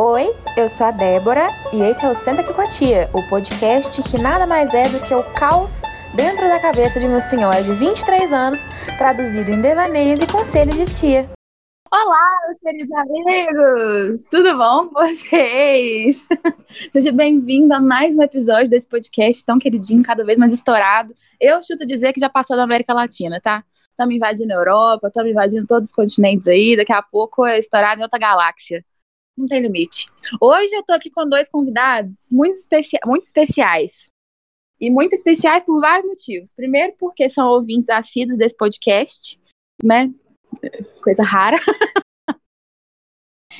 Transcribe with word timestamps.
Oi, 0.00 0.32
eu 0.56 0.68
sou 0.68 0.86
a 0.86 0.92
Débora 0.92 1.48
e 1.72 1.82
esse 1.82 2.04
é 2.04 2.08
o 2.08 2.14
Senta 2.14 2.42
aqui 2.42 2.54
com 2.54 2.60
a 2.60 2.68
Tia, 2.68 3.10
o 3.12 3.20
podcast 3.28 4.00
que 4.00 4.22
nada 4.22 4.46
mais 4.46 4.72
é 4.72 4.88
do 4.88 5.02
que 5.02 5.12
o 5.12 5.24
caos 5.34 5.82
dentro 6.14 6.46
da 6.46 6.60
cabeça 6.60 7.00
de 7.00 7.08
meu 7.08 7.20
senhor 7.20 7.52
de 7.64 7.74
23 7.74 8.32
anos, 8.32 8.60
traduzido 8.96 9.50
em 9.50 9.60
devaneios 9.60 10.20
e 10.20 10.26
conselhos 10.28 10.76
de 10.76 10.84
tia. 10.94 11.28
Olá, 11.92 12.38
meus 12.46 12.58
queridos 12.60 12.96
amigos! 12.96 14.24
Tudo 14.30 14.56
bom 14.56 14.86
com 14.86 15.04
vocês? 15.04 16.28
Seja 16.92 17.10
bem-vindo 17.10 17.74
a 17.74 17.80
mais 17.80 18.16
um 18.16 18.22
episódio 18.22 18.70
desse 18.70 18.86
podcast 18.86 19.44
tão 19.44 19.58
queridinho, 19.58 20.04
cada 20.04 20.24
vez 20.24 20.38
mais 20.38 20.52
estourado. 20.52 21.12
Eu 21.40 21.60
chuto 21.60 21.84
dizer 21.84 22.12
que 22.12 22.20
já 22.20 22.28
passou 22.28 22.56
da 22.56 22.62
América 22.62 22.94
Latina, 22.94 23.40
tá? 23.42 23.64
Estamos 23.90 24.14
invadindo 24.14 24.52
a 24.52 24.56
Europa, 24.58 25.08
estamos 25.08 25.32
invadindo 25.32 25.66
todos 25.66 25.88
os 25.88 25.94
continentes 25.94 26.46
aí, 26.46 26.76
daqui 26.76 26.92
a 26.92 27.02
pouco 27.02 27.44
é 27.44 27.58
estourado 27.58 28.00
em 28.00 28.04
outra 28.04 28.20
galáxia 28.20 28.80
não 29.38 29.46
tem 29.46 29.60
limite. 29.60 30.06
Hoje 30.40 30.74
eu 30.74 30.82
tô 30.82 30.92
aqui 30.92 31.10
com 31.10 31.28
dois 31.28 31.48
convidados 31.48 32.28
muito, 32.32 32.56
especi 32.56 32.98
muito 33.06 33.22
especiais. 33.22 34.06
E 34.80 34.90
muito 34.90 35.14
especiais 35.14 35.64
por 35.64 35.80
vários 35.80 36.06
motivos. 36.06 36.52
Primeiro, 36.52 36.94
porque 36.98 37.28
são 37.28 37.48
ouvintes 37.48 37.88
assíduos 37.88 38.38
desse 38.38 38.56
podcast, 38.56 39.40
né? 39.82 40.12
Coisa 41.02 41.22
rara. 41.22 41.56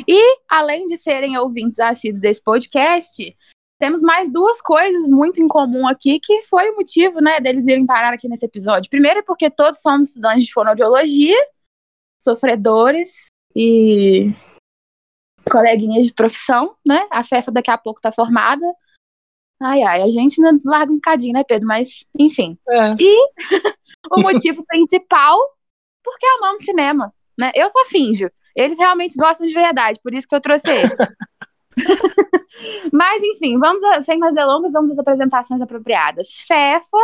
e, 0.06 0.38
além 0.48 0.86
de 0.86 0.96
serem 0.96 1.36
ouvintes 1.36 1.80
assíduos 1.80 2.20
desse 2.20 2.42
podcast, 2.42 3.36
temos 3.80 4.00
mais 4.00 4.32
duas 4.32 4.60
coisas 4.60 5.08
muito 5.08 5.40
em 5.40 5.48
comum 5.48 5.88
aqui, 5.88 6.20
que 6.20 6.42
foi 6.42 6.70
o 6.70 6.76
motivo, 6.76 7.20
né, 7.20 7.40
deles 7.40 7.64
virem 7.64 7.86
parar 7.86 8.12
aqui 8.12 8.28
nesse 8.28 8.44
episódio. 8.44 8.90
Primeiro, 8.90 9.22
porque 9.24 9.48
todos 9.48 9.80
somos 9.80 10.08
estudantes 10.08 10.46
de 10.46 10.52
fonoaudiologia, 10.52 11.36
sofredores 12.20 13.26
e 13.54 14.32
coleguinhas 15.48 16.06
de 16.06 16.14
profissão, 16.14 16.74
né? 16.86 17.06
A 17.10 17.22
Fefa 17.22 17.50
daqui 17.50 17.70
a 17.70 17.78
pouco 17.78 18.00
tá 18.00 18.12
formada. 18.12 18.64
Ai, 19.60 19.82
ai, 19.82 20.02
a 20.02 20.10
gente 20.10 20.42
ainda 20.42 20.60
larga 20.64 20.92
um 20.92 20.96
bocadinho, 20.96 21.32
né, 21.32 21.42
Pedro? 21.44 21.66
Mas, 21.66 22.04
enfim. 22.18 22.56
É. 22.70 22.94
E 23.00 23.18
o 24.12 24.20
motivo 24.20 24.64
principal, 24.66 25.36
porque 26.02 26.26
amamos 26.38 26.64
cinema, 26.64 27.12
né? 27.38 27.50
Eu 27.54 27.68
só 27.68 27.84
finjo. 27.86 28.30
Eles 28.54 28.78
realmente 28.78 29.16
gostam 29.16 29.46
de 29.46 29.54
verdade, 29.54 30.00
por 30.02 30.14
isso 30.14 30.26
que 30.26 30.34
eu 30.34 30.40
trouxe 30.40 30.68
eles. 30.68 30.96
Mas, 32.92 33.22
enfim, 33.22 33.56
vamos 33.58 33.82
a, 33.84 34.02
sem 34.02 34.18
mais 34.18 34.34
delongas, 34.34 34.72
vamos 34.72 34.92
às 34.92 34.98
apresentações 34.98 35.60
apropriadas. 35.60 36.40
Fefa, 36.46 36.98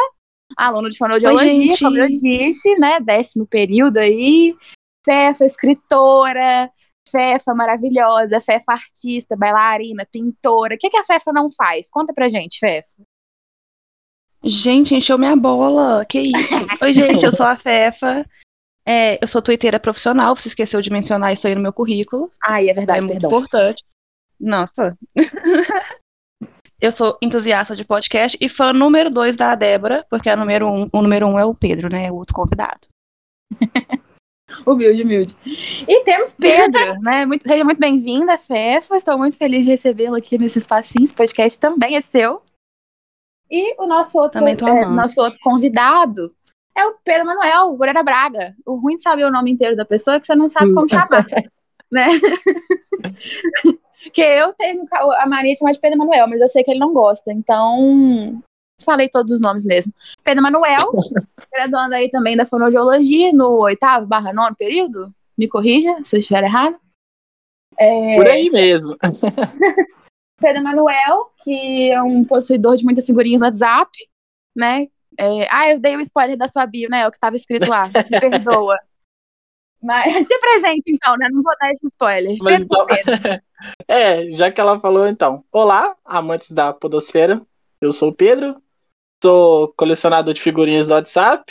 aluno 0.57 0.91
de 0.91 0.99
fonoaudiologia, 0.99 1.73
Oi, 1.73 1.79
como 1.79 1.99
eu 1.99 2.09
disse, 2.09 2.75
né? 2.77 3.01
Décimo 3.01 3.47
período 3.47 3.99
aí. 3.99 4.57
Fefa, 5.05 5.45
escritora, 5.45 6.71
Fefa 7.09 7.55
maravilhosa, 7.55 8.41
Fefa 8.41 8.73
artista, 8.73 9.37
bailarina, 9.37 10.07
pintora. 10.11 10.75
O 10.75 10.79
que, 10.79 10.91
que 10.91 10.97
a 10.97 11.05
Fefa 11.05 11.33
não 11.33 11.49
faz? 11.51 11.91
Conta 11.91 12.13
pra 12.13 12.29
gente, 12.29 12.59
Fefa. 12.59 13.03
Gente, 14.43 14.95
encheu 14.95 15.17
minha 15.17 15.37
bola. 15.37 16.05
Que 16.05 16.21
isso? 16.21 16.55
Oi, 16.83 16.93
gente, 16.93 17.25
eu 17.25 17.33
sou 17.33 17.47
a 17.47 17.57
Fefa. 17.57 18.27
É, 18.87 19.19
eu 19.23 19.27
sou 19.27 19.41
twitteira 19.41 19.81
profissional, 19.81 20.37
você 20.37 20.49
esqueceu 20.49 20.81
de 20.83 20.91
mencionar 20.91 21.33
isso 21.33 21.47
aí 21.47 21.55
no 21.55 21.63
meu 21.63 21.73
currículo. 21.73 22.31
Ai, 22.43 22.69
é 22.69 22.75
verdade, 22.75 23.05
é 23.05 23.09
muito 23.09 23.27
importante. 23.27 23.83
Nossa. 24.39 24.97
eu 26.79 26.93
sou 26.93 27.17
entusiasta 27.23 27.75
de 27.75 27.85
podcast 27.85 28.37
e 28.39 28.49
fã 28.49 28.75
número 28.75 29.09
dois 29.09 29.37
da 29.37 29.55
Débora, 29.55 30.05
porque 30.11 30.29
a 30.29 30.37
número 30.37 30.69
um, 30.69 30.89
o 30.93 31.01
número 31.01 31.27
um 31.27 31.39
é 31.39 31.45
o 31.47 31.55
Pedro, 31.55 31.89
né? 31.89 32.11
O 32.11 32.17
outro 32.17 32.35
convidado. 32.35 32.87
Humilde, 34.67 35.03
humilde. 35.03 35.37
E 35.89 36.05
temos 36.05 36.35
Pedro, 36.35 37.01
né? 37.01 37.25
Muito, 37.25 37.49
seja 37.49 37.65
muito 37.65 37.81
bem-vinda, 37.81 38.37
Fefa. 38.37 38.97
Estou 38.97 39.17
muito 39.17 39.39
feliz 39.39 39.65
de 39.65 39.71
recebê-lo 39.71 40.17
aqui 40.17 40.37
nesse 40.37 40.59
espacinho. 40.59 41.05
Esse 41.05 41.15
podcast 41.15 41.59
também 41.59 41.97
é 41.97 42.01
seu. 42.01 42.43
E 43.51 43.75
o 43.81 43.87
nosso 43.87 44.19
outro, 44.19 44.47
é, 44.47 44.87
nosso 44.87 45.21
outro 45.21 45.39
convidado 45.43 46.35
é 46.77 46.85
o 46.87 46.95
Pedro 47.05 47.27
Manuel 47.27 47.77
Moreira 47.77 48.03
Braga. 48.03 48.55
O 48.67 48.77
ruim 48.77 48.97
de 48.97 49.03
saber 49.03 49.25
o 49.25 49.31
nome 49.31 49.51
inteiro 49.51 49.77
da 49.77 49.85
pessoa 49.85 50.17
é 50.17 50.21
que 50.21 50.27
você 50.27 50.35
não 50.35 50.49
sabe 50.49 50.75
como 50.75 50.89
chamar, 50.89 51.25
né? 51.91 52.09
que 54.13 54.23
eu 54.23 54.53
tenho 54.55 54.85
a 54.93 55.27
mania 55.27 55.53
de 55.53 55.59
chamar 55.59 55.73
de 55.73 55.81
Pedro 55.81 55.99
Manuel, 55.99 56.29
mas 56.29 56.41
eu 56.41 56.49
sei 56.49 56.63
que 56.63 56.71
ele 56.71 56.81
não 56.81 56.93
gosta. 56.93 57.33
Então, 57.33 58.43
falei 58.85 59.09
todos 59.09 59.33
os 59.33 59.41
nomes 59.41 59.65
mesmo. 59.65 59.93
Pedro 60.23 60.43
Manuel, 60.43 60.91
graduando 61.53 61.95
aí 61.95 62.09
também 62.09 62.37
da 62.37 62.47
fonoaudiologia 62.47 63.33
no 63.33 63.61
oitavo 63.61 64.07
barra 64.07 64.33
nono 64.33 64.55
período. 64.55 65.13
Me 65.37 65.49
corrija 65.49 65.93
se 66.05 66.17
eu 66.17 66.21
estiver 66.21 66.45
errado. 66.45 66.77
É... 67.79 68.17
Por 68.17 68.29
aí 68.29 68.51
mesmo. 68.51 68.97
Pedro 70.41 70.63
Manuel, 70.63 71.33
que 71.43 71.91
é 71.91 72.03
um 72.03 72.25
possuidor 72.25 72.77
de 72.77 72.85
muitas 72.85 73.07
figurinhas 73.07 73.41
no 73.41 73.47
WhatsApp, 73.47 73.91
né? 74.55 74.89
É... 75.19 75.49
Ah, 75.51 75.71
eu 75.71 75.81
dei 75.81 75.97
o 75.97 75.99
um 75.99 76.03
spoiler 76.03 76.37
da 76.37 76.49
sua 76.49 76.67
bio, 76.67 76.89
né? 76.91 77.01
É 77.01 77.07
o 77.07 77.11
que 77.11 77.17
estava 77.17 77.37
escrito 77.37 77.69
lá. 77.69 77.87
Me 77.87 78.21
perdoa. 78.21 78.79
Mas 79.85 80.27
se 80.27 80.39
presente, 80.39 80.85
então, 80.87 81.15
né? 81.19 81.29
Não 81.31 81.43
vou 81.43 81.53
dar 81.61 81.71
esse 81.71 81.85
spoiler. 81.87 82.35
Mas 82.41 82.63
então... 82.63 82.87
é, 83.87 84.33
já 84.33 84.51
que 84.51 84.59
ela 84.59 84.81
falou, 84.81 85.07
então. 85.07 85.45
Olá, 85.53 85.95
amantes 86.03 86.51
da 86.51 86.73
Podosfera. 86.73 87.43
Eu 87.83 87.93
sou 87.93 88.09
o 88.09 88.15
Pedro, 88.15 88.63
Sou 89.25 89.73
colecionador 89.75 90.35
de 90.35 90.43
figurinhas 90.43 90.89
do 90.89 90.93
WhatsApp 90.93 91.51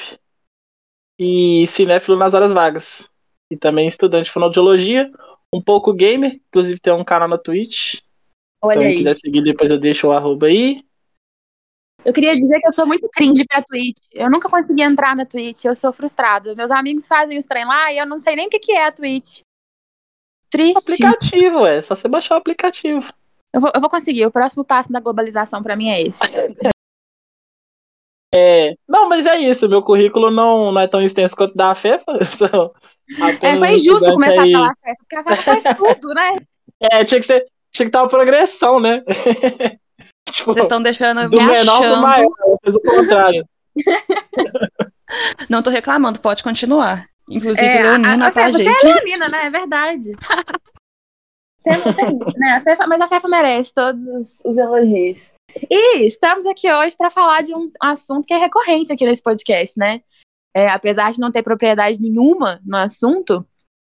e 1.17 1.65
cinéfilo 1.65 2.15
nas 2.15 2.35
horas 2.35 2.53
vagas. 2.53 3.09
E 3.49 3.57
também 3.57 3.87
estudante 3.87 4.25
de 4.25 4.31
fonoaudiologia, 4.31 5.11
um 5.51 5.59
pouco 5.59 5.91
gamer, 5.91 6.39
inclusive 6.49 6.79
tem 6.79 6.93
um 6.93 7.03
canal 7.03 7.27
na 7.27 7.39
Twitch. 7.39 8.01
Olha 8.61 8.75
então, 8.75 8.85
aí. 8.85 8.91
Se 8.91 8.97
quiser 8.99 9.15
seguir, 9.15 9.41
depois 9.41 9.71
eu 9.71 9.79
deixo 9.79 10.07
o 10.07 10.11
arroba 10.11 10.45
aí. 10.45 10.85
Eu 12.05 12.13
queria 12.13 12.35
dizer 12.35 12.59
que 12.59 12.67
eu 12.67 12.71
sou 12.71 12.85
muito 12.85 13.09
cringe 13.09 13.43
pra 13.43 13.63
Twitch. 13.63 13.97
Eu 14.11 14.29
nunca 14.29 14.47
consegui 14.47 14.83
entrar 14.83 15.15
na 15.15 15.25
Twitch, 15.25 15.65
eu 15.65 15.75
sou 15.75 15.91
frustrada. 15.91 16.53
Meus 16.53 16.69
amigos 16.69 17.07
fazem 17.07 17.39
os 17.39 17.45
trem 17.47 17.65
lá 17.65 17.91
e 17.91 17.97
eu 17.97 18.05
não 18.05 18.19
sei 18.19 18.35
nem 18.35 18.45
o 18.45 18.49
que, 18.51 18.59
que 18.59 18.73
é 18.73 18.85
a 18.85 18.91
Twitch. 18.91 19.39
Triste. 20.51 20.77
Aplicativo, 20.77 21.65
é 21.65 21.81
só 21.81 21.95
você 21.95 22.07
baixar 22.07 22.35
o 22.35 22.37
aplicativo. 22.37 23.11
Eu 23.51 23.59
vou, 23.59 23.71
eu 23.73 23.81
vou 23.81 23.89
conseguir. 23.89 24.27
O 24.27 24.31
próximo 24.31 24.63
passo 24.63 24.93
da 24.93 24.99
globalização 24.99 25.63
para 25.63 25.75
mim 25.75 25.89
é 25.89 26.03
esse. 26.03 26.21
É, 28.35 28.73
não, 28.89 29.07
mas 29.07 29.27
é 29.27 29.37
isso. 29.37 29.69
Meu 29.69 29.83
currículo 29.83 30.31
não, 30.31 30.71
não 30.71 30.81
é 30.81 30.87
tão 30.87 31.01
extenso 31.01 31.35
quanto 31.35 31.55
da 31.55 31.75
FEFA. 31.75 32.13
é, 33.43 33.57
foi 33.57 33.75
injusto 33.75 34.11
começar 34.11 34.41
aí. 34.41 34.55
a 34.55 34.57
falar 34.57 34.75
FEFA, 34.83 34.97
porque 34.97 35.15
a 35.15 35.23
FEFA 35.23 35.43
faz 35.61 35.77
tudo, 35.77 36.13
né? 36.13 36.35
É, 36.91 37.05
tinha 37.05 37.21
que, 37.21 37.25
ser, 37.25 37.45
tinha 37.71 37.85
que 37.85 37.89
estar 37.89 38.01
uma 38.01 38.09
progressão, 38.09 38.77
né? 38.77 39.01
tipo, 40.29 40.51
Vocês 40.51 40.65
estão 40.65 40.81
deixando 40.81 41.29
do 41.29 41.37
menor 41.37 41.79
pro 41.79 42.01
maior, 42.01 42.33
eu 42.45 42.57
fiz 42.61 42.75
o 42.75 42.81
contrário. 42.81 43.47
não 45.47 45.63
tô 45.63 45.69
reclamando, 45.69 46.19
pode 46.19 46.43
continuar. 46.43 47.07
Inclusive, 47.29 47.65
é, 47.65 47.83
Leonina, 47.83 48.25
a, 48.25 48.27
a, 48.27 48.31
tá, 48.31 48.51
Você 48.51 48.65
gente? 48.65 48.85
é 48.85 48.93
Leonina, 48.95 49.29
né? 49.29 49.45
É 49.45 49.49
verdade. 49.49 50.11
Tem, 51.63 51.93
tem, 51.93 52.19
né? 52.35 52.51
A 52.57 52.61
Fefa, 52.61 52.85
mas 52.85 52.99
a 52.99 53.07
Fefa 53.07 53.29
merece 53.29 53.73
todos 53.73 54.05
os, 54.07 54.41
os 54.43 54.57
elogios. 54.57 55.31
E 55.69 56.05
estamos 56.05 56.45
aqui 56.45 56.71
hoje 56.71 56.95
para 56.97 57.09
falar 57.09 57.41
de 57.41 57.53
um 57.53 57.67
assunto 57.79 58.25
que 58.25 58.33
é 58.33 58.37
recorrente 58.37 58.91
aqui 58.91 59.05
nesse 59.05 59.21
podcast, 59.21 59.77
né? 59.77 60.01
É, 60.55 60.67
apesar 60.69 61.11
de 61.11 61.19
não 61.19 61.31
ter 61.31 61.43
propriedade 61.43 62.01
nenhuma 62.01 62.59
no 62.63 62.77
assunto, 62.77 63.45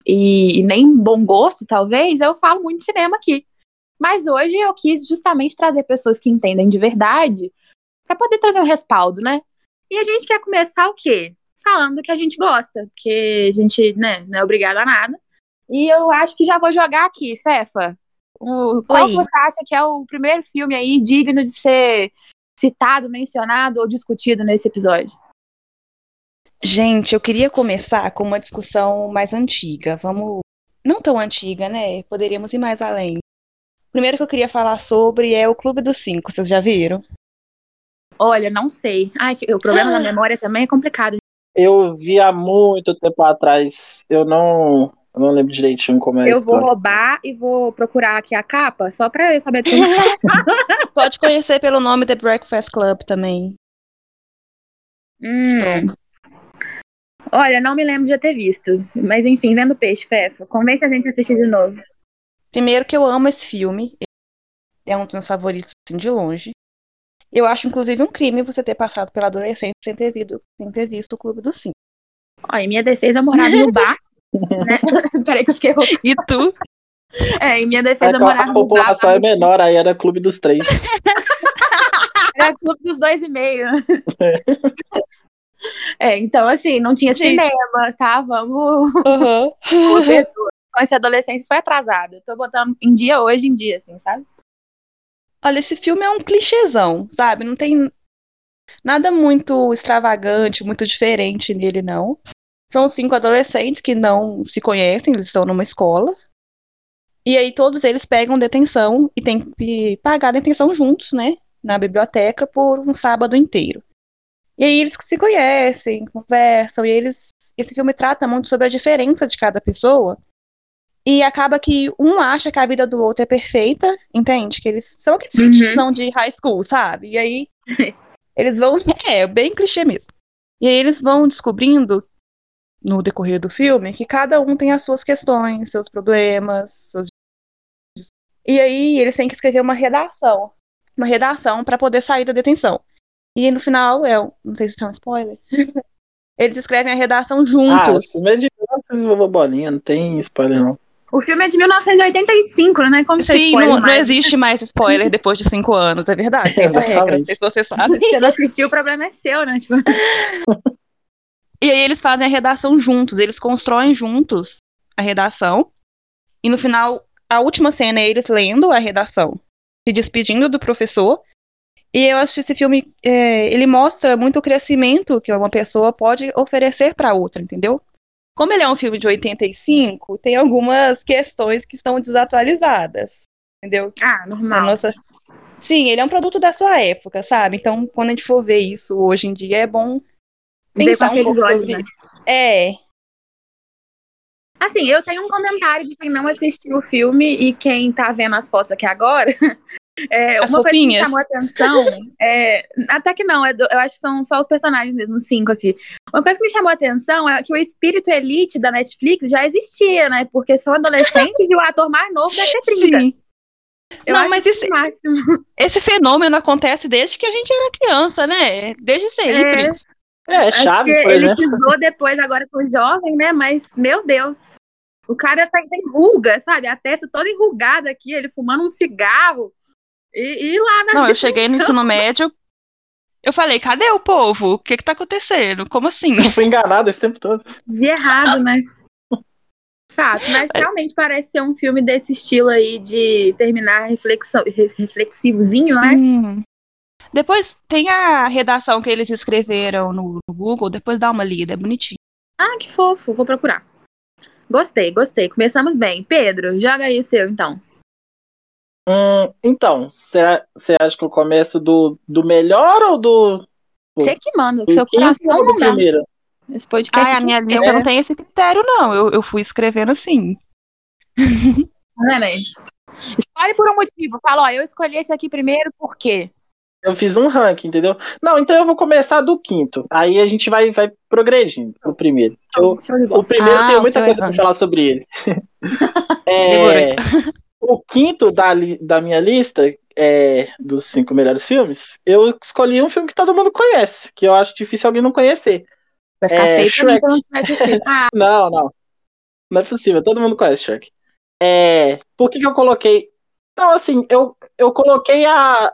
e, 0.06 0.64
nem 0.64 0.96
bom 0.96 1.24
gosto, 1.26 1.66
talvez, 1.66 2.22
eu 2.22 2.36
falo 2.36 2.64
muito 2.64 2.80
de 2.80 2.86
cinema 2.86 3.16
aqui. 3.16 3.46
Mas 4.00 4.26
hoje 4.26 4.56
eu 4.56 4.74
quis 4.74 5.08
justamente 5.08 5.56
trazer 5.56 5.84
pessoas 5.84 6.20
que 6.20 6.30
entendem 6.30 6.68
de 6.68 6.80
verdade 6.80 7.52
para 8.06 8.16
poder 8.16 8.40
trazer 8.40 8.60
um 8.60 8.66
respaldo, 8.66 9.22
né? 9.22 9.42
E 9.90 9.98
a 9.98 10.04
gente 10.04 10.26
quer 10.26 10.40
começar 10.40 10.88
o 10.90 10.94
quê? 10.94 11.36
Falando 11.64 12.02
que 12.02 12.12
a 12.12 12.16
gente 12.16 12.36
gosta, 12.38 12.88
porque 12.88 13.50
a 13.50 13.52
gente 13.52 13.94
né, 13.94 14.26
não 14.28 14.40
é 14.40 14.44
obrigado 14.44 14.78
a 14.78 14.86
nada. 14.86 15.20
E 15.70 15.88
eu 15.88 16.12
acho 16.12 16.36
que 16.36 16.44
já 16.44 16.58
vou 16.58 16.72
jogar 16.72 17.06
aqui, 17.06 17.36
Fefa. 17.38 17.98
O, 18.41 18.81
qual 18.84 19.06
Oi. 19.06 19.13
você 19.13 19.38
acha 19.38 19.57
que 19.63 19.75
é 19.75 19.83
o 19.83 20.04
primeiro 20.04 20.42
filme 20.42 20.74
aí 20.74 21.00
digno 21.00 21.44
de 21.44 21.51
ser 21.51 22.12
citado, 22.60 23.07
mencionado 23.07 23.80
ou 23.80 23.88
discutido 23.88 24.44
nesse 24.44 24.68
episódio? 24.68 25.16
Gente, 26.63 27.13
eu 27.13 27.21
queria 27.21 27.51
começar 27.51 28.10
com 28.12 28.24
uma 28.24 28.39
discussão 28.39 29.10
mais 29.10 29.31
antiga. 29.31 29.95
Vamos. 29.95 30.42
Não 30.83 31.00
tão 31.00 31.19
antiga, 31.19 31.69
né? 31.69 32.01
Poderíamos 32.04 32.51
ir 32.51 32.57
mais 32.57 32.81
além. 32.81 33.18
O 33.18 33.92
primeiro 33.92 34.18
que 34.18 34.24
eu 34.24 34.27
queria 34.27 34.50
falar 34.50 34.80
sobre 34.80 35.36
é 35.36 35.48
o 35.48 35.56
Clube 35.56 35.81
dos 35.81 35.98
Cinco. 35.98 36.31
Vocês 36.31 36.48
já 36.48 36.60
viram? 36.60 37.04
Olha, 38.18 38.50
não 38.50 38.69
sei. 38.69 39.12
Ai, 39.19 39.36
o 39.54 39.60
problema 39.60 39.92
ah. 39.92 39.94
da 39.94 40.00
memória 40.10 40.38
também 40.38 40.63
é 40.63 40.68
complicado. 40.68 41.18
Eu 41.56 41.95
vi 41.95 42.19
há 42.19 42.31
muito 42.31 42.95
tempo 42.95 43.21
atrás. 43.21 44.04
Eu 44.10 44.25
não 44.25 44.92
eu 45.13 45.19
não 45.19 45.31
lembro 45.31 45.54
direitinho 45.54 46.00
como 46.00 46.19
é 46.19 46.31
Eu 46.31 46.42
vou 46.42 46.60
roubar 46.60 47.19
e 47.24 47.34
vou 47.34 47.72
procurar 47.74 48.18
aqui 48.18 48.34
a 48.34 48.42
capa, 48.42 48.90
só 48.90 49.10
pra 49.10 49.34
eu 49.34 49.42
saber. 49.42 49.63
Pode 50.94 51.19
conhecer 51.19 51.60
pelo 51.60 51.80
nome 51.80 52.06
The 52.06 52.16
Breakfast 52.16 52.72
Club 52.72 53.00
também. 53.00 53.56
Hum. 55.22 55.94
Olha, 57.31 57.62
não 57.62 57.75
me 57.75 57.84
lembro 57.84 58.06
de 58.06 58.18
ter 58.18 58.34
visto. 58.34 58.86
Mas 58.96 59.25
enfim, 59.25 59.54
vendo 59.54 59.75
peixe, 59.75 60.08
Fefa. 60.08 60.46
Convence 60.46 60.84
a 60.84 60.90
gente 60.90 61.08
a 61.08 61.12
assistir 61.12 61.36
de 61.36 61.48
novo. 61.48 61.81
Primeiro 62.52 62.86
que 62.86 62.96
eu 62.96 63.06
amo 63.06 63.28
esse 63.28 63.46
filme. 63.46 63.98
É 64.86 64.98
um 64.98 65.06
dos 65.06 65.14
meus 65.14 65.28
favoritos, 65.28 65.72
assim, 65.88 65.98
de 65.98 66.10
longe. 66.10 66.52
Eu 67.31 67.46
acho, 67.46 67.68
inclusive, 67.68 68.02
um 68.04 68.12
crime 68.12 68.42
você 68.42 68.64
ter 68.64 68.75
passado 68.75 69.12
pela 69.12 69.28
adolescência 69.28 69.74
sem 69.84 69.96
ter, 69.96 70.12
visto, 70.12 70.42
sem 70.60 70.72
ter 70.72 70.88
visto 70.88 71.14
o 71.14 71.18
Clube 71.18 71.42
dos 71.42 71.62
Cinco. 71.62 71.75
Ó, 72.52 72.57
em 72.57 72.68
minha 72.68 72.84
defesa, 72.84 73.19
eu 73.19 73.24
morava 73.24 73.56
no 73.56 73.72
bar. 73.72 73.96
Né? 74.33 74.80
Peraí 75.25 75.44
que 75.44 75.51
eu 75.51 75.56
fiquei 75.56 75.72
rouca. 75.72 76.00
E 76.04 76.16
tu? 76.28 76.54
É, 77.42 77.60
em 77.60 77.68
minha 77.68 77.83
defesa, 77.83 78.16
É 78.16 78.19
morava 78.19 78.51
a 78.51 78.54
população 78.54 79.10
é 79.10 79.19
menor, 79.19 79.60
aí 79.60 79.75
era 79.75 79.94
clube 79.94 80.19
dos 80.19 80.39
três. 80.39 80.66
Era 82.33 82.56
clube 82.56 82.80
dos 82.81 82.98
dois 82.98 83.22
e 83.22 83.28
meio. 83.28 83.68
É, 86.00 86.18
então 86.18 86.48
assim, 86.48 86.80
não 86.80 86.95
tinha 86.95 87.13
Gente. 87.13 87.28
cinema, 87.28 87.94
tá? 87.98 88.22
Vamos. 88.22 88.92
Aham. 89.06 89.51
Esse 90.80 90.95
adolescente 90.95 91.45
foi 91.45 91.57
atrasado. 91.57 92.16
Eu 92.16 92.22
tô 92.22 92.36
botando 92.36 92.75
em 92.81 92.94
dia 92.94 93.22
hoje 93.22 93.48
em 93.48 93.54
dia, 93.54 93.75
assim, 93.75 93.98
sabe? 94.00 94.25
Olha, 95.44 95.60
esse 95.60 95.75
filme 95.75 96.04
é 96.04 96.10
um 96.10 96.19
clichêzão, 96.19 97.07
sabe? 97.12 97.44
Não 97.44 97.56
tem 97.56 97.92
nada 98.83 99.12
muito 99.12 99.74
extravagante, 99.74 100.63
muito 100.63 100.86
diferente 100.86 101.54
nele, 101.54 101.81
não. 101.81 102.18
São 102.71 102.88
cinco 102.88 103.13
adolescentes 103.15 103.81
que 103.81 103.94
não 103.94 104.45
se 104.45 104.62
conhecem, 104.62 105.13
eles 105.13 105.25
estão 105.25 105.44
numa 105.45 105.62
escola. 105.63 106.15
E 107.25 107.38
aí 107.38 107.51
todos 107.53 107.83
eles 107.83 108.06
pegam 108.06 108.39
detenção 108.39 109.12
e 109.15 109.21
têm 109.21 109.41
que 109.51 109.97
pagar 109.97 110.29
a 110.29 110.31
detenção 110.31 110.73
juntos, 110.73 111.12
né? 111.12 111.35
Na 111.62 111.77
biblioteca 111.77 112.47
por 112.47 112.79
um 112.79 112.94
sábado 112.94 113.35
inteiro. 113.35 113.83
E 114.57 114.63
aí 114.63 114.79
eles 114.79 114.95
se 115.00 115.18
conhecem, 115.18 116.06
conversam, 116.06 116.85
e 116.85 116.89
eles. 116.89 117.29
Esse 117.57 117.75
filme 117.75 117.94
trata 117.94 118.27
muito 118.27 118.47
sobre 118.47 118.68
a 118.68 118.69
diferença 118.69 119.27
de 119.27 119.38
cada 119.38 119.59
pessoa. 119.59 120.18
E 121.06 121.21
acaba 121.23 121.59
que 121.59 121.91
um 122.00 122.19
acha 122.19 122.51
que 122.51 122.59
a 122.59 122.65
vida 122.65 122.88
do 122.88 123.01
outro 123.01 123.23
é 123.23 123.25
perfeita, 123.25 123.94
entende? 124.13 124.62
Que 124.62 124.69
eles 124.69 124.95
são 125.00 125.15
aqueles 125.15 125.35
Uhum. 125.35 125.50
clichêzão 125.50 125.91
de 125.91 126.09
high 126.12 126.33
school, 126.39 126.63
sabe? 126.63 127.09
E 127.09 127.18
aí 127.18 127.47
eles 128.38 128.59
vão. 128.59 128.75
É, 129.07 129.27
bem 129.27 129.53
clichê 129.53 129.83
mesmo. 129.83 130.12
E 130.62 130.68
aí 130.68 130.75
eles 130.75 131.01
vão 131.01 131.27
descobrindo, 131.27 132.07
no 132.83 133.01
decorrer 133.01 133.39
do 133.39 133.50
filme, 133.50 133.94
que 133.94 134.06
cada 134.06 134.39
um 134.42 134.56
tem 134.57 134.72
as 134.72 134.83
suas 134.83 135.04
questões, 135.04 135.69
seus 135.72 135.88
problemas, 135.88 136.72
suas. 136.92 137.07
E 138.45 138.60
aí 138.60 139.00
eles 139.00 139.16
têm 139.16 139.28
que 139.28 139.36
escrever 139.36 139.62
uma 139.62 139.74
redação. 139.74 140.51
Uma 140.98 141.06
redação 141.06 141.63
para 141.63 141.78
poder 141.78 142.01
sair 142.01 142.25
da 142.25 142.33
detenção. 142.33 142.81
E 143.38 143.50
no 143.51 143.60
final, 143.60 144.06
é, 144.06 144.19
um- 144.19 144.31
não 144.44 144.56
sei 144.56 144.68
se 144.68 144.74
isso 144.74 144.83
é 144.83 144.88
um 144.88 144.92
spoiler. 144.92 145.38
Eles 146.38 146.57
escrevem 146.57 146.92
a 146.92 146.95
redação 146.95 147.42
Ah, 147.42 147.45
juntos. 147.45 148.06
o 148.07 148.12
filme 148.12 148.31
é 148.31 148.36
de 148.36 148.48
1900 148.92 149.31
bolinha, 149.31 149.69
não 149.72 149.80
tem 149.80 150.18
spoiler 150.19 150.60
não. 150.60 150.80
O 151.12 151.22
filme 151.22 151.45
é 151.45 151.50
de 151.50 151.57
1985, 151.57 152.81
né? 152.83 153.04
Como 153.04 153.22
você 153.24 153.38
Sim, 153.38 153.48
spoiler 153.48 153.75
não, 153.75 153.81
não 153.81 153.94
existe 153.94 154.36
mais 154.38 154.62
spoiler 154.62 155.10
depois 155.12 155.38
de 155.38 155.48
cinco 155.48 155.74
anos, 155.74 156.07
é 156.10 156.16
verdade. 156.16 156.56
Tem 156.56 156.63
essa 156.66 156.80
regra, 156.80 157.18
não 157.18 157.25
sei 157.25 157.36
se 157.36 157.42
você 157.42 157.63
sabe. 157.63 158.00
Você 158.00 158.19
não 158.19 158.30
assistiu, 158.30 158.68
o 158.68 158.69
problema 158.69 159.06
é 159.06 159.10
seu, 159.12 159.45
né? 159.45 159.57
Tipo, 159.60 159.75
E 161.63 161.69
aí 161.69 161.80
eles 161.80 162.02
fazem 162.02 162.25
a 162.25 162.30
redação 162.30 162.80
juntos, 162.80 163.19
eles 163.19 163.38
constroem 163.38 163.94
juntos 163.94 164.58
a 164.98 165.02
redação. 165.02 165.72
E 166.44 166.50
no 166.50 166.58
final, 166.58 167.06
a 167.30 167.40
última 167.40 167.72
cena 167.72 168.00
é 168.00 168.10
eles 168.10 168.28
lendo 168.28 168.72
a 168.72 168.80
redação, 168.80 169.40
se 169.88 169.94
despedindo 169.94 170.50
do 170.50 170.60
professor. 170.60 171.22
E 171.94 172.06
eu 172.06 172.18
acho 172.18 172.34
que 172.34 172.40
esse 172.40 172.56
filme, 172.56 172.92
é, 173.04 173.54
ele 173.54 173.68
mostra 173.68 174.18
muito 174.18 174.40
o 174.40 174.42
crescimento 174.42 175.22
que 175.22 175.31
uma 175.31 175.50
pessoa 175.50 175.94
pode 175.94 176.31
oferecer 176.36 176.96
para 176.96 177.13
outra, 177.13 177.44
entendeu? 177.44 177.81
Como 178.36 178.54
ele 178.54 178.64
é 178.64 178.69
um 178.69 178.78
filme 178.78 178.98
de 178.98 179.07
85, 179.07 180.18
tem 180.18 180.36
algumas 180.36 181.04
questões 181.04 181.66
que 181.66 181.75
estão 181.75 182.00
desatualizadas, 182.00 183.12
entendeu? 183.64 183.94
ah, 184.02 184.25
normal. 184.25 184.66
nossa... 184.66 184.90
Sim, 185.60 185.90
ele 185.90 186.02
é 186.02 186.04
um 186.04 186.10
produto 186.10 186.40
da 186.40 186.52
sua 186.52 186.81
época, 186.81 187.22
sabe? 187.22 187.57
Então, 187.57 187.86
quando 187.86 188.07
a 188.07 188.12
gente 188.12 188.24
for 188.24 188.42
ver 188.42 188.60
isso 188.60 188.98
hoje 188.98 189.28
em 189.28 189.34
dia, 189.34 189.57
é 189.57 189.68
bom 189.68 190.02
Ver 190.75 190.97
com 190.97 191.03
um 191.03 191.07
aqueles 191.07 191.38
olhos, 191.38 191.68
né? 191.68 191.83
É, 192.25 192.73
Assim, 194.59 194.85
eu 194.88 195.01
tenho 195.01 195.25
um 195.25 195.27
comentário 195.27 195.85
de 195.88 195.95
quem 195.95 196.07
não 196.07 196.27
assistiu 196.27 196.77
o 196.77 196.81
filme 196.83 197.25
e 197.35 197.51
quem 197.51 197.91
tá 197.91 198.12
vendo 198.12 198.35
as 198.35 198.47
fotos 198.50 198.71
aqui 198.71 198.85
agora. 198.85 199.31
É, 200.09 200.38
As 200.38 200.50
uma 200.50 200.63
coisa 200.63 200.69
que 200.69 200.88
me 200.88 200.95
chamou 200.95 201.19
a 201.19 201.21
atenção, 201.21 201.85
é, 202.19 202.65
até 202.88 203.13
que 203.13 203.25
não, 203.25 203.45
é 203.45 203.53
do- 203.53 203.68
eu 203.69 203.77
acho 203.77 203.95
que 203.95 204.00
são 204.00 204.23
só 204.23 204.39
os 204.39 204.47
personagens 204.47 204.95
mesmo, 204.95 205.19
cinco 205.19 205.51
aqui. 205.51 205.75
Uma 206.13 206.23
coisa 206.23 206.39
que 206.39 206.45
me 206.45 206.50
chamou 206.50 206.69
a 206.69 206.73
atenção 206.73 207.27
é 207.29 207.44
que 207.44 207.53
o 207.53 207.57
espírito 207.57 208.09
elite 208.09 208.57
da 208.57 208.71
Netflix 208.71 209.29
já 209.29 209.45
existia, 209.45 210.07
né? 210.09 210.25
Porque 210.31 210.57
são 210.57 210.73
adolescentes 210.73 211.47
e 211.47 211.56
o 211.56 211.59
ator 211.59 211.89
mais 211.89 212.12
novo 212.13 212.33
deve 212.33 212.51
ter 212.51 212.62
30. 212.62 213.00
sim. 213.00 213.13
Eu 214.06 214.13
Não, 214.13 214.21
acho 214.21 214.29
mas 214.29 214.69
máximo. 214.69 215.45
Esse 215.57 215.81
fenômeno 215.81 216.38
acontece 216.38 216.88
desde 216.88 217.18
que 217.18 217.25
a 217.25 217.31
gente 217.31 217.51
era 217.51 217.71
criança, 217.71 218.25
né? 218.25 218.73
Desde 218.81 219.12
sempre. 219.12 219.65
É, 219.68 219.75
É, 220.27 220.51
Chaves, 220.51 220.95
por 221.01 221.12
exemplo. 221.12 221.41
elitizou 221.41 221.79
depois 221.79 222.19
agora 222.19 222.47
com 222.51 222.63
os 222.63 222.71
jovens, 222.71 223.15
né? 223.18 223.33
Mas, 223.33 223.73
meu 223.75 224.06
Deus, 224.06 224.56
o 225.07 225.15
cara 225.15 225.47
tá 225.47 225.59
tem 225.69 225.81
ruga, 225.91 226.39
sabe? 226.39 226.68
A 226.68 226.75
testa 226.75 227.07
toda 227.12 227.29
enrugada 227.29 227.89
aqui, 227.89 228.13
ele 228.13 228.29
fumando 228.29 228.63
um 228.63 228.69
cigarro. 228.69 229.51
E, 230.13 230.53
e 230.53 230.59
lá 230.59 230.83
na 230.85 230.94
Não, 230.94 231.07
eu 231.07 231.15
cheguei 231.15 231.47
no 231.47 231.57
ensino 231.57 231.83
médio, 231.83 232.31
eu 233.23 233.33
falei, 233.33 233.59
cadê 233.59 233.89
o 233.91 234.00
povo? 234.00 234.53
O 234.53 234.59
que 234.59 234.77
que 234.77 234.83
tá 234.83 234.91
acontecendo? 234.94 235.68
Como 235.69 235.88
assim? 235.88 236.15
Eu 236.18 236.29
fui 236.29 236.45
enganado 236.45 236.89
esse 236.89 237.00
tempo 237.00 237.19
todo. 237.19 237.44
Vi 237.68 237.88
errado, 237.88 238.44
né? 238.44 238.53
Fato, 239.91 240.23
mas 240.31 240.50
realmente 240.56 240.94
parece 240.95 241.31
ser 241.31 241.41
um 241.41 241.53
filme 241.53 241.81
desse 241.81 242.13
estilo 242.13 242.47
aí 242.47 242.79
de 242.79 243.35
terminar 243.38 243.89
reflexão, 243.89 244.41
re- 244.47 244.71
reflexivozinho, 244.77 245.75
né? 245.75 245.95
Hum. 245.97 246.41
Depois 247.13 247.56
tem 247.68 247.90
a 247.90 248.28
redação 248.28 248.81
que 248.81 248.90
eles 248.90 249.10
escreveram 249.10 249.92
no, 249.92 250.19
no 250.28 250.34
Google, 250.34 250.69
depois 250.69 251.00
dá 251.00 251.12
uma 251.12 251.24
lida, 251.24 251.54
é 251.54 251.58
bonitinho. 251.58 252.00
Ah, 252.38 252.58
que 252.58 252.69
fofo, 252.69 253.13
vou 253.13 253.25
procurar. 253.25 253.66
Gostei, 254.50 254.92
gostei. 254.92 255.30
Começamos 255.30 255.75
bem. 255.75 256.04
Pedro, 256.04 256.60
joga 256.60 256.86
aí 256.86 257.00
o 257.00 257.04
seu, 257.04 257.30
então. 257.30 257.62
Hum, 258.90 259.34
então, 259.44 259.90
você 259.90 260.75
acha 260.80 260.98
que 260.98 261.04
eu 261.04 261.10
começo 261.10 261.60
do, 261.60 261.98
do 262.08 262.25
melhor 262.25 262.81
ou 262.81 262.98
do, 262.98 263.48
Você 263.98 264.16
que 264.16 264.31
manda, 264.36 264.66
do 264.66 264.72
seu 264.74 264.86
quinto 264.86 265.04
coração 265.04 265.38
ou 265.38 265.46
do 265.46 265.54
não 265.54 265.68
primeiro? 265.68 266.04
Esse 266.52 266.68
podcast 266.68 267.14
Ah, 267.14 267.18
a 267.18 267.22
minha 267.22 267.38
é 267.38 267.42
lista 267.42 267.72
não 267.72 267.84
tem 267.84 267.98
esse 267.98 268.14
critério, 268.16 268.62
não. 268.66 268.94
Eu, 268.94 269.12
eu 269.12 269.22
fui 269.22 269.42
escrevendo 269.42 269.92
assim. 269.92 270.36
tá 271.16 271.24
vendo 272.12 272.24
aí? 272.24 272.36
Escolhe 272.38 273.54
por 273.56 273.69
um 273.69 273.75
motivo. 273.75 274.19
Fala, 274.22 274.44
ó, 274.44 274.50
eu 274.50 274.64
escolhi 274.64 274.98
esse 274.98 275.14
aqui 275.14 275.30
primeiro 275.30 275.72
por 275.78 275.95
quê? 275.95 276.30
Eu 276.83 276.95
fiz 276.95 277.16
um 277.16 277.28
ranking, 277.28 277.68
entendeu? 277.68 277.95
Não, 278.21 278.40
então 278.40 278.56
eu 278.56 278.66
vou 278.66 278.76
começar 278.76 279.21
do 279.21 279.38
quinto. 279.40 279.85
Aí 279.90 280.19
a 280.19 280.26
gente 280.26 280.50
vai, 280.50 280.71
vai 280.71 280.92
progredindo 281.07 281.73
pro 281.80 281.94
primeiro. 281.94 282.35
Eu, 282.57 282.71
o 283.11 283.23
primeiro 283.23 283.59
Ah, 283.59 283.68
tem 283.68 283.76
o 283.78 283.81
muita 283.81 284.00
coisa 284.00 284.16
pra 284.16 284.26
ranking. 284.26 284.38
falar 284.38 284.54
sobre 284.54 284.81
ele. 284.88 285.06
É, 286.26 286.95
o 287.59 287.80
quinto 287.81 288.31
da, 288.31 288.52
da 288.80 289.02
minha 289.02 289.19
lista 289.19 289.73
é, 289.95 290.47
dos 290.59 290.85
cinco 290.85 291.14
melhores 291.14 291.45
filmes, 291.47 292.00
eu 292.06 292.38
escolhi 292.42 292.81
um 292.81 292.90
filme 292.90 293.07
que 293.07 293.14
todo 293.16 293.33
mundo 293.33 293.52
conhece, 293.52 294.11
que 294.16 294.28
eu 294.28 294.33
acho 294.33 294.56
difícil 294.56 294.88
alguém 294.88 295.02
não 295.02 295.11
conhecer. 295.11 295.66
Vai 296.19 296.30
ficar 296.30 296.47
É, 296.47 296.57
pra 296.61 296.69
Shrek. 296.69 297.02
não. 297.02 297.21
Ah, 297.85 298.07
Não, 298.14 298.50
não. 298.50 298.73
Não 299.52 299.61
é 299.61 299.66
possível, 299.66 300.02
todo 300.04 300.21
mundo 300.21 300.35
conhece 300.38 300.64
Shrek. 300.64 300.90
É, 301.42 302.00
por 302.16 302.30
que, 302.30 302.40
que 302.40 302.45
eu 302.47 302.54
coloquei. 302.54 303.09
Não, 303.57 303.71
assim, 303.71 304.06
eu, 304.09 304.35
eu 304.57 304.71
coloquei 304.71 305.26
a, 305.26 305.71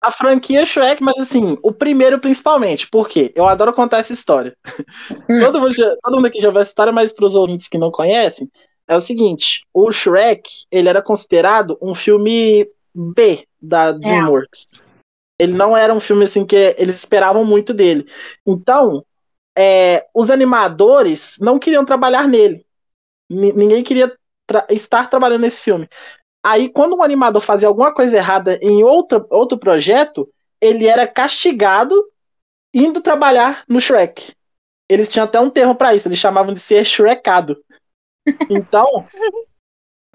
a 0.00 0.10
franquia 0.10 0.64
Shrek, 0.64 1.02
mas 1.02 1.18
assim, 1.18 1.58
o 1.62 1.72
primeiro 1.72 2.18
principalmente. 2.18 2.88
Por 2.88 3.08
quê? 3.08 3.32
Eu 3.34 3.46
adoro 3.46 3.72
contar 3.72 3.98
essa 3.98 4.12
história. 4.12 4.56
Todo, 5.40 5.60
mundo 5.60 5.74
já- 5.74 5.96
todo 6.02 6.16
mundo 6.16 6.26
aqui 6.26 6.40
já 6.40 6.48
ouviu 6.48 6.60
essa 6.62 6.70
história, 6.70 6.92
mas 6.92 7.12
para 7.12 7.24
os 7.26 7.34
ouvintes 7.34 7.68
que 7.68 7.78
não 7.78 7.90
conhecem, 7.90 8.50
é 8.88 8.96
o 8.96 9.00
seguinte: 9.00 9.64
o 9.72 9.90
Shrek, 9.92 10.50
ele 10.70 10.88
era 10.88 11.00
considerado 11.02 11.78
um 11.80 11.94
filme 11.94 12.68
B 12.94 13.46
da 13.60 13.92
DreamWorks. 13.92 14.66
Ele 15.38 15.54
não 15.54 15.76
era 15.76 15.94
um 15.94 16.00
filme 16.00 16.24
assim 16.24 16.44
que 16.44 16.74
eles 16.76 16.96
esperavam 16.96 17.44
muito 17.44 17.72
dele. 17.72 18.06
Então, 18.46 19.04
é, 19.56 20.06
os 20.14 20.28
animadores 20.30 21.36
não 21.40 21.58
queriam 21.58 21.84
trabalhar 21.84 22.26
nele. 22.28 22.64
Ni- 23.30 23.52
ninguém 23.52 23.82
queria 23.82 24.12
tra- 24.46 24.66
estar 24.70 25.08
trabalhando 25.08 25.42
nesse 25.42 25.62
filme. 25.62 25.88
Aí, 26.44 26.68
quando 26.68 26.96
um 26.96 27.02
animador 27.02 27.42
fazia 27.42 27.68
alguma 27.68 27.92
coisa 27.92 28.16
errada 28.16 28.58
em 28.62 28.82
outro, 28.82 29.26
outro 29.30 29.58
projeto, 29.58 30.28
ele 30.60 30.86
era 30.86 31.06
castigado 31.06 31.94
indo 32.74 33.00
trabalhar 33.00 33.64
no 33.68 33.80
Shrek. 33.80 34.32
Eles 34.88 35.08
tinham 35.08 35.24
até 35.24 35.38
um 35.38 35.50
termo 35.50 35.74
para 35.74 35.94
isso, 35.94 36.08
eles 36.08 36.18
chamavam 36.18 36.54
de 36.54 36.60
ser 36.60 36.84
Shrekado. 36.84 37.62
Então, 38.50 38.86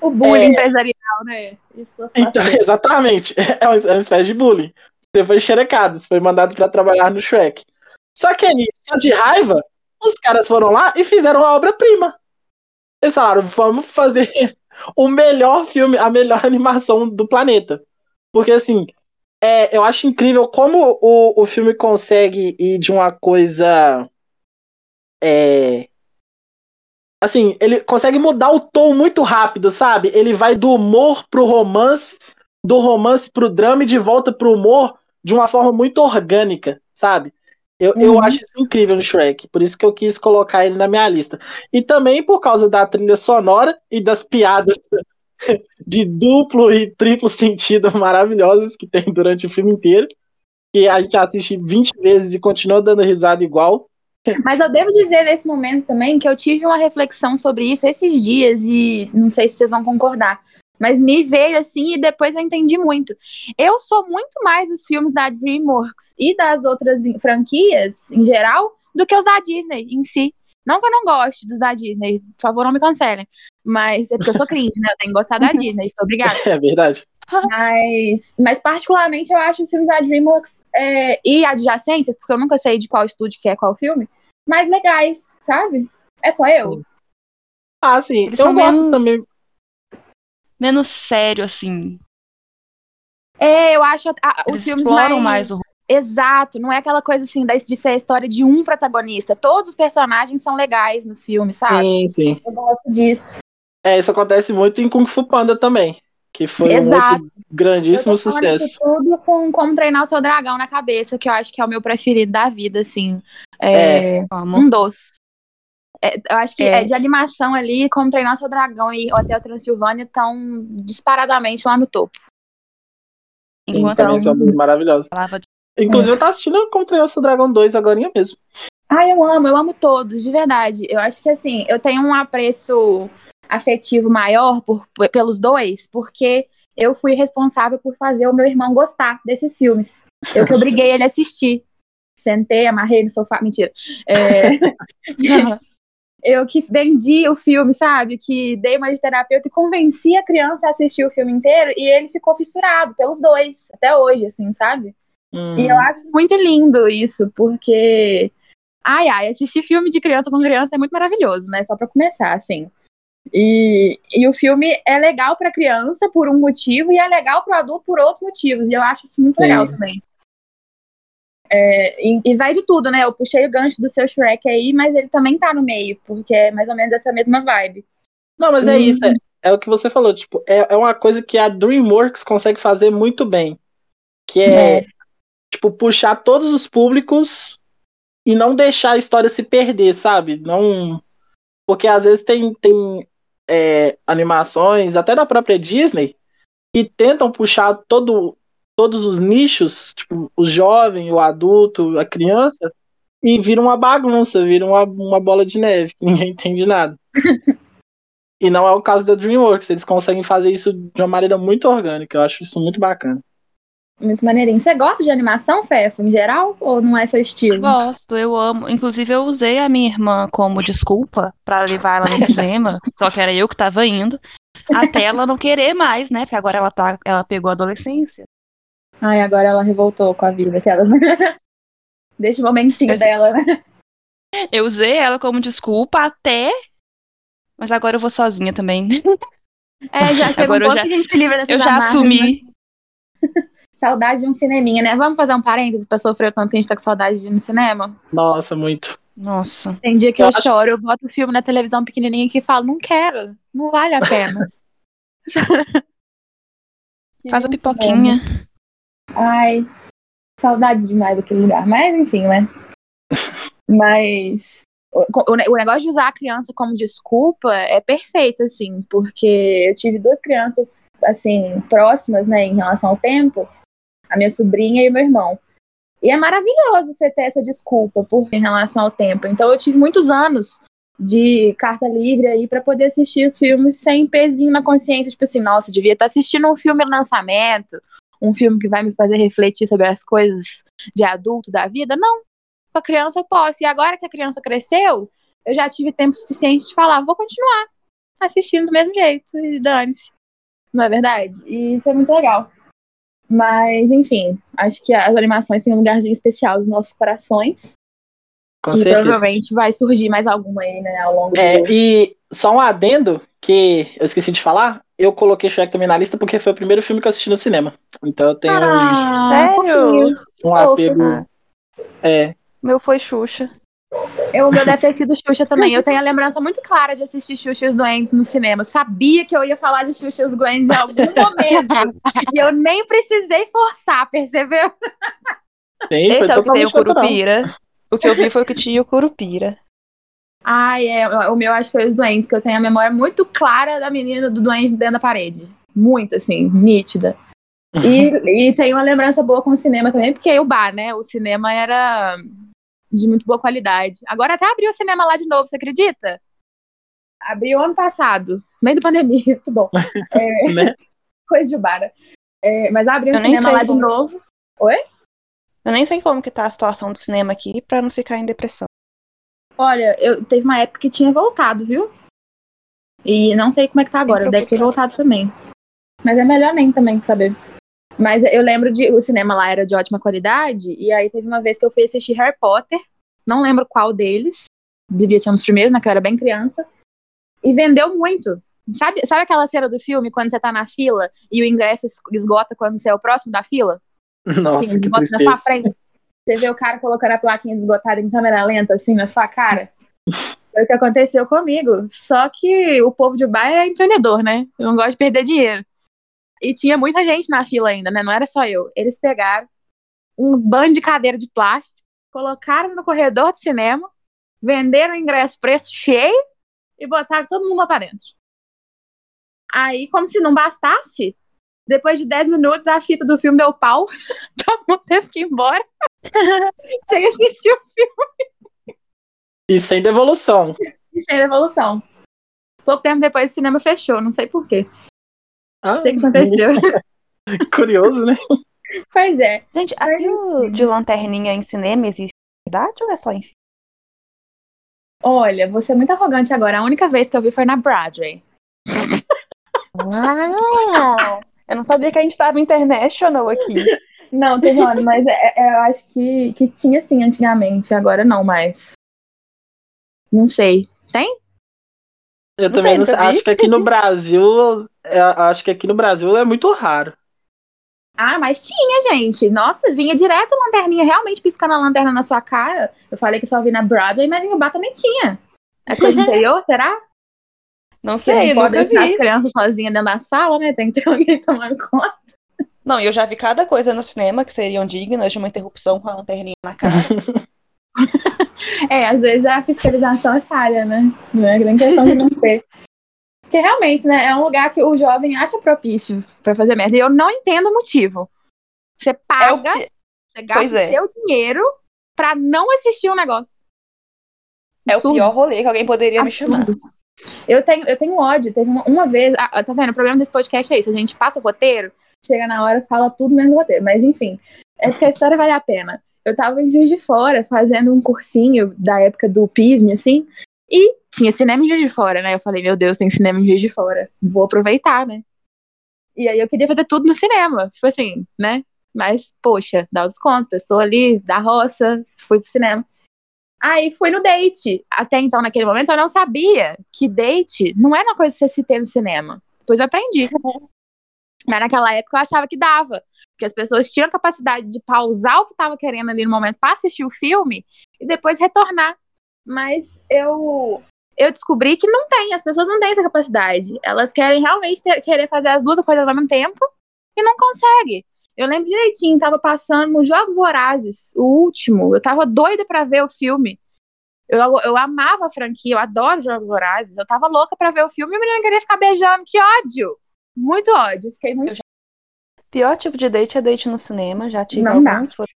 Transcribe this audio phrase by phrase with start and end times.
[0.02, 0.46] o bullying É.
[0.48, 1.58] empresarial, né?
[1.98, 2.12] Faço.
[2.16, 4.74] então exatamente, é uma, é uma espécie de bullying.
[5.02, 7.66] Você foi xerecado, você foi mandado para trabalhar no Shrek.
[8.16, 9.64] Só que aí, só de raiva,
[10.02, 12.18] os caras foram lá e fizeram uma obra-prima.
[13.02, 14.30] Eles falaram, vamos fazer
[14.96, 17.82] o melhor filme, a melhor animação do planeta.
[18.32, 18.86] Porque, assim,
[19.42, 24.10] é, eu acho incrível como o, o filme consegue ir de uma coisa.
[25.24, 25.88] É,
[27.22, 30.12] assim, ele consegue mudar o tom muito rápido, sabe?
[30.14, 32.18] Ele vai do humor pro romance,
[32.64, 37.34] do romance pro drama e de volta pro humor de uma forma muito orgânica, sabe?
[37.80, 38.02] Eu, uhum.
[38.02, 41.08] eu acho isso incrível no Shrek, por isso que eu quis colocar ele na minha
[41.10, 41.40] lista.
[41.74, 44.78] E também por causa da trilha sonora e das piadas
[45.86, 50.08] de duplo e triplo sentido maravilhosas que tem durante o filme inteiro,
[50.74, 53.90] que a gente assiste 20 vezes e continua dando risada igual.
[54.44, 58.24] Mas eu devo dizer nesse momento também que eu tive uma reflexão sobre isso esses
[58.24, 60.42] dias e não sei se vocês vão concordar.
[60.80, 63.16] Mas me veio assim e depois eu entendi muito.
[63.58, 69.06] Eu sou muito mais os filmes da DreamWorks e das outras franquias em geral do
[69.06, 70.34] que os da Disney em si.
[70.66, 73.28] Não que eu não goste dos da Disney, por favor, não me cancelem.
[73.64, 74.90] Mas é porque eu sou cringe, né?
[74.92, 76.34] Eu tenho que gostar da Disney, estou obrigada.
[76.46, 77.06] É verdade.
[77.50, 82.58] Mas, mas particularmente eu acho os filmes da DreamWorks é, e adjacências, porque eu nunca
[82.58, 84.08] sei de qual estúdio que é qual filme,
[84.48, 85.90] mais legais, sabe?
[86.24, 86.82] É só eu.
[87.82, 88.28] Ah, sim.
[88.28, 88.92] Eles eu gosto menos...
[88.92, 89.24] também
[90.60, 92.00] menos sério, assim.
[93.38, 95.22] É, eu acho a, os filmes mais...
[95.22, 99.36] mais o Exato, não é aquela coisa assim de ser a história de um protagonista.
[99.36, 101.84] Todos os personagens são legais nos filmes, sabe?
[101.84, 102.42] Sim, sim.
[102.44, 103.38] Eu gosto disso.
[103.84, 106.02] É, isso acontece muito em Kung Fu Panda também,
[106.34, 107.24] que foi Exato.
[107.24, 108.80] um grandíssimo sucesso.
[108.80, 111.70] tudo com como treinar o seu dragão na cabeça, que eu acho que é o
[111.70, 113.22] meu preferido da vida, assim.
[113.62, 114.26] É, é.
[114.34, 115.14] um doce.
[116.06, 116.82] É, eu acho que é.
[116.82, 116.84] é.
[116.84, 121.88] de animação ali, como treinar seu dragão e o Hotel Transilvânia estão disparadamente lá no
[121.88, 122.18] topo.
[123.68, 125.08] Enquanto também são maravilhosos.
[125.78, 128.38] Inclusive, eu tô assistindo Como Treinar Seu Dragão 2 agora mesmo.
[128.88, 130.86] Ah, eu amo, eu amo todos, de verdade.
[130.88, 133.10] Eu acho que assim, eu tenho um apreço
[133.50, 136.48] afetivo maior por, pelos dois, porque
[136.78, 140.04] eu fui responsável por fazer o meu irmão gostar desses filmes.
[140.36, 141.64] Eu que obriguei ele a assistir.
[142.18, 143.40] Sentei, amarrei no sofá.
[143.42, 143.72] Mentira.
[144.08, 144.52] É...
[146.26, 148.18] eu que vendi o filme, sabe?
[148.18, 151.88] Que dei uma de terapeuta e convenci a criança a assistir o filme inteiro e
[151.88, 154.96] ele ficou fissurado pelos dois, até hoje, assim, sabe?
[155.32, 155.56] Hum.
[155.58, 158.32] E eu acho muito lindo isso, porque.
[158.84, 161.64] Ai, ai, assistir filme de criança com criança é muito maravilhoso, né?
[161.64, 162.70] Só pra começar, assim.
[163.34, 167.56] E, e o filme é legal pra criança por um motivo e é legal pro
[167.56, 168.70] adulto por outros motivos.
[168.70, 169.44] E eu acho isso muito Sim.
[169.44, 170.02] legal também.
[171.50, 173.04] É, e, e, vai de tudo, né?
[173.04, 176.34] Eu puxei o gancho do seu Shrek aí, mas ele também tá no meio, porque
[176.34, 177.86] é mais ou menos essa mesma vibe.
[178.38, 181.22] Não, mas é isso, é, é, o que você falou, tipo, é, é uma coisa
[181.22, 183.58] que a DreamWorks consegue fazer muito bem,
[184.28, 184.86] que é, é,
[185.54, 187.60] tipo, puxar todos os públicos
[188.26, 190.38] e não deixar a história se perder, sabe?
[190.38, 191.02] Não...
[191.68, 193.08] Porque às vezes tem, tem
[193.48, 196.16] é, animações, até da própria Disney,
[196.76, 198.38] que tentam puxar todo
[198.76, 202.72] todos os nichos, tipo, o jovem, o adulto, a criança,
[203.24, 206.98] e vira uma bagunça, vira uma, uma bola de neve, que ninguém entende nada.
[208.40, 211.68] e não é o caso da DreamWorks, eles conseguem fazer isso de uma maneira muito
[211.68, 213.20] orgânica, eu acho isso muito bacana.
[214.00, 214.60] Muito maneirinho.
[214.60, 216.58] Você gosta de animação, Fefo, em geral?
[216.60, 217.62] Ou não é seu estilo?
[217.62, 218.68] Gosto, eu amo.
[218.68, 223.22] Inclusive, eu usei a minha irmã como desculpa para levar ela no cinema, só que
[223.22, 224.20] era eu que tava indo.
[224.70, 226.22] Até ela não querer mais, né?
[226.22, 228.26] Porque agora ela, tá, ela pegou a adolescência.
[229.02, 230.60] Ai, agora ela revoltou com a vida.
[230.62, 230.84] Que ela...
[232.18, 233.64] Deixa o momentinho eu dela, né?
[234.52, 236.50] Eu usei ela como desculpa até.
[237.58, 238.88] Mas agora eu vou sozinha também.
[239.92, 240.82] É, já chegou um pouco já...
[240.82, 242.44] que a gente se livra dessas Eu já amarras, assumi.
[243.22, 243.30] Né?
[243.76, 244.96] saudade de um cineminha, né?
[244.96, 247.28] Vamos fazer um parênteses pra sofrer o tanto que a gente tá com saudade de
[247.28, 247.96] ir no cinema?
[248.12, 248.98] Nossa, muito.
[249.16, 249.78] Nossa.
[249.82, 252.66] Tem dia que eu, eu choro, eu boto o filme na televisão pequenininha e falo,
[252.66, 254.40] não quero, não vale a pena.
[257.30, 258.22] Faz a pipoquinha.
[259.16, 259.66] Ai,
[260.40, 261.66] saudade demais daquele lugar.
[261.66, 262.48] Mas, enfim, né?
[263.68, 270.00] Mas o, negócio de usar a criança como desculpa é perfeito, assim, porque eu tive
[270.00, 273.48] duas crianças, assim, próximas, né, em relação ao tempo,
[274.10, 275.38] a minha sobrinha e o meu irmão.
[276.02, 279.28] E é maravilhoso você ter essa desculpa por, em relação ao tempo.
[279.28, 280.60] Então eu tive muitos anos
[280.98, 285.42] de carta livre aí para poder assistir os filmes sem pezinho na consciência, tipo assim,
[285.42, 287.78] nossa, devia estar assistindo um filme lançamento,
[288.22, 290.64] um filme que vai me fazer refletir sobre as coisas
[290.96, 291.96] de adulto da vida.
[291.96, 292.22] Não.
[292.72, 293.58] Com a criança eu posso.
[293.62, 295.10] E agora que a criança cresceu,
[295.46, 297.68] eu já tive tempo suficiente de falar, vou continuar
[298.22, 300.12] assistindo do mesmo jeito e dane-se.
[300.74, 301.34] Não é verdade?
[301.46, 302.52] E isso é muito legal.
[303.30, 307.74] Mas, enfim, acho que as animações têm um lugarzinho especial nos nossos corações.
[308.64, 309.02] Com e certeza.
[309.02, 311.72] provavelmente vai surgir mais alguma aí, né, ao longo é, do...
[311.72, 316.18] E só um adendo, que eu esqueci de falar, eu coloquei Shrek também na lista
[316.18, 317.74] porque foi o primeiro filme que eu assisti no cinema.
[318.06, 319.56] Então eu tenho Ah, Sério?
[320.06, 320.16] fofinho.
[320.46, 321.28] um apego.
[322.02, 323.50] É, Meu foi Xuxa.
[324.34, 325.74] Eu, o meu deve ter sido Xuxa também.
[325.74, 328.62] Eu tenho a lembrança muito clara de assistir Xuxa e os Doentes no cinema.
[328.62, 332.02] Eu sabia que eu ia falar de Xuxa e os Doentes em algum momento.
[332.34, 334.72] e eu nem precisei forçar, percebeu?
[335.88, 336.96] tem, foi Esse é o que tem o totalmente natural.
[336.96, 337.44] Curupira.
[337.92, 339.58] O que eu vi foi o que tinha o Curupira.
[340.48, 343.26] Ai, é, o meu acho que foi os Doentes, que eu tenho a memória muito
[343.26, 345.50] clara da menina do Doente dentro da parede.
[345.76, 347.18] Muito, assim, nítida.
[347.74, 348.10] E,
[348.50, 350.94] e tenho uma lembrança boa com o cinema também, porque o bar, né?
[350.94, 352.16] O cinema era
[352.92, 354.02] de muito boa qualidade.
[354.08, 356.22] Agora até abriu o cinema lá de novo, você acredita?
[357.20, 359.70] Abriu ano passado, meio da pandemia, muito bom.
[360.14, 360.76] É, Né?
[361.28, 361.92] coisa de bar.
[362.44, 363.82] É, mas abriu o cinema lá de como.
[363.82, 364.22] novo.
[365.66, 368.26] Eu nem sei como que tá a situação do cinema aqui pra não ficar em
[368.26, 368.68] depressão.
[369.58, 371.90] Olha, eu teve uma época que tinha voltado, viu?
[373.04, 375.32] E não sei como é que tá agora, deve ter voltado também.
[376.04, 377.36] Mas é melhor nem também saber.
[377.98, 381.42] Mas eu lembro de o cinema lá era de ótima qualidade, e aí teve uma
[381.42, 382.80] vez que eu fui assistir Harry Potter,
[383.26, 384.46] não lembro qual deles,
[384.92, 386.68] devia ser um dos primeiros, né, que eu era bem criança,
[387.44, 388.42] e vendeu muito.
[388.74, 392.02] Sabe, sabe aquela cena do filme quando você tá na fila e o ingresso es-
[392.12, 393.80] esgota quando você é o próximo da fila?
[394.26, 395.76] Nossa, assim, que na sua frente.
[396.26, 399.28] Você vê o cara colocando a plaquinha de esgotada em câmera lenta, assim, na sua
[399.28, 399.72] cara.
[400.52, 401.88] Foi o que aconteceu comigo.
[401.92, 404.48] Só que o povo de bar é empreendedor, né?
[404.58, 405.64] Eu não gosto de perder dinheiro.
[406.42, 408.02] E tinha muita gente na fila ainda, né?
[408.02, 408.72] Não era só eu.
[408.76, 409.48] Eles pegaram
[410.18, 413.88] um bando de cadeira de plástico, colocaram no corredor do cinema,
[414.42, 416.24] venderam o ingresso preço cheio
[416.80, 418.16] e botaram todo mundo lá pra dentro.
[419.54, 421.16] Aí, como se não bastasse,
[421.68, 423.86] depois de 10 minutos, a fita do filme deu pau.
[424.46, 425.64] Todo mundo teve que ir embora.
[426.90, 428.78] Sem assistir o filme
[429.50, 430.56] E sem devolução.
[430.94, 431.82] e sem devolução.
[432.64, 434.02] Pouco tempo depois, o cinema fechou.
[434.02, 434.68] Não sei porquê.
[435.64, 436.50] Ah, Não sei o que aconteceu.
[437.54, 438.16] curioso, né?
[438.92, 439.46] pois é.
[439.54, 443.32] Gente, aquilo de lanterninha em cinema existe de verdade ou é só em?
[445.04, 446.60] Olha, você é muito arrogante agora.
[446.60, 448.24] A única vez que eu vi foi na Broadway.
[449.78, 453.56] Ah, eu não sabia que a gente tava international aqui.
[454.12, 457.74] Não, teve ano, mas é- é- eu acho que, que tinha sim antigamente.
[457.74, 458.72] Agora não mais.
[460.12, 460.70] Não sei.
[460.90, 461.18] Tem?
[462.38, 463.04] Eu Não também sei, não.
[463.04, 464.70] Acho que aqui no Brasil.
[464.84, 466.94] é, acho que aqui no Brasil é muito raro.
[467.98, 469.30] Ah, mas tinha, gente.
[469.30, 472.72] Nossa, vinha direto a lanterninha, realmente piscando a lanterna na sua cara.
[472.92, 475.18] Eu falei que só vi na Broadway, mas em Ubá também tinha.
[475.68, 476.80] É coisa interior, será?
[477.86, 478.98] Não sei, não pode deixar as vi.
[478.98, 480.54] crianças sozinhas dentro da sala, né?
[480.54, 481.94] Tem que ter alguém tomando conta.
[482.66, 485.80] Não, e eu já vi cada coisa no cinema que seriam dignas de uma interrupção
[485.80, 486.74] com a lanterninha na cara.
[488.70, 490.82] É, às vezes a fiscalização é falha, né?
[491.14, 492.46] Não é nem questão de não ter.
[493.22, 496.76] Porque realmente, né, é um lugar que o jovem acha propício pra fazer merda.
[496.78, 498.10] E eu não entendo o motivo.
[498.78, 499.70] Você É paga, que-
[500.08, 500.70] você gasta é.
[500.70, 501.42] seu dinheiro
[501.96, 503.42] pra não assistir um negócio.
[504.70, 504.96] é o Absurdo.
[504.96, 506.46] pior rolê que alguém poderia me chamar.
[507.28, 508.34] Eu tenho, eu tenho ódio.
[508.34, 509.14] Teve uma, uma vez.
[509.18, 509.72] Ah, tá vendo?
[509.72, 510.70] O problema desse podcast é isso.
[510.70, 511.72] A gente passa o roteiro,
[512.06, 513.64] chega na hora, fala tudo menos o roteiro.
[513.64, 514.20] Mas enfim,
[514.60, 515.82] é porque a história vale a pena.
[516.04, 520.08] Eu tava em Juiz de Fora fazendo um cursinho da época do PISM, assim,
[520.50, 522.14] e tinha cinema em Juiz de Fora, né?
[522.14, 523.90] Eu falei, meu Deus, tem cinema em Juiz de Fora.
[524.02, 525.02] Vou aproveitar, né?
[525.98, 527.50] E aí eu queria fazer tudo no cinema.
[527.50, 528.44] Tipo assim, né?
[528.74, 530.36] Mas, poxa, dá o desconto.
[530.36, 532.66] Eu sou ali da roça, fui pro cinema.
[533.48, 534.66] Aí fui no date.
[534.72, 538.28] Até então, naquele momento, eu não sabia que date não era uma coisa que você
[538.28, 539.22] se ter no cinema.
[539.40, 540.10] Depois eu aprendi.
[541.28, 542.82] Mas naquela época eu achava que dava.
[543.16, 546.40] Que as pessoas tinham a capacidade de pausar o que estava querendo ali no momento
[546.40, 547.46] para assistir o filme
[547.80, 548.76] e depois retornar.
[549.24, 550.64] Mas eu
[550.98, 553.60] eu descobri que não tem, as pessoas não têm essa capacidade.
[553.62, 556.40] Elas querem realmente ter- querer fazer as duas coisas ao mesmo tempo
[556.98, 557.86] e não consegue.
[558.18, 561.76] Eu lembro direitinho, tava passando nos Jogos Vorazes, o último.
[561.76, 563.40] Eu tava doida pra ver o filme.
[564.08, 566.78] Eu, eu amava a franquia, eu adoro Jogos Vorazes.
[566.78, 569.04] Eu tava louca pra ver o filme e o menino queria ficar beijando.
[569.06, 569.78] Que ódio!
[570.16, 570.92] Muito ódio.
[570.94, 571.40] Fiquei muito.
[572.32, 574.76] Pior tipo de date é date no cinema, já tive Não dá.
[574.76, 574.94] alguns.
[574.94, 575.10] foram-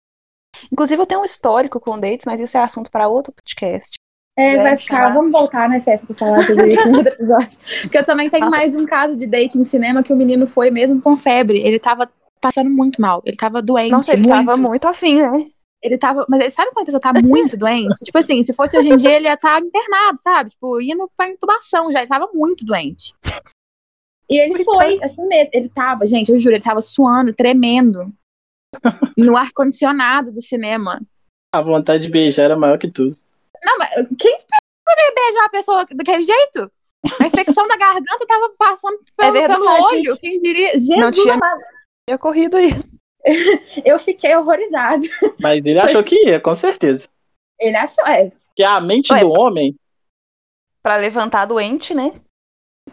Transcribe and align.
Inclusive, 0.72 1.02
eu 1.02 1.06
tenho 1.06 1.22
um 1.22 1.26
histórico 1.26 1.80
com 1.80 2.00
dates, 2.00 2.26
mas 2.26 2.40
isso 2.40 2.58
é 2.58 2.62
assunto 2.62 2.90
para 2.90 3.08
outro 3.08 3.32
podcast. 3.34 3.92
É, 4.36 4.54
É, 4.56 4.64
vai 4.64 4.78
ficar. 4.78 5.14
Vamos 5.14 5.32
voltar, 5.32 5.68
né, 5.70 5.82
Fê, 5.82 5.98
pra 6.00 6.16
falar 6.16 6.44
sobre 6.44 6.70
isso 6.70 6.88
no 6.90 6.98
outro 6.98 7.14
episódio. 7.14 7.60
Porque 7.82 7.98
eu 7.98 8.06
também 8.06 8.30
tenho 8.30 8.50
mais 8.50 8.76
um 8.76 8.86
caso 8.86 9.18
de 9.20 9.28
date 9.28 9.58
em 9.58 9.66
cinema 9.66 10.02
que 10.04 10.14
o 10.14 10.16
menino 10.16 10.48
foi 10.48 10.72
mesmo 10.72 11.02
com 11.02 11.16
febre. 11.16 11.60
Ele 11.60 11.80
tava 11.80 12.08
passando 12.41 12.69
muito 12.69 13.02
mal. 13.02 13.21
Ele 13.26 13.38
tava 13.38 13.62
doente. 13.62 13.91
Nossa, 13.91 14.13
ele 14.13 14.23
muito. 14.28 14.45
tava 14.45 14.58
muito 14.58 14.88
afim, 14.88 15.19
né? 15.21 15.45
Ele 15.82 15.97
tava. 15.97 16.26
Mas 16.30 16.39
ele 16.41 16.50
sabe 16.50 16.69
quando 16.71 16.84
a 16.84 16.86
pessoa 16.86 17.02
tá 17.02 17.13
muito 17.21 17.56
doente? 17.58 18.04
Tipo 18.04 18.17
assim, 18.17 18.41
se 18.43 18.54
fosse 18.54 18.78
hoje 18.78 18.89
em 18.89 18.95
dia, 18.95 19.12
ele 19.15 19.28
ia 19.28 19.34
estar 19.36 19.60
internado, 19.62 20.17
sabe? 20.19 20.50
Tipo, 20.52 20.82
indo 20.82 21.10
pra 21.15 21.30
intubação 21.30 21.91
já. 21.91 22.00
Ele 22.00 22.08
tava 22.10 22.30
muito 22.34 22.65
doente. 22.65 23.13
E 24.30 24.38
ele 24.39 24.63
foi, 24.63 25.00
assim 25.04 25.26
mesmo. 25.28 25.52
Ele 25.54 25.69
tava, 25.69 26.06
gente, 26.06 26.32
eu 26.32 26.39
juro, 26.39 26.56
ele 26.56 26.63
tava 26.63 26.82
suando, 26.82 27.34
tremendo. 27.34 28.12
No 29.17 29.36
ar-condicionado 29.38 30.32
do 30.32 30.41
cinema. 30.41 31.02
A 31.56 31.62
vontade 31.62 32.04
de 32.04 32.10
beijar 32.12 32.43
era 32.43 32.56
maior 32.58 32.78
que 32.78 32.91
tudo. 32.91 33.17
Não, 33.63 33.78
mas 33.80 33.89
quem 34.19 34.36
esperou 34.36 34.60
ele 35.00 35.15
beijar 35.15 35.45
a 35.45 35.50
pessoa 35.50 35.86
daquele 35.91 36.21
jeito? 36.21 36.71
A 37.19 37.26
infecção 37.26 37.67
da 37.67 37.78
garganta 37.78 38.26
tava 38.28 38.50
passando 38.58 39.00
É 39.19 39.32
pelo, 39.32 39.47
pelo 39.47 39.63
verdade. 39.63 39.95
olho. 39.95 40.17
Quem 40.17 40.38
diria? 40.38 40.73
Não 40.73 40.80
Jesus 40.80 41.15
tinha- 41.21 41.34
amado. 41.36 41.62
Tinha 42.08 42.15
ocorrido 42.15 42.60
isso. 42.60 42.88
Eu 43.86 44.00
fiquei 44.00 44.34
horrorizada. 44.36 45.06
Mas 45.39 45.65
ele 45.65 45.80
achou 45.80 46.02
que 46.04 46.15
ia, 46.28 46.39
com 46.39 46.56
certeza. 46.56 47.10
Ele 47.60 47.76
achou, 47.76 48.06
é, 48.08 48.32
Porque 48.48 48.63
a 48.63 48.80
mente 48.80 49.12
Ué. 49.12 49.20
do 49.20 49.30
homem. 49.30 49.76
Pra 50.82 50.96
levantar 50.96 51.46
doente, 51.46 51.93
né? 51.93 52.13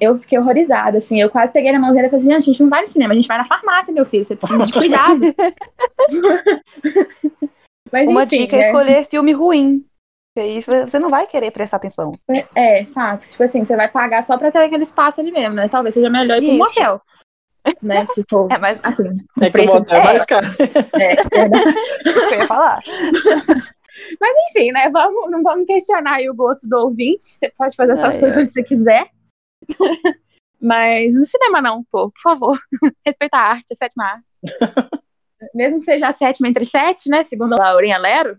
eu 0.01 0.19
fiquei 0.19 0.37
horrorizada, 0.39 0.99
assim. 0.99 1.21
Eu 1.21 1.31
quase 1.31 1.53
peguei 1.53 1.71
na 1.71 1.79
mão 1.79 1.93
dele 1.93 2.09
e 2.09 2.11
falei 2.11 2.25
assim, 2.25 2.35
a 2.35 2.41
gente 2.41 2.61
não 2.63 2.69
vai 2.69 2.81
no 2.81 2.87
cinema, 2.87 3.13
a 3.13 3.15
gente 3.15 3.29
vai 3.29 3.39
na 3.39 3.45
farmácia, 3.45 3.95
meu 3.95 4.05
filho. 4.05 4.25
Você 4.25 4.35
precisa 4.35 4.67
de 4.67 4.73
cuidado. 4.75 5.21
Mas 7.93 8.09
Uma 8.09 8.25
enfim, 8.25 8.39
dica 8.39 8.57
é 8.57 8.63
escolher 8.63 9.07
filme 9.09 9.33
ruim. 9.33 9.87
Porque 10.35 10.49
aí 10.49 10.61
você 10.61 10.99
não 10.99 11.11
vai 11.11 11.29
querer 11.29 11.53
prestar 11.53 11.77
atenção. 11.77 12.11
É, 12.57 12.85
fato. 12.87 13.29
Tipo 13.29 13.45
assim, 13.45 13.65
você 13.65 13.77
vai 13.77 13.89
pagar 13.89 14.25
só 14.25 14.37
pra 14.37 14.51
ter 14.51 14.59
aquele 14.59 14.83
espaço 14.83 15.21
ali 15.21 15.31
mesmo, 15.31 15.55
né? 15.55 15.69
Talvez 15.69 15.95
seja 15.95 16.11
melhor 16.11 16.39
ir 16.39 16.47
pro 16.47 16.55
Isso. 16.55 16.59
motel. 16.59 17.01
Né? 17.83 18.07
Se 18.11 18.23
for, 18.29 18.51
É, 18.53 18.59
mas 18.59 18.79
assim, 18.83 19.09
É 19.41 19.51
que 19.51 19.61
o 19.63 19.67
motel 19.67 19.97
é 20.01 20.05
mais 20.05 20.25
caro. 20.27 20.47
é, 21.01 21.13
é 21.13 21.17
que 22.29 22.35
eu 22.35 22.41
ia 22.41 22.47
falar. 22.49 22.79
Enfim, 24.51 24.73
né? 24.73 24.91
Vamos, 24.91 25.31
não 25.31 25.43
vamos 25.43 25.67
questionar 25.67 26.21
o 26.29 26.35
gosto 26.35 26.69
do 26.69 26.77
ouvinte. 26.79 27.25
Você 27.25 27.49
pode 27.57 27.77
fazer 27.77 27.93
essas 27.93 28.15
Ai, 28.15 28.21
coisas 28.21 28.37
ai. 28.37 28.43
onde 28.43 28.53
você 28.53 28.63
quiser. 28.63 29.09
Mas 30.61 31.15
no 31.15 31.25
cinema 31.25 31.61
não, 31.63 31.85
pô, 31.85 32.11
por 32.11 32.21
favor. 32.21 32.59
Respeita 33.07 33.37
a 33.37 33.41
arte, 33.53 33.73
a 33.73 33.77
sétima 33.77 34.05
arte. 34.05 34.25
Mesmo 35.55 35.79
que 35.79 35.85
seja 35.85 36.09
a 36.09 36.13
sétima 36.13 36.49
entre 36.49 36.65
sete, 36.65 37.09
né? 37.09 37.23
Segundo 37.23 37.53
a 37.55 37.57
Laurinha 37.57 37.99
Lero. 37.99 38.39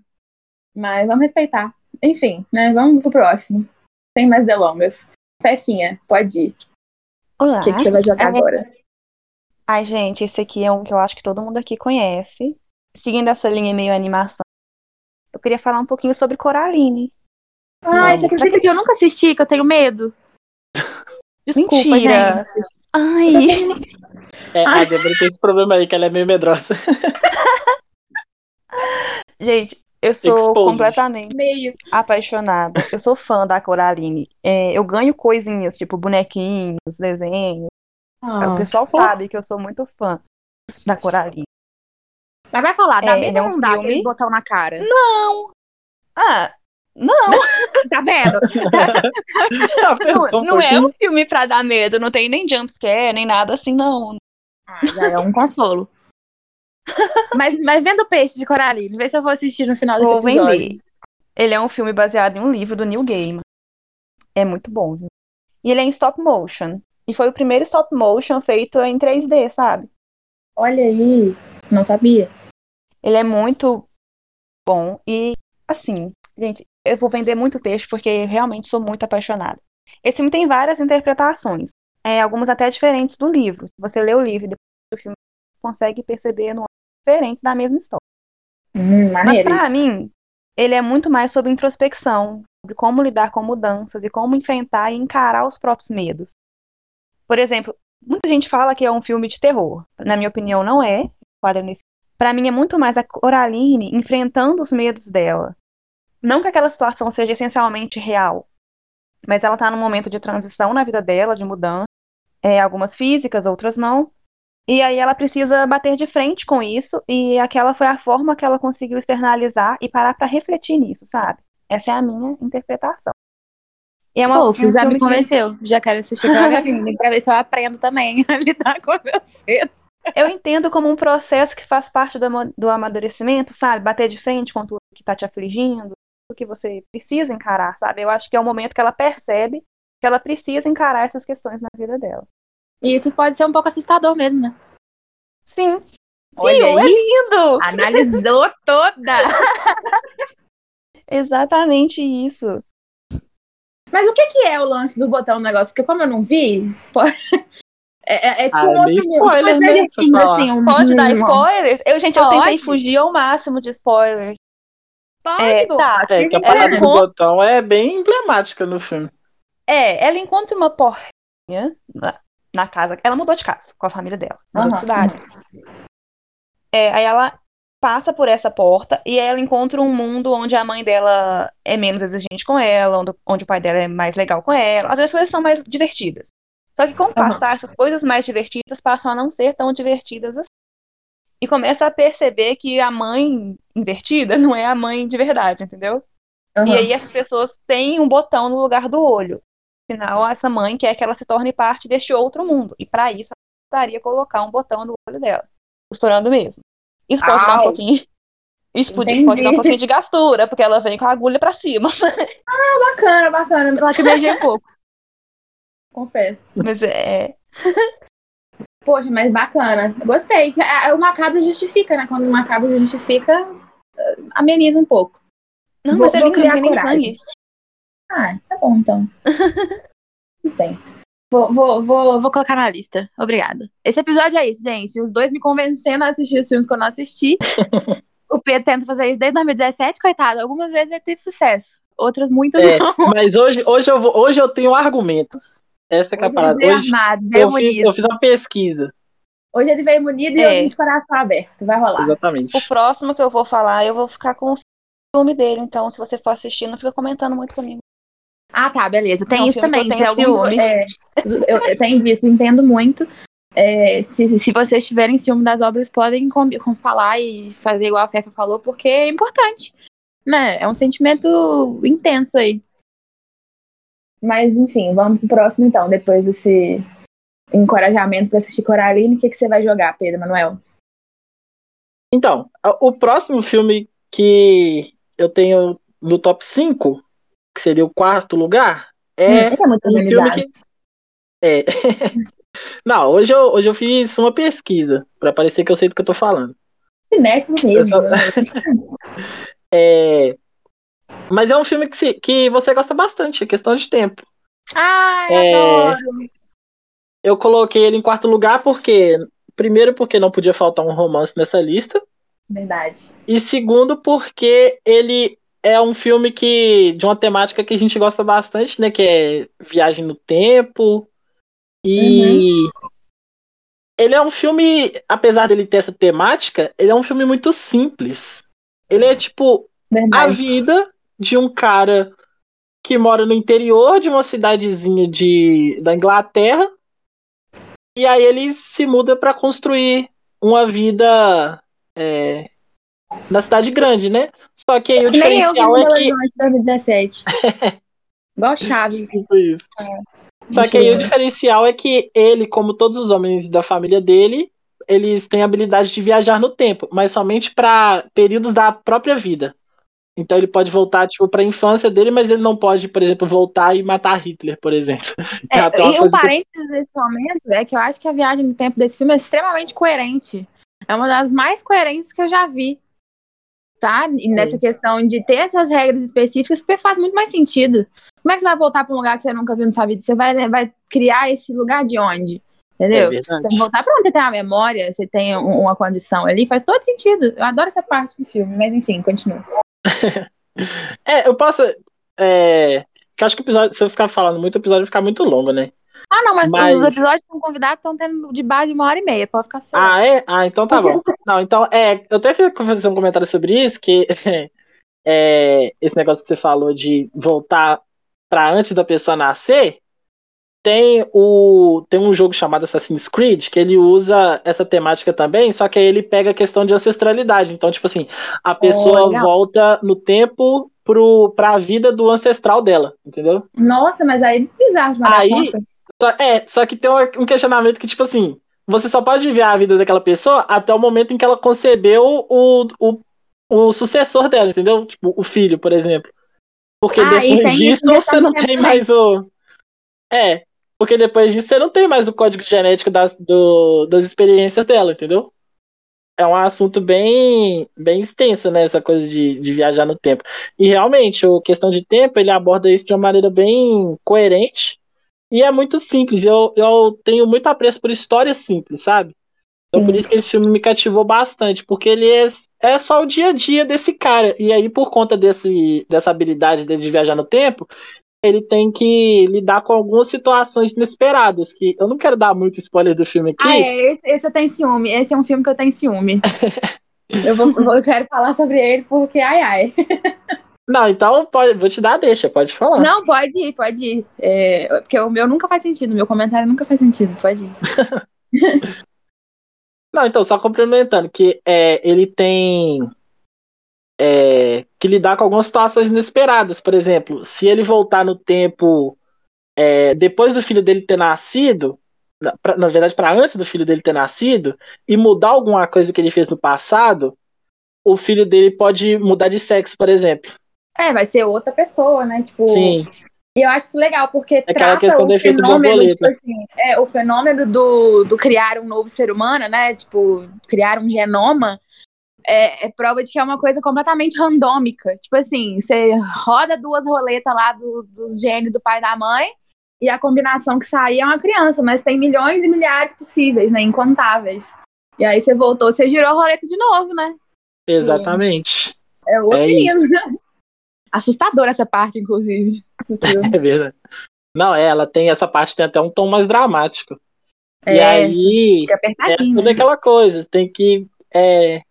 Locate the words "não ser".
189.15-189.53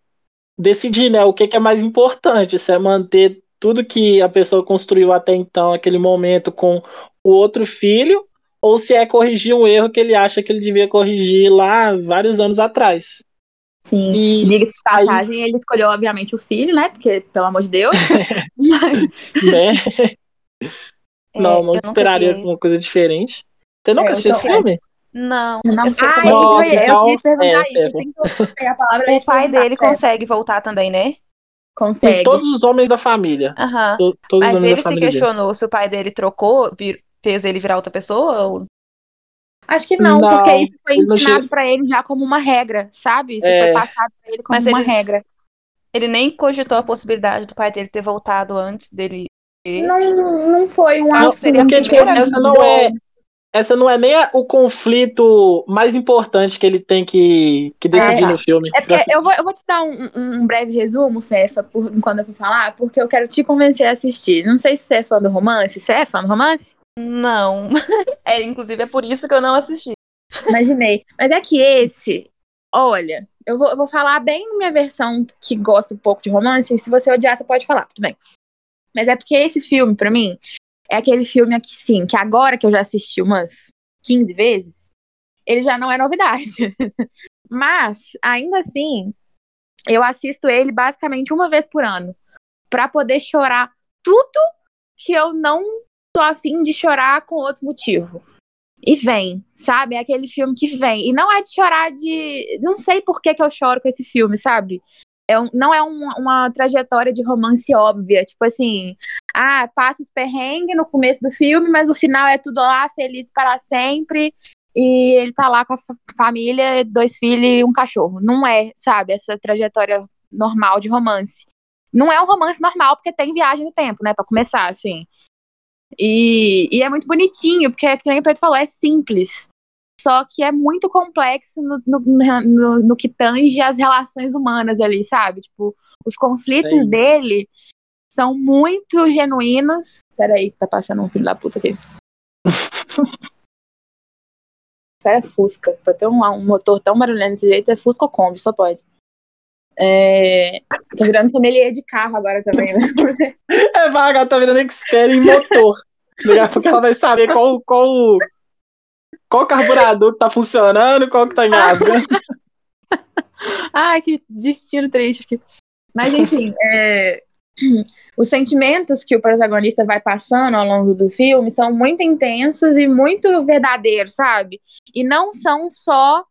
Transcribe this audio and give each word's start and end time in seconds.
decidir, 0.57 1.09
né, 1.09 1.23
o 1.23 1.31
que, 1.31 1.47
que 1.47 1.55
é 1.55 1.59
mais 1.59 1.79
importante, 1.79 2.59
se 2.59 2.71
é 2.73 2.77
manter 2.77 3.41
tudo 3.59 3.85
que 3.85 4.21
a 4.21 4.27
pessoa 4.27 4.65
construiu 4.65 5.13
até 5.13 5.33
então, 5.33 5.71
aquele 5.71 5.97
momento 5.97 6.51
com 6.51 6.81
o 7.23 7.29
outro 7.29 7.65
filho, 7.65 8.25
ou 8.61 8.77
se 8.77 8.93
é 8.93 9.05
corrigir 9.05 9.55
um 9.55 9.65
erro 9.65 9.89
que 9.89 9.99
ele 9.99 10.15
acha 10.15 10.43
que 10.43 10.51
ele 10.51 10.59
devia 10.59 10.87
corrigir 10.87 11.49
lá 11.49 11.95
vários 11.95 12.39
anos 12.39 12.59
atrás. 12.59 13.23
Sim. 13.85 14.13
E 14.13 14.43
Diga-se 14.45 14.71
de 14.71 14.79
aí- 14.87 15.05
passagem, 15.05 15.41
ele 15.43 15.55
escolheu, 15.55 15.89
obviamente, 15.89 16.33
o 16.33 16.39
filho, 16.39 16.73
né? 16.75 16.89
Porque, 16.89 17.21
pelo 17.31 17.45
amor 17.45 17.61
de 17.61 17.69
Deus. 17.69 17.95
né, 19.43 19.71
É, 21.33 21.39
não, 21.41 21.57
eu 21.57 21.63
não 21.63 21.73
nunca 21.75 21.87
esperaria 21.87 22.33
vi. 22.33 22.41
uma 22.41 22.57
coisa 22.57 22.77
diferente. 22.79 23.43
Você 23.85 23.93
nunca 23.93 24.07
É, 24.07 24.09
eu 24.09 24.13
assistiu 24.13 24.31
esse 24.31 24.41
também. 24.43 24.55
filme? 24.57 24.79
Não. 25.13 25.59
Não, 25.65 25.87
eu 25.87 25.95
ah, 25.99 26.21
é 26.25 26.29
eu, 26.29 26.31
Nossa, 26.35 26.73
eu, 26.73 26.81
então, 26.83 27.01
queria 27.03 27.17
te 27.17 27.21
perguntar 27.23 27.45
é, 27.45 27.61
isso. 27.69 27.77
é, 27.79 27.89
que 27.89 27.97
eu 28.41 28.47
peguei 28.55 28.67
a 28.67 28.75
palavra, 28.75 29.05
eu 29.07 29.11
ia 29.13 29.17
O 29.19 29.25
pai 29.25 29.37
perguntar, 29.43 29.61
dele 29.61 29.73
é, 29.75 29.77
consegue 29.77 30.25
voltar 30.25 30.61
também, 30.61 30.89
né? 30.91 31.03
Tem 31.03 31.17
consegue. 31.75 32.23
todos 32.23 32.47
os 32.47 32.63
homens 32.63 32.89
da 32.89 32.97
família. 32.97 33.53
Aham. 33.57 33.97
To- 33.97 34.17
Todos 34.29 34.47
os 34.47 34.53
Mas 34.53 34.55
homens 34.55 34.61
da 34.61 34.67
ele 34.71 34.77
se 34.77 34.83
família 34.83 35.07
dele. 35.07 35.19
questionou 35.19 35.53
se 35.53 35.63
o 35.65 35.69
pai 35.69 35.87
dele 35.89 36.09
trocou, 36.11 36.71
fez 37.23 37.45
ele 37.45 37.59
virar 37.59 37.75
outra 37.75 37.91
pessoa? 37.91 38.41
Ou... 38.43 38.65
Acho 39.67 39.87
que 39.87 39.97
não, 39.97 40.19
Não, 40.19 40.29
porque 40.29 40.55
isso 40.57 40.73
foi 40.83 40.95
ensinado 40.95 41.47
pra 41.47 41.65
ele 41.65 41.85
já 41.85 42.03
como 42.03 42.23
uma 42.23 42.37
regra, 42.37 42.87
sabe? 42.91 43.37
Isso 43.37 43.47
É. 43.47 43.63
foi 43.63 43.73
passado 43.73 44.11
pra 44.21 44.31
ele 44.33 44.43
como 44.43 44.59
Mas 44.59 44.67
uma 44.67 44.81
ele- 44.81 44.89
regra. 44.91 45.25
Ele 45.93 46.07
nem 46.07 46.29
cogitou 46.29 46.77
a 46.77 46.83
possibilidade 46.83 47.45
do 47.45 47.55
pai 47.55 47.71
dele 47.71 47.87
ter 47.87 48.01
voltado 48.01 48.57
antes 48.57 48.89
dele. 48.91 49.25
Não, 49.65 49.99
não 50.51 50.69
foi 50.69 51.01
um 51.01 51.07
Não, 51.07 51.29
assunto. 51.29 51.55
Porque, 51.55 51.81
tipo, 51.81 51.95
essa 51.95 52.39
não 52.39 52.53
é. 52.63 52.91
Essa 53.53 53.73
não 53.77 53.89
é 53.89 53.97
nem 53.97 54.13
a- 54.13 54.29
o 54.33 54.43
conflito 54.43 55.63
mais 55.65 55.95
importante 55.95 56.59
que 56.59 56.65
ele 56.65 56.77
tem 56.77 57.05
que, 57.05 57.73
que 57.79 57.87
decidir 57.87 58.25
É. 58.25 58.27
no 58.27 58.37
filme. 58.37 58.69
É 58.75 58.81
porque 58.81 59.03
eu 59.09 59.23
vou, 59.23 59.31
eu 59.31 59.43
vou 59.45 59.53
te 59.53 59.61
dar 59.65 59.81
um, 59.81 60.09
um- 60.13 60.41
um 60.41 60.45
breve 60.45 60.73
resumo, 60.73 61.21
Fefa, 61.21 61.63
por, 61.63 61.89
quando 62.01 62.19
eu 62.19 62.25
for 62.25 62.35
falar, 62.35 62.75
porque 62.75 62.99
eu 63.01 63.07
quero 63.07 63.29
te 63.29 63.45
convencer 63.45 63.87
a 63.87 63.91
assistir. 63.91 64.45
Não 64.45 64.57
sei 64.57 64.75
se 64.75 64.83
você 64.83 64.95
é 64.95 65.03
fã 65.05 65.21
do 65.21 65.29
romance. 65.29 65.79
Você 65.79 65.93
é 65.93 66.05
fã 66.05 66.21
do 66.21 66.27
romance? 66.27 66.75
Não. 66.97 67.69
É, 68.27 68.41
inclusive 68.41 68.81
é 68.81 68.87
por 68.87 69.05
isso 69.05 69.27
que 69.27 69.33
eu 69.33 69.41
não 69.41 69.53
assisti. 69.53 69.91
Imaginei. 70.47 71.05
Mas 71.17 71.29
é 71.29 71.39
que 71.39 71.59
esse, 71.61 72.29
olha, 72.73 73.27
eu 73.45 73.57
vou, 73.57 73.69
eu 73.69 73.77
vou 73.77 73.87
falar 73.87 74.19
bem 74.19 74.57
minha 74.57 74.71
versão 74.71 75.25
que 75.39 75.55
gosta 75.55 75.93
um 75.93 75.97
pouco 75.97 76.23
de 76.23 76.31
romance, 76.31 76.75
se 76.77 76.89
você 76.89 77.11
odiar, 77.11 77.37
você 77.37 77.43
pode 77.43 77.65
falar, 77.65 77.85
tudo 77.85 78.01
bem. 78.01 78.17
Mas 78.95 79.07
é 79.07 79.15
porque 79.15 79.35
esse 79.35 79.61
filme, 79.61 79.95
pra 79.95 80.09
mim, 80.09 80.39
é 80.89 80.95
aquele 80.95 81.23
filme 81.23 81.53
aqui, 81.53 81.69
sim, 81.69 82.07
que 82.07 82.17
agora 82.17 82.57
que 82.57 82.65
eu 82.65 82.71
já 82.71 82.79
assisti 82.79 83.21
umas 83.21 83.67
15 84.03 84.33
vezes, 84.33 84.89
ele 85.45 85.61
já 85.61 85.77
não 85.77 85.91
é 85.91 85.97
novidade. 85.97 86.75
Mas, 87.49 88.11
ainda 88.23 88.57
assim, 88.57 89.13
eu 89.87 90.01
assisto 90.01 90.47
ele 90.47 90.71
basicamente 90.71 91.31
uma 91.31 91.47
vez 91.47 91.65
por 91.65 91.83
ano, 91.83 92.15
pra 92.69 92.87
poder 92.87 93.19
chorar 93.19 93.71
tudo 94.03 94.39
que 94.97 95.13
eu 95.13 95.33
não 95.33 95.61
tô 96.15 96.21
afim 96.21 96.63
de 96.63 96.71
chorar 96.73 97.25
com 97.25 97.35
outro 97.35 97.65
motivo. 97.65 98.23
E 98.87 98.95
vem, 98.95 99.43
sabe? 99.55 99.95
É 99.95 99.99
aquele 99.99 100.27
filme 100.29 100.53
que 100.55 100.77
vem. 100.77 101.09
E 101.09 101.13
não 101.13 101.29
é 101.31 101.41
de 101.41 101.53
chorar 101.53 101.91
de. 101.91 102.59
Não 102.61 102.75
sei 102.75 103.01
por 103.01 103.21
que, 103.21 103.33
que 103.33 103.43
eu 103.43 103.49
choro 103.49 103.81
com 103.81 103.89
esse 103.89 104.03
filme, 104.03 104.37
sabe? 104.37 104.81
É 105.27 105.37
um- 105.39 105.49
não 105.53 105.73
é 105.73 105.81
um- 105.83 106.09
uma 106.17 106.49
trajetória 106.51 107.11
de 107.11 107.23
romance 107.23 107.75
óbvia. 107.75 108.23
Tipo 108.23 108.45
assim, 108.45 108.95
ah, 109.35 109.67
passa 109.75 110.03
os 110.03 110.09
perrengues 110.09 110.77
no 110.77 110.85
começo 110.85 111.19
do 111.21 111.31
filme, 111.31 111.69
mas 111.69 111.89
o 111.89 111.93
final 111.95 112.27
é 112.27 112.37
tudo 112.37 112.57
lá, 112.61 112.87
feliz 112.89 113.31
para 113.31 113.57
sempre. 113.57 114.33
E 114.75 115.13
ele 115.19 115.33
tá 115.33 115.47
lá 115.49 115.65
com 115.65 115.73
a 115.73 115.77
fa- 115.77 115.93
família, 116.15 116.85
dois 116.85 117.17
filhos 117.17 117.47
e 117.49 117.63
um 117.63 117.71
cachorro. 117.73 118.19
Não 118.21 118.45
é, 118.45 118.71
sabe, 118.75 119.13
essa 119.13 119.37
trajetória 119.37 120.05
normal 120.31 120.79
de 120.79 120.87
romance. 120.89 121.45
Não 121.91 122.11
é 122.11 122.21
um 122.21 122.25
romance 122.25 122.61
normal, 122.61 122.95
porque 122.97 123.11
tem 123.11 123.33
viagem 123.33 123.65
no 123.65 123.71
tempo, 123.71 124.03
né? 124.03 124.13
Pra 124.13 124.25
começar, 124.25 124.69
assim. 124.69 125.05
E, 125.97 126.67
e 126.75 126.81
é 126.81 126.89
muito 126.89 127.07
bonitinho, 127.07 127.69
porque, 127.71 127.85
como 128.03 128.19
o 128.19 128.23
Pedro 128.23 128.39
falou, 128.39 128.55
é 128.55 128.65
simples. 128.65 129.47
Só 129.99 130.23
que 130.23 130.43
é 130.43 130.51
muito 130.51 130.89
complexo 130.89 131.61
no, 131.61 131.81
no, 131.85 131.99
no, 131.99 132.79
no 132.79 132.95
que 132.95 133.09
tange 133.09 133.59
as 133.61 133.77
relações 133.77 134.35
humanas 134.35 134.79
ali, 134.79 135.03
sabe? 135.03 135.41
Tipo, 135.41 135.75
os 136.05 136.15
conflitos 136.15 136.81
Sim. 136.81 136.89
dele 136.89 137.49
são 138.11 138.37
muito 138.37 139.09
genuínos. 139.09 139.99
Peraí, 140.15 140.51
que 140.51 140.57
tá 140.57 140.67
passando 140.67 141.01
um 141.01 141.09
filho 141.09 141.25
da 141.25 141.33
puta 141.33 141.59
aqui. 141.59 141.75
Isso 144.99 145.07
é 145.07 145.21
Fusca. 145.21 145.71
Pra 145.83 145.93
ter 145.93 146.07
um, 146.07 146.23
um 146.23 146.45
motor 146.45 146.79
tão 146.79 146.97
barulhento 146.97 147.33
desse 147.33 147.47
jeito, 147.47 147.71
é 147.71 147.75
Fusca 147.75 148.05
ou 148.05 148.11
Kombi, 148.11 148.39
só 148.39 148.53
pode. 148.53 148.83
É... 149.77 150.61
Tô 150.97 151.05
virando 151.05 151.31
sommelier 151.31 151.71
de 151.71 151.83
carro 151.83 152.17
agora 152.17 152.43
também, 152.43 152.73
né? 152.73 152.87
É 153.75 153.89
vaga, 153.89 154.25
tá 154.25 154.39
virando 154.39 154.59
expert 154.59 155.13
em 155.13 155.21
motor. 155.21 155.75
Pouco 156.51 156.67
ela 156.67 156.81
vai 156.81 156.95
saber 156.95 157.31
qual, 157.31 157.61
qual, 157.61 158.17
qual 159.29 159.47
carburador 159.47 160.13
que 160.13 160.19
tá 160.19 160.29
funcionando, 160.29 161.09
qual 161.09 161.27
que 161.27 161.35
tá 161.35 161.45
engasgando. 161.45 162.05
Ai, 163.73 164.01
que 164.01 164.23
destino 164.29 164.89
triste. 164.89 165.39
Mas, 165.93 166.13
enfim, 166.13 166.53
é, 166.71 167.21
os 168.17 168.29
sentimentos 168.29 169.03
que 169.03 169.15
o 169.15 169.21
protagonista 169.21 169.83
vai 169.83 169.99
passando 169.99 170.55
ao 170.55 170.65
longo 170.65 170.93
do 170.93 171.09
filme 171.09 171.51
são 171.51 171.73
muito 171.73 172.01
intensos 172.01 172.77
e 172.77 172.87
muito 172.87 173.45
verdadeiros, 173.45 174.15
sabe? 174.15 174.61
E 174.93 175.03
não 175.03 175.31
são 175.31 175.69
só 175.69 176.23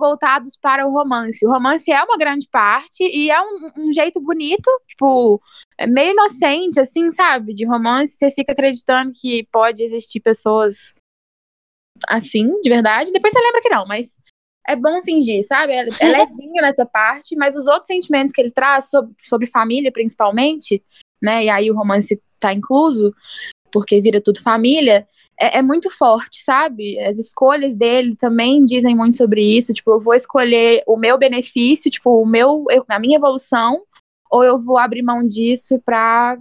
voltados 0.00 0.56
para 0.56 0.86
o 0.86 0.92
romance. 0.92 1.46
O 1.46 1.50
romance 1.50 1.92
é 1.92 2.02
uma 2.02 2.18
grande 2.18 2.48
parte 2.50 3.04
e 3.04 3.30
é 3.30 3.40
um, 3.40 3.70
um 3.76 3.92
jeito 3.92 4.20
bonito, 4.20 4.68
tipo, 4.88 5.40
é 5.78 5.86
meio 5.86 6.12
inocente, 6.12 6.80
assim, 6.80 7.10
sabe? 7.12 7.54
De 7.54 7.64
romance. 7.64 8.16
Você 8.16 8.30
fica 8.32 8.52
acreditando 8.52 9.12
que 9.14 9.46
pode 9.52 9.84
existir 9.84 10.18
pessoas 10.18 10.94
assim, 12.08 12.60
de 12.60 12.68
verdade. 12.70 13.12
Depois 13.12 13.32
você 13.32 13.40
lembra 13.40 13.60
que 13.60 13.68
não, 13.68 13.86
mas 13.86 14.18
é 14.66 14.74
bom 14.74 15.02
fingir, 15.02 15.44
sabe? 15.44 15.72
É, 15.72 15.88
é 16.00 16.08
levinho 16.08 16.62
nessa 16.62 16.86
parte, 16.86 17.36
mas 17.36 17.56
os 17.56 17.66
outros 17.66 17.86
sentimentos 17.86 18.32
que 18.32 18.40
ele 18.40 18.50
traz 18.50 18.88
sobre, 18.90 19.14
sobre 19.22 19.46
família, 19.46 19.92
principalmente, 19.92 20.82
né? 21.22 21.44
E 21.44 21.48
aí 21.50 21.70
o 21.70 21.76
romance 21.76 22.20
tá 22.38 22.52
incluso, 22.52 23.14
porque 23.72 24.00
vira 24.00 24.20
tudo 24.20 24.42
família, 24.42 25.06
é, 25.40 25.58
é 25.58 25.62
muito 25.62 25.90
forte, 25.90 26.42
sabe? 26.42 26.98
As 27.00 27.18
escolhas 27.18 27.74
dele 27.74 28.14
também 28.14 28.62
dizem 28.64 28.94
muito 28.94 29.16
sobre 29.16 29.42
isso. 29.56 29.72
Tipo, 29.72 29.92
eu 29.92 30.00
vou 30.00 30.14
escolher 30.14 30.82
o 30.86 30.96
meu 30.96 31.16
benefício, 31.16 31.90
tipo, 31.90 32.22
o 32.22 32.26
meu, 32.26 32.66
eu- 32.70 32.84
a 32.86 32.98
minha 33.00 33.16
evolução, 33.16 33.82
ou 34.30 34.44
eu 34.44 34.60
vou 34.60 34.76
abrir 34.78 35.02
mão 35.02 35.24
disso 35.26 35.80
pra 35.84 36.36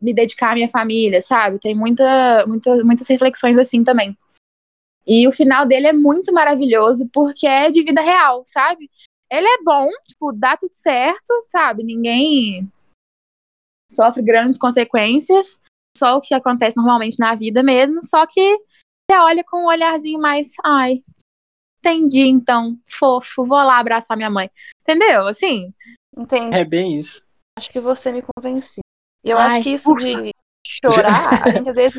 me 0.00 0.12
dedicar 0.12 0.50
à 0.50 0.54
minha 0.54 0.68
família, 0.68 1.22
sabe? 1.22 1.60
Tem 1.60 1.74
muita, 1.74 2.44
muita, 2.46 2.84
muitas 2.84 3.06
reflexões 3.06 3.56
assim 3.56 3.84
também. 3.84 4.16
E 5.06 5.26
o 5.28 5.32
final 5.32 5.64
dele 5.64 5.86
é 5.86 5.92
muito 5.92 6.32
maravilhoso 6.32 7.08
porque 7.12 7.46
é 7.46 7.68
de 7.68 7.82
vida 7.82 8.00
real, 8.00 8.42
sabe? 8.46 8.90
Ele 9.30 9.46
é 9.46 9.62
bom, 9.62 9.88
tipo, 10.06 10.32
dá 10.32 10.56
tudo 10.56 10.74
certo, 10.74 11.32
sabe? 11.48 11.82
Ninguém 11.84 12.68
sofre 13.90 14.22
grandes 14.22 14.58
consequências, 14.58 15.60
só 15.96 16.16
o 16.16 16.20
que 16.20 16.34
acontece 16.34 16.76
normalmente 16.76 17.18
na 17.18 17.34
vida 17.34 17.62
mesmo, 17.62 18.02
só 18.02 18.26
que 18.26 18.56
você 19.10 19.18
olha 19.18 19.42
com 19.44 19.64
um 19.64 19.66
olharzinho 19.66 20.18
mais, 20.20 20.48
ai, 20.64 21.02
entendi 21.78 22.22
então, 22.22 22.76
fofo, 22.88 23.44
vou 23.44 23.58
lá 23.58 23.78
abraçar 23.78 24.16
minha 24.16 24.30
mãe. 24.30 24.50
Entendeu? 24.82 25.26
Assim, 25.26 25.72
Entendi. 26.16 26.56
É 26.56 26.64
bem 26.64 26.98
isso. 26.98 27.22
Acho 27.58 27.70
que 27.70 27.80
você 27.80 28.12
me 28.12 28.22
convenceu. 28.22 28.82
E 29.24 29.30
eu 29.30 29.38
Ai, 29.38 29.46
acho 29.58 29.62
que 29.62 29.70
isso 29.70 29.92
ufa. 29.92 30.02
de 30.04 30.30
chorar, 30.66 31.46
a 31.46 31.50
gente 31.50 31.68
às 31.70 31.74
vezes. 31.76 31.98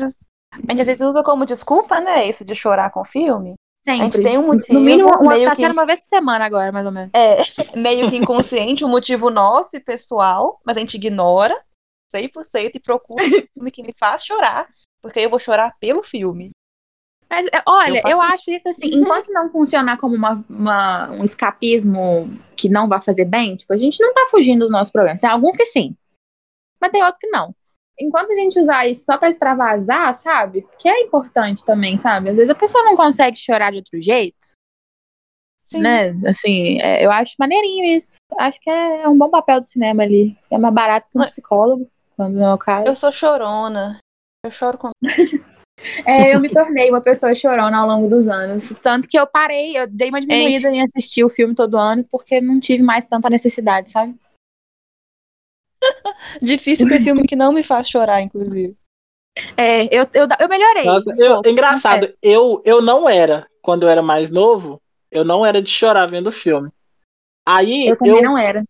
A 0.52 0.56
gente 0.70 0.80
às 0.80 0.86
vezes 0.86 1.02
usa 1.02 1.22
como 1.24 1.44
desculpa, 1.46 2.00
né? 2.00 2.28
Isso 2.28 2.44
de 2.44 2.54
chorar 2.54 2.90
com 2.92 3.04
filme. 3.04 3.54
sempre. 3.84 4.04
gente 4.04 4.22
tem 4.22 4.38
um 4.38 4.46
motivo, 4.46 4.72
no 4.72 4.80
mínimo, 4.80 5.08
uma, 5.08 5.34
meio 5.34 5.44
tá 5.46 5.50
que- 5.50 5.56
sendo 5.62 5.72
uma 5.72 5.84
vez 5.86 6.00
por 6.00 6.06
semana 6.06 6.44
agora, 6.44 6.70
mais 6.70 6.86
ou 6.86 6.92
menos. 6.92 7.10
É 7.12 7.38
meio 7.76 8.08
que 8.08 8.16
inconsciente, 8.16 8.84
um 8.84 8.88
motivo 8.88 9.30
nosso 9.30 9.76
e 9.76 9.80
pessoal, 9.80 10.60
mas 10.64 10.76
a 10.76 10.80
gente 10.80 10.94
ignora 10.94 11.60
100% 12.14 12.72
e 12.74 12.80
procura 12.80 13.24
um 13.24 13.28
filme 13.54 13.70
que 13.70 13.82
me 13.82 13.94
faz 13.98 14.24
chorar, 14.24 14.68
porque 15.02 15.20
eu 15.20 15.30
vou 15.30 15.38
chorar 15.38 15.74
pelo 15.78 16.02
filme. 16.02 16.50
Mas, 17.28 17.46
é, 17.46 17.62
olha, 17.66 18.00
Eu 18.04 18.10
eu, 18.12 18.20
acho 18.20 18.50
isso 18.52 18.68
assim, 18.68 18.86
enquanto 18.86 19.32
não 19.32 19.50
funcionar 19.50 19.96
como 19.98 20.14
uma, 20.14 20.44
uma- 20.48 21.10
um 21.10 21.24
escapismo 21.24 22.28
que 22.56 22.68
não 22.68 22.86
vai 22.88 23.00
fazer 23.00 23.24
bem, 23.24 23.56
tipo, 23.56 23.72
a 23.72 23.76
gente 23.76 24.00
não 24.00 24.12
tá 24.14 24.26
fugindo 24.30 24.60
dos 24.60 24.70
nossos 24.70 24.92
problemas. 24.92 25.20
Tem 25.20 25.30
alguns 25.30 25.56
que 25.56 25.64
sim, 25.66 25.96
mas 26.80 26.92
tem 26.92 27.02
outros 27.02 27.18
que 27.18 27.26
não. 27.28 27.54
Enquanto 27.98 28.30
a 28.30 28.34
gente 28.34 28.58
usar 28.58 28.86
isso 28.86 29.04
só 29.04 29.16
pra 29.16 29.28
extravasar, 29.28 30.14
sabe? 30.16 30.66
Que 30.78 30.88
é 30.88 31.00
importante 31.02 31.64
também, 31.64 31.96
sabe? 31.96 32.28
Às 32.30 32.36
vezes 32.36 32.50
a 32.50 32.54
pessoa 32.54 32.84
não 32.84 32.96
consegue 32.96 33.36
chorar 33.36 33.70
de 33.70 33.78
outro 33.78 34.00
jeito, 34.00 34.36
Sim. 35.70 35.80
né? 35.80 36.10
Assim, 36.28 36.80
é, 36.80 37.04
eu 37.04 37.10
acho 37.10 37.34
maneirinho 37.38 37.84
isso. 37.96 38.16
Acho 38.38 38.60
que 38.60 38.68
é, 38.68 39.02
é 39.02 39.08
um 39.08 39.16
bom 39.16 39.30
papel 39.30 39.60
do 39.60 39.64
cinema 39.66 40.02
ali. 40.02 40.36
É 40.50 40.58
mais 40.58 40.74
barato 40.74 41.08
que 41.10 41.18
um 41.18 41.22
psicólogo. 41.24 41.90
Quando 42.16 42.34
no 42.34 42.58
caso. 42.58 42.86
Eu 42.86 42.96
sou 42.96 43.12
chorona. 43.12 43.98
Eu 44.44 44.50
choro 44.50 44.78
com. 44.78 44.90
É, 46.06 46.34
eu 46.34 46.40
me 46.40 46.48
tornei 46.48 46.88
uma 46.88 47.00
pessoa 47.00 47.34
chorona 47.34 47.76
ao 47.76 47.86
longo 47.86 48.08
dos 48.08 48.28
anos. 48.28 48.70
Tanto 48.82 49.08
que 49.08 49.18
eu 49.18 49.26
parei, 49.26 49.76
eu 49.76 49.86
dei 49.86 50.08
uma 50.08 50.20
diminuída 50.20 50.70
em 50.70 50.80
assistir 50.80 51.24
o 51.24 51.28
filme 51.28 51.54
todo 51.54 51.76
ano, 51.76 52.04
porque 52.10 52.40
não 52.40 52.58
tive 52.60 52.82
mais 52.82 53.06
tanta 53.06 53.28
necessidade, 53.28 53.90
sabe? 53.90 54.14
Difícil 56.40 56.88
ter 56.88 57.02
filme 57.02 57.26
que 57.26 57.36
não 57.36 57.52
me 57.52 57.62
faz 57.64 57.88
chorar, 57.88 58.22
inclusive. 58.22 58.74
É, 59.56 59.84
eu, 59.86 60.06
eu, 60.14 60.28
eu 60.40 60.48
melhorei. 60.48 60.84
Nossa, 60.84 61.12
um 61.12 61.16
eu- 61.20 61.32
pouco, 61.34 61.48
engraçado, 61.48 62.00
confesso. 62.02 62.18
eu, 62.22 62.62
eu 62.64 62.80
não 62.80 63.08
era, 63.08 63.46
quando 63.60 63.82
eu 63.82 63.88
era 63.88 64.00
mais 64.00 64.30
novo, 64.30 64.80
eu 65.10 65.24
não 65.24 65.44
era 65.44 65.60
de 65.60 65.68
chorar 65.70 66.06
vendo 66.06 66.30
filme. 66.32 66.70
Aí 67.46 67.88
Eu 67.88 67.92
eu, 67.92 67.98
também 67.98 68.22
não 68.22 68.38
era. 68.38 68.64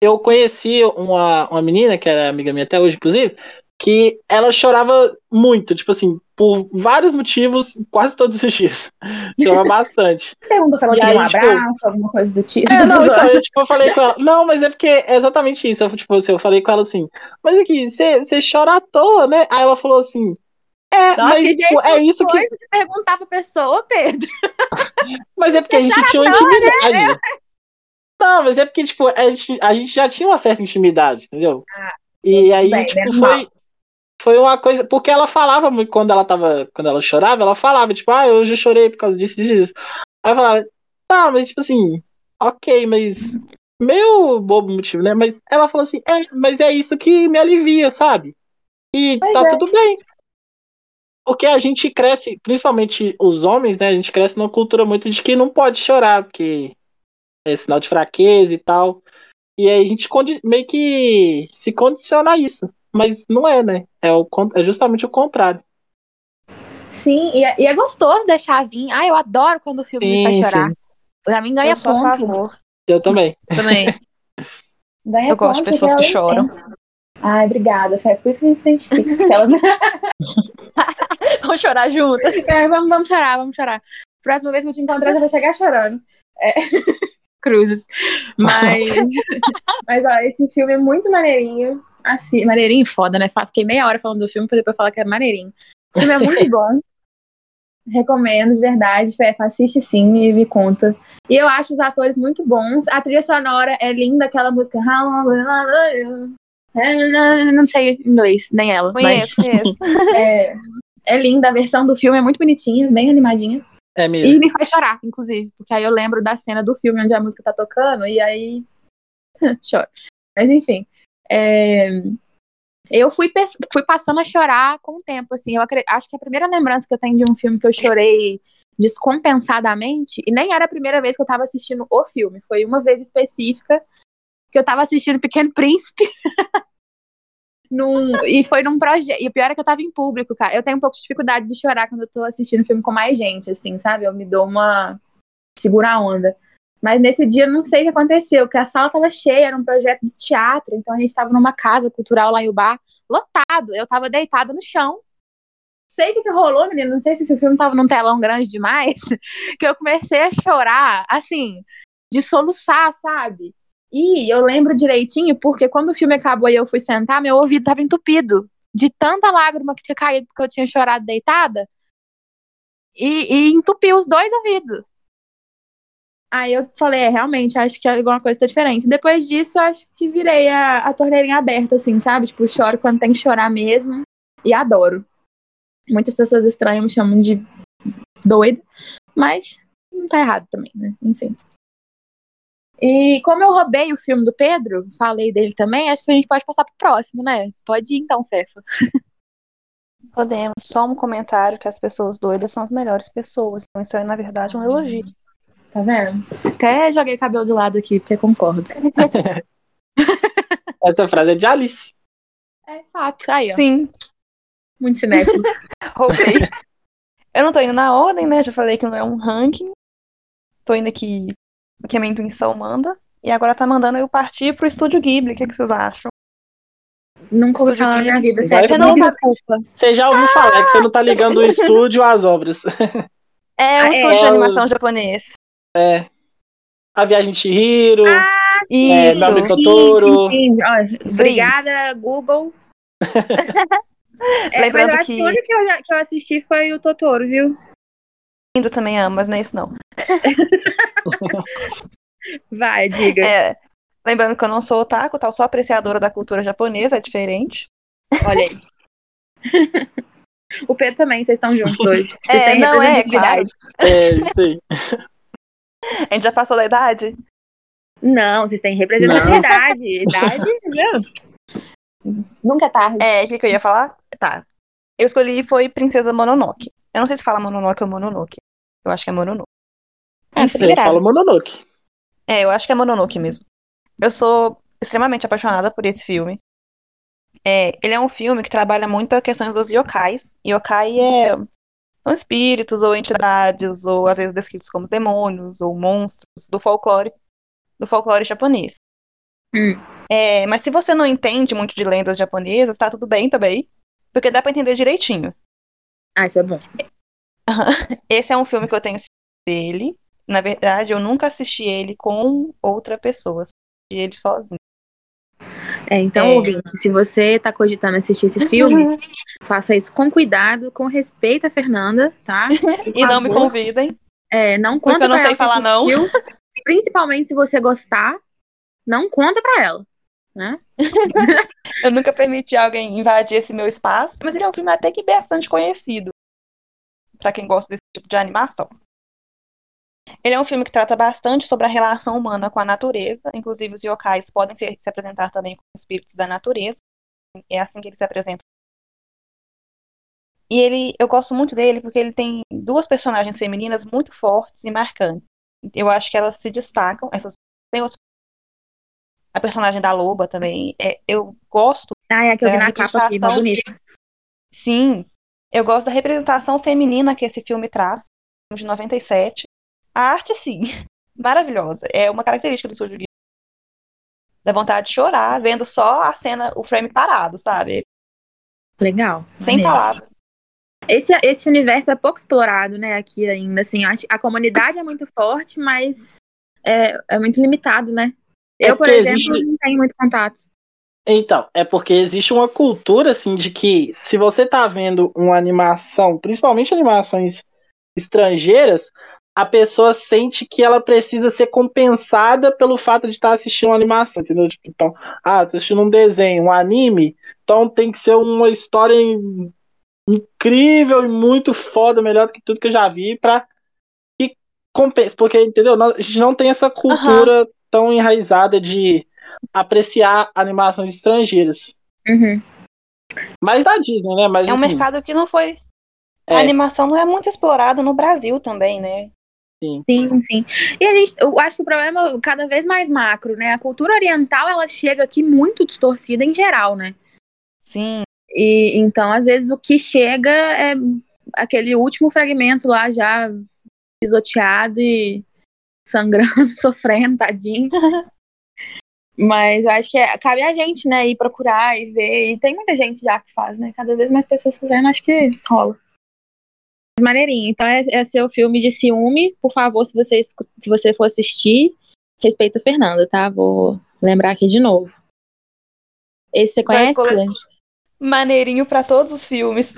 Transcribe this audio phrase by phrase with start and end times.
[0.00, 3.36] Eu conheci uma, uma menina, que era amiga minha até hoje, inclusive,
[3.80, 8.92] que ela chorava muito, tipo assim, por vários motivos, quase todos os dias.
[9.42, 10.36] Chorava bastante.
[10.46, 12.70] Pergunta se ela queria um tipo- abraço, alguma coisa do tipo.
[12.70, 14.16] É, não, então, eu, tipo, eu falei com ela.
[14.18, 15.82] Não, mas é porque é exatamente isso.
[15.82, 17.08] Eu, tipo, assim, eu falei com ela assim,
[17.42, 19.46] mas aqui, você você chora à toa, né?
[19.50, 20.36] Aí ela falou assim.
[20.92, 22.48] É, Nossa, mas tipo, é isso que.
[22.70, 24.28] Perguntar pra pessoa, Pedro.
[25.38, 27.20] Mas é porque a gente tinha uma intimidade.
[28.20, 31.64] Não, mas é porque, tipo, a gente, a gente já tinha uma certa intimidade, entendeu?
[32.22, 33.48] e aí, bem, tipo, foi.
[34.20, 34.84] Foi uma coisa.
[34.84, 36.68] Porque ela falava quando ela tava.
[36.74, 39.72] Quando ela chorava, ela falava, tipo, ah, eu já chorei por causa disso, disso, disso.
[40.22, 40.66] Aí eu falava,
[41.08, 42.02] tá, mas tipo assim,
[42.40, 43.38] ok, mas.
[43.80, 45.14] Meio bobo motivo, né?
[45.14, 48.36] Mas ela falou assim, é, mas é isso que me alivia, sabe?
[48.94, 49.48] E Pois tá é.
[49.56, 49.98] tudo bem.
[51.24, 53.88] Porque a gente cresce, principalmente os homens, né?
[53.88, 56.76] A gente cresce numa cultura muito de que não pode chorar, porque
[57.44, 59.02] é sinal de fraqueza e tal.
[59.58, 60.08] E aí a gente
[60.44, 62.72] meio que se condiciona a isso.
[62.92, 63.84] Mas não é, né?
[64.02, 65.62] É, o, é justamente o contrário.
[66.90, 68.90] Sim, e é, e é gostoso deixar vir.
[68.90, 70.68] Ah, eu adoro quando o filme me faz Sim, chorar.
[70.68, 70.74] sim.
[71.22, 72.48] Pra mim ganha eu pontos.
[72.86, 73.36] Eu também.
[73.54, 73.94] Também.
[75.06, 76.44] Ganha Eu gosto de pessoas que eu choram.
[76.46, 76.74] entendo.
[77.22, 78.16] Ai, obrigada, Fé.
[78.16, 79.24] Por isso que a gente se identifica.
[79.24, 79.46] Aquela-
[81.42, 82.48] Vamos chorar juntas.
[82.48, 83.82] É, vamos, vamos chorar, vamos chorar.
[84.22, 86.02] Próxima vez que eu te encontrar, eu vou chegar chorando.
[86.40, 86.54] É.
[87.40, 87.86] Cruzes.
[88.38, 88.88] Mas,
[89.86, 91.82] mas ó, esse filme é muito maneirinho.
[92.04, 93.28] Assim, maneirinho foda, né?
[93.46, 95.52] Fiquei meia hora falando do filme pra depois falar que é maneirinho.
[95.94, 96.80] O filme é muito bom.
[97.86, 99.16] Recomendo, de verdade.
[99.16, 100.94] Fé, assiste sim e me conta.
[101.28, 102.86] E eu acho os atores muito bons.
[102.88, 104.78] A trilha sonora é linda, aquela música.
[107.52, 108.90] Não sei inglês, nem ela.
[108.94, 109.76] Mas Conheço, conheço.
[110.14, 110.52] é,
[111.06, 113.64] é linda, a versão do filme é muito bonitinha, bem animadinha.
[113.96, 114.36] É mesmo.
[114.36, 117.20] E me faz chorar, inclusive, porque aí eu lembro da cena do filme onde a
[117.20, 118.64] música tá tocando e aí
[119.62, 119.88] choro.
[120.36, 120.86] Mas enfim,
[121.30, 121.88] é,
[122.90, 123.32] eu fui,
[123.72, 126.86] fui passando a chorar com o tempo, assim, eu acre- acho que a primeira lembrança
[126.86, 128.40] que eu tenho de um filme que eu chorei
[128.78, 132.82] descompensadamente, e nem era a primeira vez que eu tava assistindo o filme, foi uma
[132.82, 133.82] vez específica
[134.50, 136.04] que eu tava assistindo Pequeno Príncipe.
[137.70, 139.20] Num, e foi num projeto.
[139.22, 140.54] E o pior é que eu tava em público, cara.
[140.54, 143.16] Eu tenho um pouco de dificuldade de chorar quando eu tô assistindo filme com mais
[143.16, 144.04] gente, assim, sabe?
[144.04, 145.00] Eu me dou uma.
[145.56, 146.36] segura a onda.
[146.82, 149.56] Mas nesse dia eu não sei o que aconteceu, porque a sala tava cheia, era
[149.56, 153.74] um projeto de teatro, então a gente tava numa casa cultural lá em Ubar, lotado.
[153.74, 154.98] Eu tava deitada no chão.
[155.88, 156.90] Sei o que, que rolou, menino.
[156.90, 159.00] Não sei se esse filme tava num telão grande demais,
[159.58, 161.62] que eu comecei a chorar, assim,
[162.12, 163.54] de soluçar, sabe?
[163.92, 167.64] E eu lembro direitinho, porque quando o filme acabou e eu fui sentar, meu ouvido
[167.64, 171.68] tava entupido de tanta lágrima que tinha caído porque eu tinha chorado deitada.
[172.94, 174.82] E, e entupiu os dois ouvidos.
[176.32, 178.86] Aí eu falei, é, realmente, acho que alguma coisa tá diferente.
[178.86, 182.28] Depois disso, acho que virei a, a torneirinha aberta, assim, sabe?
[182.28, 184.02] Tipo, choro quando tem que chorar mesmo.
[184.44, 185.04] E adoro.
[185.88, 187.44] Muitas pessoas estranhas me chamam de
[188.24, 188.62] doida,
[189.16, 189.58] mas
[189.92, 190.94] não tá errado também, né?
[191.02, 191.36] Enfim.
[192.80, 196.26] E como eu roubei o filme do Pedro, falei dele também, acho que a gente
[196.26, 197.52] pode passar pro próximo, né?
[197.64, 198.62] Pode ir então, Fefa.
[200.14, 200.54] Podemos.
[200.60, 203.64] Só um comentário que as pessoas doidas são as melhores pessoas.
[203.68, 205.04] Então isso é, na verdade, um elogio.
[205.72, 206.24] Tá vendo?
[206.44, 208.64] Até joguei o cabelo de lado aqui, porque concordo.
[210.82, 211.92] Essa frase é de Alice.
[212.66, 213.28] É fato.
[213.28, 213.56] Aí, ó.
[213.56, 213.88] Sim,
[214.80, 215.46] Muito cinéfilos.
[215.94, 216.48] roubei.
[217.34, 218.42] Eu não tô indo na ordem, né?
[218.42, 219.70] Já falei que não é um ranking.
[220.64, 221.34] Tô indo aqui
[221.88, 222.96] que a minha intuição manda.
[223.22, 225.34] E agora tá mandando eu partir pro Estúdio Ghibli.
[225.34, 226.10] O que, que vocês acham?
[227.30, 228.42] Nunca ouvi falar na minha vida.
[228.42, 229.14] Você não tá-.
[229.74, 232.62] Você já ouviu falar é que você não tá ligando o estúdio às obras.
[232.64, 232.70] É um
[233.60, 233.90] Ah, é.
[233.90, 235.32] estúdio de É o- animação japonês.
[235.76, 236.06] É.
[236.94, 238.04] A Viagem de Chihiro.
[238.08, 238.36] Ah,
[238.72, 240.30] É, Sim, Totoro.
[240.30, 240.58] sim, sim.
[240.62, 241.14] Ó, Sim.
[241.14, 242.52] obrigada, Google.
[244.52, 246.74] É, mas eu acho que- que o único que eu, já- que eu assisti foi
[246.74, 247.56] o Totoro, viu?
[248.54, 249.72] Lindo também amo, mas não é isso não.
[252.50, 253.24] Vai, diga.
[253.24, 253.56] É,
[254.06, 257.68] lembrando que eu não sou otaku, tal, sou apreciadora da cultura japonesa, é diferente.
[258.26, 258.60] Olha aí.
[260.68, 262.08] o Pedro também, vocês estão juntos hoje.
[262.22, 263.00] Vocês É, têm não, é.
[263.80, 264.60] É, isso aí.
[266.10, 267.16] A gente já passou da idade?
[268.02, 270.02] Não, vocês têm representatividade.
[270.02, 271.00] Idade, entendeu?
[272.42, 272.98] Nunca é tarde.
[273.02, 273.96] É, o que, que eu ia falar?
[274.18, 274.44] Tá.
[274.98, 276.70] Eu escolhi foi Princesa Mononoke.
[276.92, 278.36] Eu não sei se fala Mononoke ou Mononoke.
[278.84, 279.50] Eu acho que é Mononoke.
[280.32, 280.88] Ah, tô Ele liberada.
[280.88, 281.66] fala Mononoke.
[282.26, 283.44] É, eu acho que é Mononoke mesmo.
[284.00, 286.40] Eu sou extremamente apaixonada por esse filme.
[287.44, 290.36] É, ele é um filme que trabalha muito a questão dos yokais.
[290.46, 291.36] Yokai é,
[292.02, 297.12] são espíritos ou entidades, ou às vezes descritos como demônios ou monstros do folclore,
[297.78, 298.74] do folclore japonês.
[299.54, 299.74] Hum.
[300.08, 303.68] É, mas se você não entende muito de lendas japonesas, tá tudo bem também,
[304.12, 305.34] porque dá pra entender direitinho.
[306.16, 306.60] Ah, isso é bom.
[308.08, 308.98] Esse é um filme que eu tenho
[309.46, 309.96] dele.
[310.30, 313.42] Na verdade, eu nunca assisti ele com outra pessoa.
[313.42, 313.56] Assisti
[313.90, 314.60] ele sozinho.
[315.90, 316.34] É, então, É.
[316.34, 318.96] ouvinte, se você tá cogitando assistir esse filme,
[319.42, 322.48] faça isso com cuidado, com respeito a Fernanda, tá?
[322.94, 323.98] E não me convidem.
[324.30, 325.82] É, não Porque conta eu não sei falar não.
[325.82, 326.06] assistiu.
[326.62, 328.16] Principalmente se você gostar,
[328.86, 329.84] não conta pra ela.
[330.32, 330.60] Né?
[331.82, 334.16] Eu nunca permiti alguém invadir esse meu espaço.
[334.22, 336.10] Mas ele é um filme até que bastante conhecido.
[337.18, 338.70] Pra quem gosta desse tipo de animação.
[340.22, 343.30] Ele é um filme que trata bastante sobre a relação humana com a natureza.
[343.34, 346.76] Inclusive, os yokais podem se, se apresentar também como espíritos da natureza.
[347.48, 348.44] É assim que eles se apresentam.
[350.50, 354.70] E ele, eu gosto muito dele porque ele tem duas personagens femininas muito fortes e
[354.70, 355.24] marcantes.
[355.74, 357.08] Eu acho que elas se destacam.
[357.12, 357.34] Essas,
[357.72, 357.96] tem outros,
[359.32, 360.74] a personagem da loba também.
[360.80, 363.36] É, eu gosto Ah, é a que eu vi na capa aqui, representação.
[363.36, 363.80] bonita.
[364.52, 365.04] Sim,
[365.52, 368.06] eu gosto da representação feminina que esse filme traz,
[368.52, 369.44] de 97.
[369.94, 370.62] A arte, sim,
[371.16, 371.80] maravilhosa.
[371.92, 373.06] É uma característica do Estúdio Ghibli.
[374.42, 377.82] Dá vontade de chorar vendo só a cena, o frame parado, sabe?
[378.80, 379.24] Legal.
[379.36, 379.70] Sem maneiro.
[379.70, 380.10] palavras.
[380.88, 385.06] Esse, esse universo é pouco explorado, né, aqui ainda, assim, acho- a comunidade é muito
[385.06, 386.16] forte, mas
[386.64, 388.14] é, é muito limitado, né?
[388.60, 390.38] É Eu, por exemplo, existe- não tenho muito contato.
[391.06, 396.18] Então, é porque existe uma cultura, assim, de que se você tá vendo uma animação,
[396.18, 397.42] principalmente animações
[397.96, 398.90] estrangeiras,
[399.40, 404.22] a pessoa sente que ela precisa ser compensada pelo fato de estar assistindo uma animação,
[404.22, 404.46] entendeu?
[404.46, 408.94] Tipo, então, ah, tô assistindo um desenho, um anime, então tem que ser uma história
[408.94, 409.50] in-
[410.06, 413.46] incrível e muito foda, melhor do que tudo que eu já vi, pra
[414.20, 414.36] que
[414.74, 415.82] compense, porque, entendeu?
[415.82, 419.06] A gente não tem essa cultura tão enraizada de
[419.54, 421.74] apreciar animações estrangeiras.
[422.06, 422.42] Uhum.
[423.40, 424.28] Mais da Disney, né?
[424.28, 425.56] Mas É um assim, mercado que não foi.
[426.26, 426.34] É.
[426.36, 429.10] A animação não é muito explorada no Brasil também, né?
[429.62, 430.44] Sim, sim.
[430.80, 433.52] E a gente, eu acho que o problema é cada vez mais macro, né?
[433.52, 436.94] A cultura oriental, ela chega aqui muito distorcida em geral, né?
[437.64, 438.02] Sim.
[438.30, 440.74] E então, às vezes, o que chega é
[441.34, 443.30] aquele último fragmento lá já
[444.02, 445.22] pisoteado e
[445.86, 447.68] sangrando, sofrendo, tadinho.
[449.18, 452.32] Mas eu acho que é- cabe a gente, né, ir procurar e ver.
[452.32, 453.72] E tem muita gente já que faz, né?
[453.76, 455.76] Cada vez mais pessoas fazendo, acho que rola.
[457.02, 457.50] Maneirinho.
[457.50, 459.36] Então, é, é seu filme de ciúme.
[459.40, 461.72] Por favor, se você, se você for assistir,
[462.22, 463.28] respeita a Fernanda, tá?
[463.28, 464.92] Vou lembrar aqui de novo.
[466.32, 467.00] Esse você conhece?
[467.98, 469.74] Maneirinho pra todos os filmes.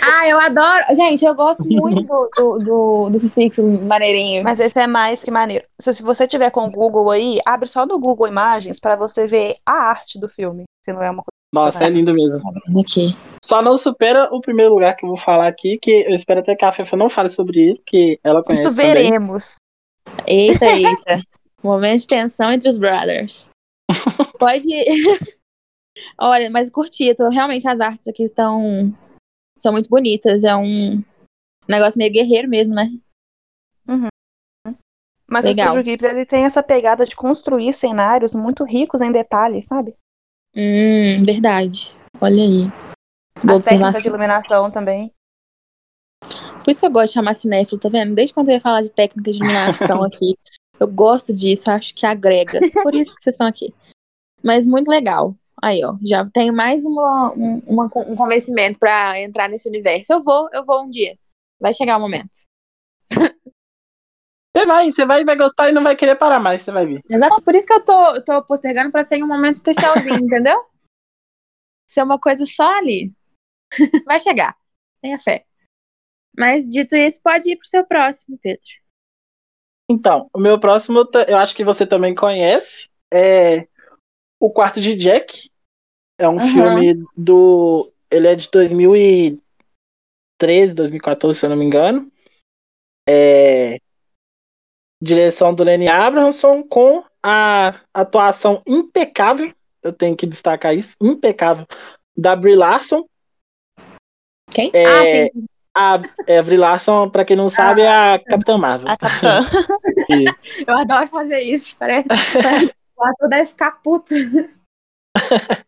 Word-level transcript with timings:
Ah, 0.00 0.26
eu 0.26 0.40
adoro. 0.40 0.94
Gente, 0.94 1.24
eu 1.24 1.34
gosto 1.34 1.62
muito 1.68 2.00
do, 2.00 2.30
do, 2.34 2.58
do, 2.58 3.10
do 3.10 3.18
sufixo 3.18 3.62
maneirinho. 3.62 4.42
Mas 4.42 4.58
esse 4.58 4.78
é 4.78 4.86
mais 4.86 5.22
que 5.22 5.30
maneiro. 5.30 5.66
Se, 5.78 5.92
se 5.92 6.02
você 6.02 6.26
tiver 6.26 6.50
com 6.50 6.66
o 6.66 6.70
Google 6.70 7.10
aí, 7.10 7.38
abre 7.44 7.68
só 7.68 7.84
no 7.84 7.98
Google 7.98 8.28
Imagens 8.28 8.80
pra 8.80 8.96
você 8.96 9.26
ver 9.26 9.56
a 9.66 9.72
arte 9.72 10.18
do 10.18 10.28
filme. 10.28 10.64
Se 10.82 10.92
não 10.92 11.02
é 11.02 11.10
uma 11.10 11.22
coisa. 11.22 11.35
Nossa, 11.56 11.84
é 11.84 11.88
lindo 11.90 12.12
mesmo. 12.14 12.42
Aqui. 12.80 13.16
Só 13.44 13.62
não 13.62 13.76
supera 13.78 14.28
o 14.32 14.40
primeiro 14.40 14.72
lugar 14.72 14.96
que 14.96 15.04
eu 15.04 15.08
vou 15.08 15.18
falar 15.18 15.48
aqui, 15.48 15.78
que 15.78 15.90
eu 15.90 16.14
espero 16.14 16.40
até 16.40 16.54
que 16.54 16.64
a 16.64 16.72
Fefa 16.72 16.96
não 16.96 17.08
fale 17.08 17.28
sobre 17.28 17.60
ele, 17.60 17.82
que 17.86 18.18
ela 18.22 18.42
conhece 18.42 18.66
Isso 18.66 18.76
também. 18.76 18.92
veremos. 18.92 19.56
Eita, 20.26 20.66
eita. 20.66 21.22
Momento 21.62 22.00
de 22.00 22.06
tensão 22.06 22.52
entre 22.52 22.68
os 22.68 22.78
brothers. 22.78 23.48
Pode. 24.38 24.68
Olha, 26.18 26.50
mas 26.50 26.70
curti. 26.70 27.14
Tô, 27.14 27.28
realmente 27.28 27.66
as 27.68 27.80
artes 27.80 28.06
aqui 28.08 28.24
estão. 28.24 28.92
São 29.58 29.72
muito 29.72 29.88
bonitas. 29.88 30.44
É 30.44 30.54
um 30.54 31.02
negócio 31.68 31.98
meio 31.98 32.12
guerreiro 32.12 32.48
mesmo, 32.48 32.74
né? 32.74 32.88
Mas 35.28 35.44
Legal. 35.44 35.74
o 35.74 35.78
Estúdio 35.78 35.96
Ghibli 35.96 36.08
ele 36.08 36.26
tem 36.26 36.44
essa 36.44 36.62
pegada 36.62 37.04
de 37.04 37.16
construir 37.16 37.72
cenários 37.72 38.32
muito 38.32 38.64
ricos 38.64 39.00
em 39.00 39.10
detalhes, 39.10 39.66
sabe? 39.66 39.94
Hum, 40.56 41.22
verdade. 41.24 41.94
Olha 42.20 42.42
aí. 42.42 42.70
Boa 43.44 43.58
As 43.58 43.62
técnicas 43.62 44.02
de 44.02 44.08
iluminação 44.08 44.70
também. 44.70 45.12
Por 46.64 46.70
isso 46.70 46.80
que 46.80 46.86
eu 46.86 46.90
gosto 46.90 47.08
de 47.08 47.14
chamar 47.14 47.34
cinéfilo, 47.34 47.78
tá 47.80 47.88
vendo? 47.88 48.14
Desde 48.14 48.34
quando 48.34 48.48
eu 48.48 48.54
ia 48.54 48.60
falar 48.60 48.82
de 48.82 48.90
técnica 48.90 49.30
de 49.30 49.38
iluminação 49.38 50.02
aqui. 50.04 50.36
Eu 50.80 50.88
gosto 50.88 51.32
disso, 51.32 51.70
eu 51.70 51.74
acho 51.74 51.94
que 51.94 52.04
agrega. 52.06 52.60
Por 52.82 52.94
isso 52.94 53.14
que 53.14 53.22
vocês 53.22 53.34
estão 53.34 53.46
aqui. 53.46 53.72
Mas 54.42 54.66
muito 54.66 54.88
legal. 54.88 55.34
Aí, 55.62 55.82
ó, 55.84 55.96
já 56.04 56.24
tenho 56.26 56.52
mais 56.52 56.84
uma, 56.84 57.32
um, 57.32 57.62
uma- 57.66 57.88
um 58.06 58.16
convencimento 58.16 58.78
pra 58.78 59.18
entrar 59.20 59.48
nesse 59.48 59.68
universo. 59.68 60.12
Eu 60.12 60.22
vou, 60.22 60.48
eu 60.52 60.64
vou 60.64 60.84
um 60.84 60.90
dia. 60.90 61.16
Vai 61.60 61.72
chegar 61.72 61.96
o 61.96 62.00
momento. 62.00 62.30
Você 64.56 64.64
vai, 64.64 64.90
você 64.90 65.04
vai, 65.04 65.22
vai 65.22 65.36
gostar 65.36 65.68
e 65.68 65.72
não 65.72 65.82
vai 65.82 65.94
querer 65.94 66.16
parar 66.16 66.40
mais, 66.40 66.62
você 66.62 66.72
vai 66.72 66.86
ver. 66.86 67.02
Exato, 67.10 67.42
por 67.42 67.54
isso 67.54 67.66
que 67.66 67.74
eu 67.74 67.84
tô, 67.84 68.22
tô 68.22 68.42
postergando 68.42 68.90
pra 68.90 69.04
ser 69.04 69.16
em 69.16 69.22
um 69.22 69.26
momento 69.26 69.56
especialzinho, 69.56 70.16
entendeu? 70.24 70.64
Ser 71.86 72.02
uma 72.02 72.18
coisa 72.18 72.46
só 72.46 72.78
ali. 72.78 73.12
Vai 74.06 74.18
chegar. 74.18 74.56
Tenha 75.02 75.18
fé. 75.18 75.44
Mas 76.34 76.64
dito 76.64 76.96
isso, 76.96 77.20
pode 77.22 77.52
ir 77.52 77.56
pro 77.56 77.68
seu 77.68 77.86
próximo, 77.86 78.38
Pedro. 78.42 78.64
Então, 79.90 80.30
o 80.32 80.38
meu 80.38 80.58
próximo, 80.58 81.06
eu 81.28 81.36
acho 81.36 81.54
que 81.54 81.62
você 81.62 81.86
também 81.86 82.14
conhece, 82.14 82.88
é 83.12 83.68
O 84.40 84.50
Quarto 84.50 84.80
de 84.80 84.94
Jack. 84.94 85.50
É 86.18 86.26
um 86.26 86.38
Aham. 86.38 86.50
filme 86.50 87.04
do. 87.14 87.92
Ele 88.10 88.26
é 88.26 88.34
de 88.34 88.50
2013, 88.50 90.74
2014, 90.74 91.38
se 91.38 91.44
eu 91.44 91.50
não 91.50 91.56
me 91.56 91.66
engano. 91.66 92.10
É, 93.06 93.78
direção 95.00 95.54
do 95.54 95.64
Lenny 95.64 95.88
Abrahamson 95.88 96.62
com 96.62 97.04
a 97.22 97.74
atuação 97.92 98.62
impecável 98.66 99.52
eu 99.86 99.92
tenho 99.92 100.16
que 100.16 100.26
destacar 100.26 100.76
isso, 100.76 100.96
impecável, 101.00 101.64
da 102.16 102.34
Brie 102.34 102.56
Larson. 102.56 103.06
Quem? 104.50 104.70
É, 104.74 104.84
ah, 104.84 105.04
sim. 105.04 105.46
A, 105.72 106.02
é, 106.26 106.42
Brie 106.42 106.56
Larson, 106.56 107.08
pra 107.08 107.24
quem 107.24 107.36
não 107.36 107.48
sabe, 107.48 107.82
é 107.82 108.14
a 108.14 108.18
Capitã 108.18 108.58
Marvel. 108.58 108.90
A 108.90 108.96
Capitã. 108.96 109.46
Eu 110.66 110.76
adoro 110.76 111.06
fazer 111.06 111.40
isso. 111.40 111.76
Parece, 111.78 112.08
o 112.96 113.04
ator 113.04 113.28
deve 113.28 113.46
ficar 113.46 113.70
puto. 113.82 114.14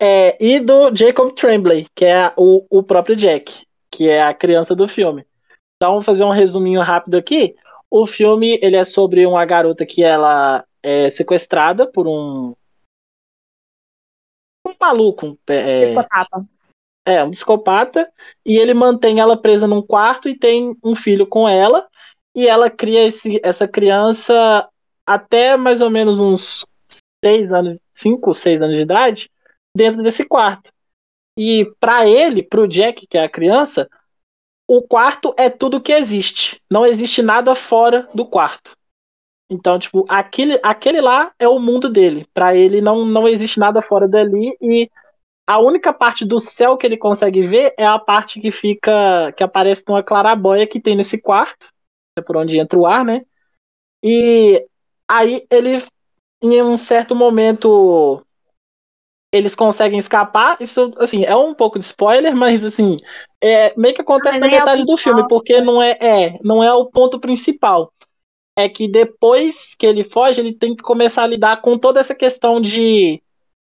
É, 0.00 0.42
e 0.42 0.58
do 0.58 0.94
Jacob 0.94 1.34
Tremblay, 1.34 1.86
que 1.94 2.06
é 2.06 2.32
o, 2.34 2.64
o 2.70 2.82
próprio 2.82 3.14
Jack, 3.14 3.66
que 3.90 4.08
é 4.08 4.22
a 4.22 4.32
criança 4.32 4.74
do 4.74 4.88
filme. 4.88 5.26
Então, 5.76 5.92
vamos 5.92 6.06
fazer 6.06 6.24
um 6.24 6.30
resuminho 6.30 6.80
rápido 6.80 7.16
aqui. 7.18 7.54
O 7.90 8.06
filme 8.06 8.58
ele 8.62 8.76
é 8.76 8.84
sobre 8.84 9.26
uma 9.26 9.44
garota 9.44 9.86
que 9.86 10.02
ela 10.02 10.64
é 10.82 11.10
sequestrada 11.10 11.86
por 11.86 12.06
um 12.06 12.54
um 14.66 14.74
maluco, 14.80 15.26
um, 15.26 15.38
é, 15.48 15.84
Psicopata. 15.84 16.48
é, 17.06 17.22
um 17.22 17.30
psicopata, 17.30 18.12
e 18.46 18.56
ele 18.56 18.72
mantém 18.72 19.20
ela 19.20 19.36
presa 19.36 19.66
num 19.66 19.82
quarto 19.82 20.28
e 20.28 20.38
tem 20.38 20.74
um 20.82 20.94
filho 20.94 21.26
com 21.26 21.46
ela, 21.46 21.86
e 22.34 22.48
ela 22.48 22.70
cria 22.70 23.04
esse, 23.04 23.38
essa 23.44 23.68
criança 23.68 24.66
até 25.06 25.56
mais 25.56 25.82
ou 25.82 25.90
menos 25.90 26.18
uns 26.18 26.64
seis 27.22 27.52
anos, 27.52 27.78
cinco, 27.92 28.34
seis 28.34 28.60
anos 28.60 28.74
de 28.74 28.82
idade, 28.82 29.30
dentro 29.76 30.02
desse 30.02 30.24
quarto. 30.24 30.72
E 31.38 31.70
para 31.78 32.08
ele, 32.08 32.42
pro 32.42 32.68
Jack, 32.68 33.06
que 33.06 33.18
é 33.18 33.24
a 33.24 33.28
criança, 33.28 33.88
o 34.66 34.82
quarto 34.82 35.34
é 35.36 35.50
tudo 35.50 35.80
que 35.80 35.92
existe. 35.92 36.60
Não 36.70 36.86
existe 36.86 37.22
nada 37.22 37.54
fora 37.54 38.08
do 38.14 38.24
quarto. 38.24 38.76
Então, 39.50 39.78
tipo, 39.78 40.06
aquele, 40.08 40.58
aquele 40.62 41.00
lá 41.00 41.32
é 41.38 41.46
o 41.46 41.58
mundo 41.58 41.88
dele. 41.88 42.26
Para 42.32 42.56
ele 42.56 42.80
não, 42.80 43.04
não 43.04 43.28
existe 43.28 43.58
nada 43.58 43.82
fora 43.82 44.08
dali 44.08 44.56
e 44.60 44.90
a 45.46 45.60
única 45.60 45.92
parte 45.92 46.24
do 46.24 46.38
céu 46.38 46.76
que 46.76 46.86
ele 46.86 46.96
consegue 46.96 47.42
ver 47.42 47.74
é 47.78 47.86
a 47.86 47.98
parte 47.98 48.40
que 48.40 48.50
fica 48.50 49.30
que 49.32 49.44
aparece 49.44 49.84
numa 49.86 50.02
clarabóia 50.02 50.66
que 50.66 50.80
tem 50.80 50.96
nesse 50.96 51.20
quarto, 51.20 51.68
é 52.18 52.22
por 52.22 52.36
onde 52.38 52.58
entra 52.58 52.78
o 52.78 52.86
ar, 52.86 53.04
né? 53.04 53.26
E 54.02 54.66
aí 55.06 55.46
ele 55.50 55.82
em 56.42 56.62
um 56.62 56.76
certo 56.76 57.14
momento 57.14 58.23
eles 59.34 59.56
conseguem 59.56 59.98
escapar. 59.98 60.56
Isso, 60.60 60.92
assim, 60.96 61.24
é 61.24 61.34
um 61.34 61.52
pouco 61.52 61.76
de 61.76 61.84
spoiler, 61.84 62.36
mas 62.36 62.64
assim, 62.64 62.96
é 63.42 63.74
meio 63.76 63.92
que 63.92 64.00
acontece 64.00 64.38
na 64.38 64.46
é 64.46 64.50
metade 64.50 64.82
do 64.82 64.86
principal, 64.86 65.14
filme, 65.16 65.28
porque 65.28 65.60
não 65.60 65.82
é, 65.82 65.98
é, 66.00 66.38
não 66.40 66.62
é 66.62 66.72
o 66.72 66.86
ponto 66.86 67.18
principal. 67.18 67.92
É 68.56 68.68
que 68.68 68.86
depois 68.86 69.74
que 69.74 69.84
ele 69.84 70.04
foge, 70.04 70.40
ele 70.40 70.54
tem 70.54 70.76
que 70.76 70.84
começar 70.84 71.24
a 71.24 71.26
lidar 71.26 71.60
com 71.60 71.76
toda 71.76 71.98
essa 71.98 72.14
questão 72.14 72.60
de 72.60 73.20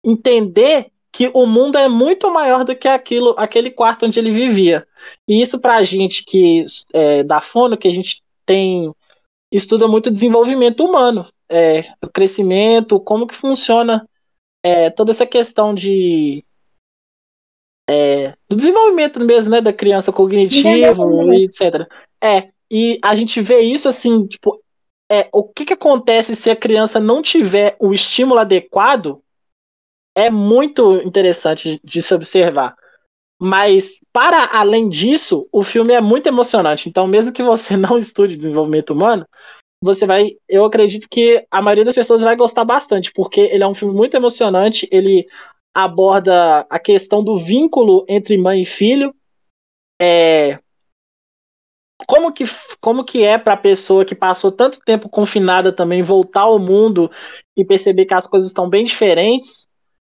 entender 0.02 0.90
que 1.12 1.30
o 1.34 1.46
mundo 1.46 1.78
é 1.78 1.90
muito 1.90 2.32
maior 2.32 2.64
do 2.64 2.74
que 2.74 2.88
aquilo, 2.88 3.36
aquele 3.38 3.70
quarto 3.70 4.06
onde 4.06 4.18
ele 4.18 4.32
vivia. 4.32 4.88
E 5.28 5.42
isso 5.42 5.60
pra 5.60 5.84
gente 5.84 6.24
que 6.24 6.66
é, 6.94 7.22
da 7.22 7.42
fono, 7.42 7.78
que 7.78 7.90
a 7.90 7.94
gente 7.94 8.24
tem 8.46 8.94
estuda 9.52 9.88
muito 9.88 10.12
desenvolvimento 10.12 10.86
humano, 10.86 11.26
é, 11.50 11.84
o 12.02 12.08
crescimento, 12.08 13.00
como 13.00 13.28
que 13.28 13.36
funciona 13.36 14.08
é, 14.64 14.90
toda 14.90 15.12
essa 15.12 15.26
questão 15.26 15.74
de 15.74 16.44
é, 17.90 18.36
do 18.48 18.56
desenvolvimento 18.56 19.20
mesmo, 19.20 19.50
né, 19.50 19.62
da 19.62 19.74
criança 19.74 20.12
cognitivo 20.12 21.34
e 21.34 21.46
etc. 21.46 21.88
É, 22.22 22.50
e 22.70 23.00
a 23.02 23.16
gente 23.16 23.42
vê 23.42 23.62
isso 23.62 23.90
assim, 23.90 24.28
tipo, 24.28 24.62
é, 25.12 25.28
o 25.34 25.44
que 25.44 25.66
que 25.66 25.74
acontece 25.74 26.36
se 26.36 26.52
a 26.52 26.56
criança 26.56 27.00
não 27.00 27.22
tiver 27.22 27.76
o 27.80 27.94
estímulo 27.94 28.40
adequado 28.40 29.24
é 30.16 30.30
muito 30.30 30.98
interessante 30.98 31.80
de 31.84 32.02
se 32.02 32.14
observar. 32.14 32.76
Mas, 33.42 34.02
para 34.12 34.50
além 34.52 34.90
disso, 34.90 35.48
o 35.52 35.64
filme 35.64 35.94
é 35.94 36.02
muito 36.02 36.28
emocionante. 36.28 36.90
Então, 36.90 37.08
mesmo 37.08 37.32
que 37.32 37.42
você 37.42 37.76
não 37.78 37.98
estude 37.98 38.36
desenvolvimento 38.36 38.92
humano, 38.92 39.26
você 39.82 40.06
vai. 40.06 40.38
Eu 40.48 40.66
acredito 40.66 41.08
que 41.10 41.46
a 41.50 41.62
maioria 41.62 41.86
das 41.86 41.96
pessoas 41.96 42.22
vai 42.22 42.36
gostar 42.36 42.66
bastante, 42.66 43.12
porque 43.14 43.42
ele 43.42 43.64
é 43.64 43.68
um 43.68 43.74
filme 43.74 43.94
muito 43.94 44.16
emocionante. 44.16 44.88
Ele 44.92 45.28
aborda 45.74 46.66
a 46.70 46.80
questão 46.80 47.24
do 47.24 47.38
vínculo 47.38 48.06
entre 48.08 48.38
mãe 48.38 48.62
e 48.62 48.66
filho. 48.66 49.14
É, 50.02 50.60
como 52.08 52.32
que, 52.32 52.44
como 52.80 53.04
que 53.04 53.24
é 53.24 53.38
para 53.38 53.54
a 53.54 53.58
pessoa 53.58 54.06
que 54.06 54.16
passou 54.16 54.52
tanto 54.52 54.80
tempo 54.80 55.10
confinada 55.10 55.72
também 55.72 56.02
voltar 56.02 56.42
ao 56.42 56.60
mundo 56.60 57.12
e 57.56 57.66
perceber 57.66 58.06
que 58.06 58.14
as 58.14 58.28
coisas 58.28 58.50
estão 58.50 58.70
bem 58.70 58.86
diferentes, 58.86 59.68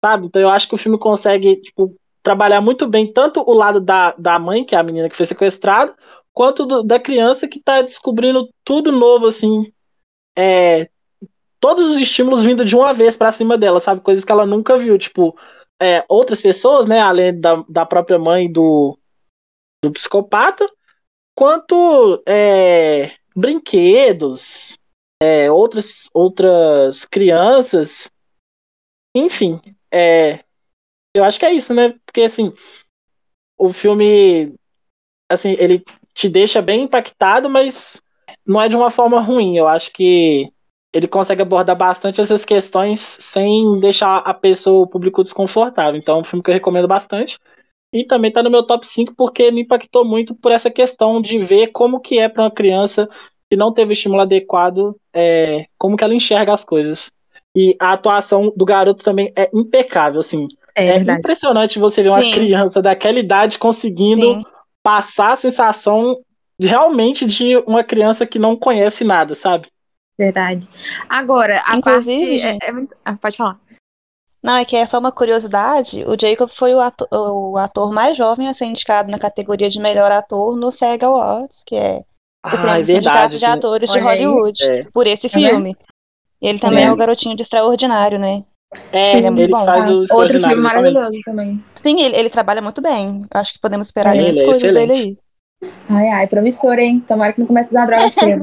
sabe? 0.04 0.26
Então 0.26 0.42
eu 0.42 0.50
acho 0.50 0.68
que 0.68 0.74
o 0.74 0.78
filme 0.78 0.98
consegue 0.98 1.56
tipo, 1.56 1.94
trabalhar 2.22 2.60
muito 2.60 2.88
bem 2.88 3.12
tanto 3.12 3.42
o 3.46 3.52
lado 3.52 3.80
da, 3.80 4.14
da 4.18 4.38
mãe, 4.38 4.64
que 4.64 4.74
é 4.74 4.78
a 4.78 4.82
menina 4.82 5.08
que 5.08 5.16
foi 5.16 5.26
sequestrada, 5.26 5.94
quanto 6.36 6.66
do- 6.66 6.82
da 6.82 7.00
criança 7.00 7.48
que 7.48 7.58
está 7.58 7.80
descobrindo 7.80 8.46
tudo 8.62 8.92
novo, 8.92 9.26
assim. 9.26 9.72
É, 10.36 10.90
todos 11.58 11.92
os 11.92 11.96
estímulos 11.96 12.44
vindo 12.44 12.62
de 12.62 12.76
uma 12.76 12.92
vez 12.92 13.16
para 13.16 13.32
cima 13.32 13.56
dela, 13.56 13.80
sabe? 13.80 14.02
Coisas 14.02 14.22
que 14.22 14.30
ela 14.30 14.44
nunca 14.44 14.76
viu, 14.76 14.98
tipo, 14.98 15.34
é, 15.80 16.04
outras 16.10 16.40
pessoas, 16.42 16.86
né, 16.86 17.00
além 17.00 17.40
da, 17.40 17.64
da 17.66 17.86
própria 17.86 18.18
mãe 18.18 18.52
do, 18.52 18.98
do 19.82 19.90
psicopata, 19.90 20.70
quanto 21.34 22.22
é, 22.28 23.12
brinquedos, 23.34 24.78
é, 25.22 25.50
outras, 25.50 26.10
outras 26.12 27.06
crianças, 27.06 28.10
enfim, 29.14 29.58
é, 29.90 30.44
eu 31.14 31.24
acho 31.24 31.38
que 31.38 31.46
é 31.46 31.54
isso, 31.54 31.72
né? 31.72 31.98
Porque 32.04 32.22
assim, 32.22 32.52
o 33.58 33.72
filme, 33.72 34.54
assim, 35.30 35.56
ele 35.58 35.84
te 36.16 36.30
deixa 36.30 36.62
bem 36.62 36.84
impactado, 36.84 37.48
mas 37.48 38.02
não 38.44 38.60
é 38.60 38.68
de 38.68 38.74
uma 38.74 38.90
forma 38.90 39.20
ruim. 39.20 39.54
Eu 39.54 39.68
acho 39.68 39.92
que 39.92 40.50
ele 40.90 41.06
consegue 41.06 41.42
abordar 41.42 41.76
bastante 41.76 42.22
essas 42.22 42.42
questões 42.42 43.00
sem 43.00 43.78
deixar 43.80 44.16
a 44.16 44.32
pessoa, 44.32 44.84
o 44.84 44.86
público 44.86 45.22
desconfortável. 45.22 46.00
Então, 46.00 46.16
é 46.16 46.20
um 46.22 46.24
filme 46.24 46.42
que 46.42 46.48
eu 46.48 46.54
recomendo 46.54 46.88
bastante. 46.88 47.38
E 47.92 48.02
também 48.02 48.32
tá 48.32 48.42
no 48.42 48.50
meu 48.50 48.62
top 48.62 48.86
5 48.88 49.14
porque 49.14 49.50
me 49.50 49.60
impactou 49.60 50.06
muito 50.06 50.34
por 50.34 50.50
essa 50.50 50.70
questão 50.70 51.20
de 51.20 51.38
ver 51.38 51.68
como 51.68 52.00
que 52.00 52.18
é 52.18 52.30
para 52.30 52.44
uma 52.44 52.50
criança 52.50 53.06
que 53.50 53.56
não 53.56 53.72
teve 53.72 53.92
estímulo 53.92 54.22
adequado, 54.22 54.96
é, 55.12 55.66
como 55.78 55.98
que 55.98 56.02
ela 56.02 56.14
enxerga 56.14 56.52
as 56.52 56.64
coisas. 56.64 57.12
E 57.54 57.76
a 57.78 57.92
atuação 57.92 58.52
do 58.56 58.64
garoto 58.64 59.04
também 59.04 59.32
é 59.36 59.50
impecável, 59.52 60.20
assim. 60.20 60.48
É, 60.74 60.88
É 60.88 60.98
impressionante 60.98 61.78
você 61.78 62.02
ver 62.02 62.08
uma 62.08 62.22
Sim. 62.22 62.32
criança 62.32 62.80
daquela 62.80 63.18
idade 63.18 63.58
conseguindo 63.58 64.34
Sim. 64.34 64.55
Passar 64.86 65.32
a 65.32 65.36
sensação 65.36 66.16
de, 66.56 66.68
realmente 66.68 67.26
de 67.26 67.56
uma 67.66 67.82
criança 67.82 68.24
que 68.24 68.38
não 68.38 68.54
conhece 68.54 69.02
nada, 69.02 69.34
sabe? 69.34 69.66
Verdade. 70.16 70.68
Agora, 71.08 71.60
a 71.66 71.76
Inclusive, 71.76 72.40
parte. 72.40 72.64
É, 72.64 72.68
é 72.68 72.72
muito... 72.72 72.96
ah, 73.04 73.16
pode 73.16 73.36
falar. 73.36 73.58
Não, 74.40 74.56
é 74.56 74.64
que 74.64 74.76
é 74.76 74.86
só 74.86 75.00
uma 75.00 75.10
curiosidade. 75.10 76.04
O 76.04 76.16
Jacob 76.18 76.48
foi 76.48 76.72
o 76.72 76.78
ator, 76.80 77.08
o 77.12 77.56
ator 77.58 77.92
mais 77.92 78.16
jovem 78.16 78.46
a 78.46 78.54
ser 78.54 78.66
indicado 78.66 79.10
na 79.10 79.18
categoria 79.18 79.68
de 79.68 79.80
melhor 79.80 80.12
ator 80.12 80.56
no 80.56 80.70
SEG 80.70 81.04
Awards, 81.04 81.64
que 81.66 81.74
é 81.74 81.98
o 81.98 82.04
Ah, 82.44 82.50
prêmio 82.50 82.70
é 82.70 82.80
do 82.82 82.86
Sindicato 82.86 83.18
verdade. 83.30 83.38
de 83.38 83.44
Atores 83.44 83.90
de. 83.90 83.98
Hollywood, 83.98 84.62
É, 84.70 84.84
por 84.92 85.04
esse 85.08 85.28
Tá 85.28 85.36
filme. 85.36 85.76
Ele 86.40 86.60
também 86.60 86.84
vendo? 86.84 86.90
é 86.90 86.94
o 86.94 86.96
garotinho 86.96 87.34
de 87.34 87.42
extraordinário, 87.42 88.20
né? 88.20 88.44
É 88.92 89.12
Sim, 89.12 89.26
ele 89.26 89.48
bom, 89.48 89.64
faz 89.64 89.86
Ah, 89.86 89.92
o 89.92 89.98
Outro 89.98 90.28
filme 90.28 90.36
exatamente. 90.36 90.62
maravilhoso 90.62 91.20
também. 91.24 91.64
Sim, 91.82 92.02
ele, 92.02 92.16
ele 92.16 92.30
trabalha 92.30 92.60
muito 92.62 92.80
bem. 92.80 93.24
Acho 93.30 93.52
que 93.52 93.60
podemos 93.60 93.88
esperar 93.88 94.14
grandes 94.14 94.40
ele 94.40 94.40
é 94.40 94.44
coisas 94.44 94.62
dele 94.62 94.78
aí. 94.78 94.86
excelente. 94.86 95.18
Ai, 95.88 96.08
ai, 96.08 96.26
promissor, 96.26 96.78
hein? 96.78 97.02
Tomara 97.06 97.32
que 97.32 97.40
não 97.40 97.46
comece 97.46 97.76
a 97.76 97.82
usar 97.82 97.86
droga 97.86 98.10
cedo. 98.12 98.42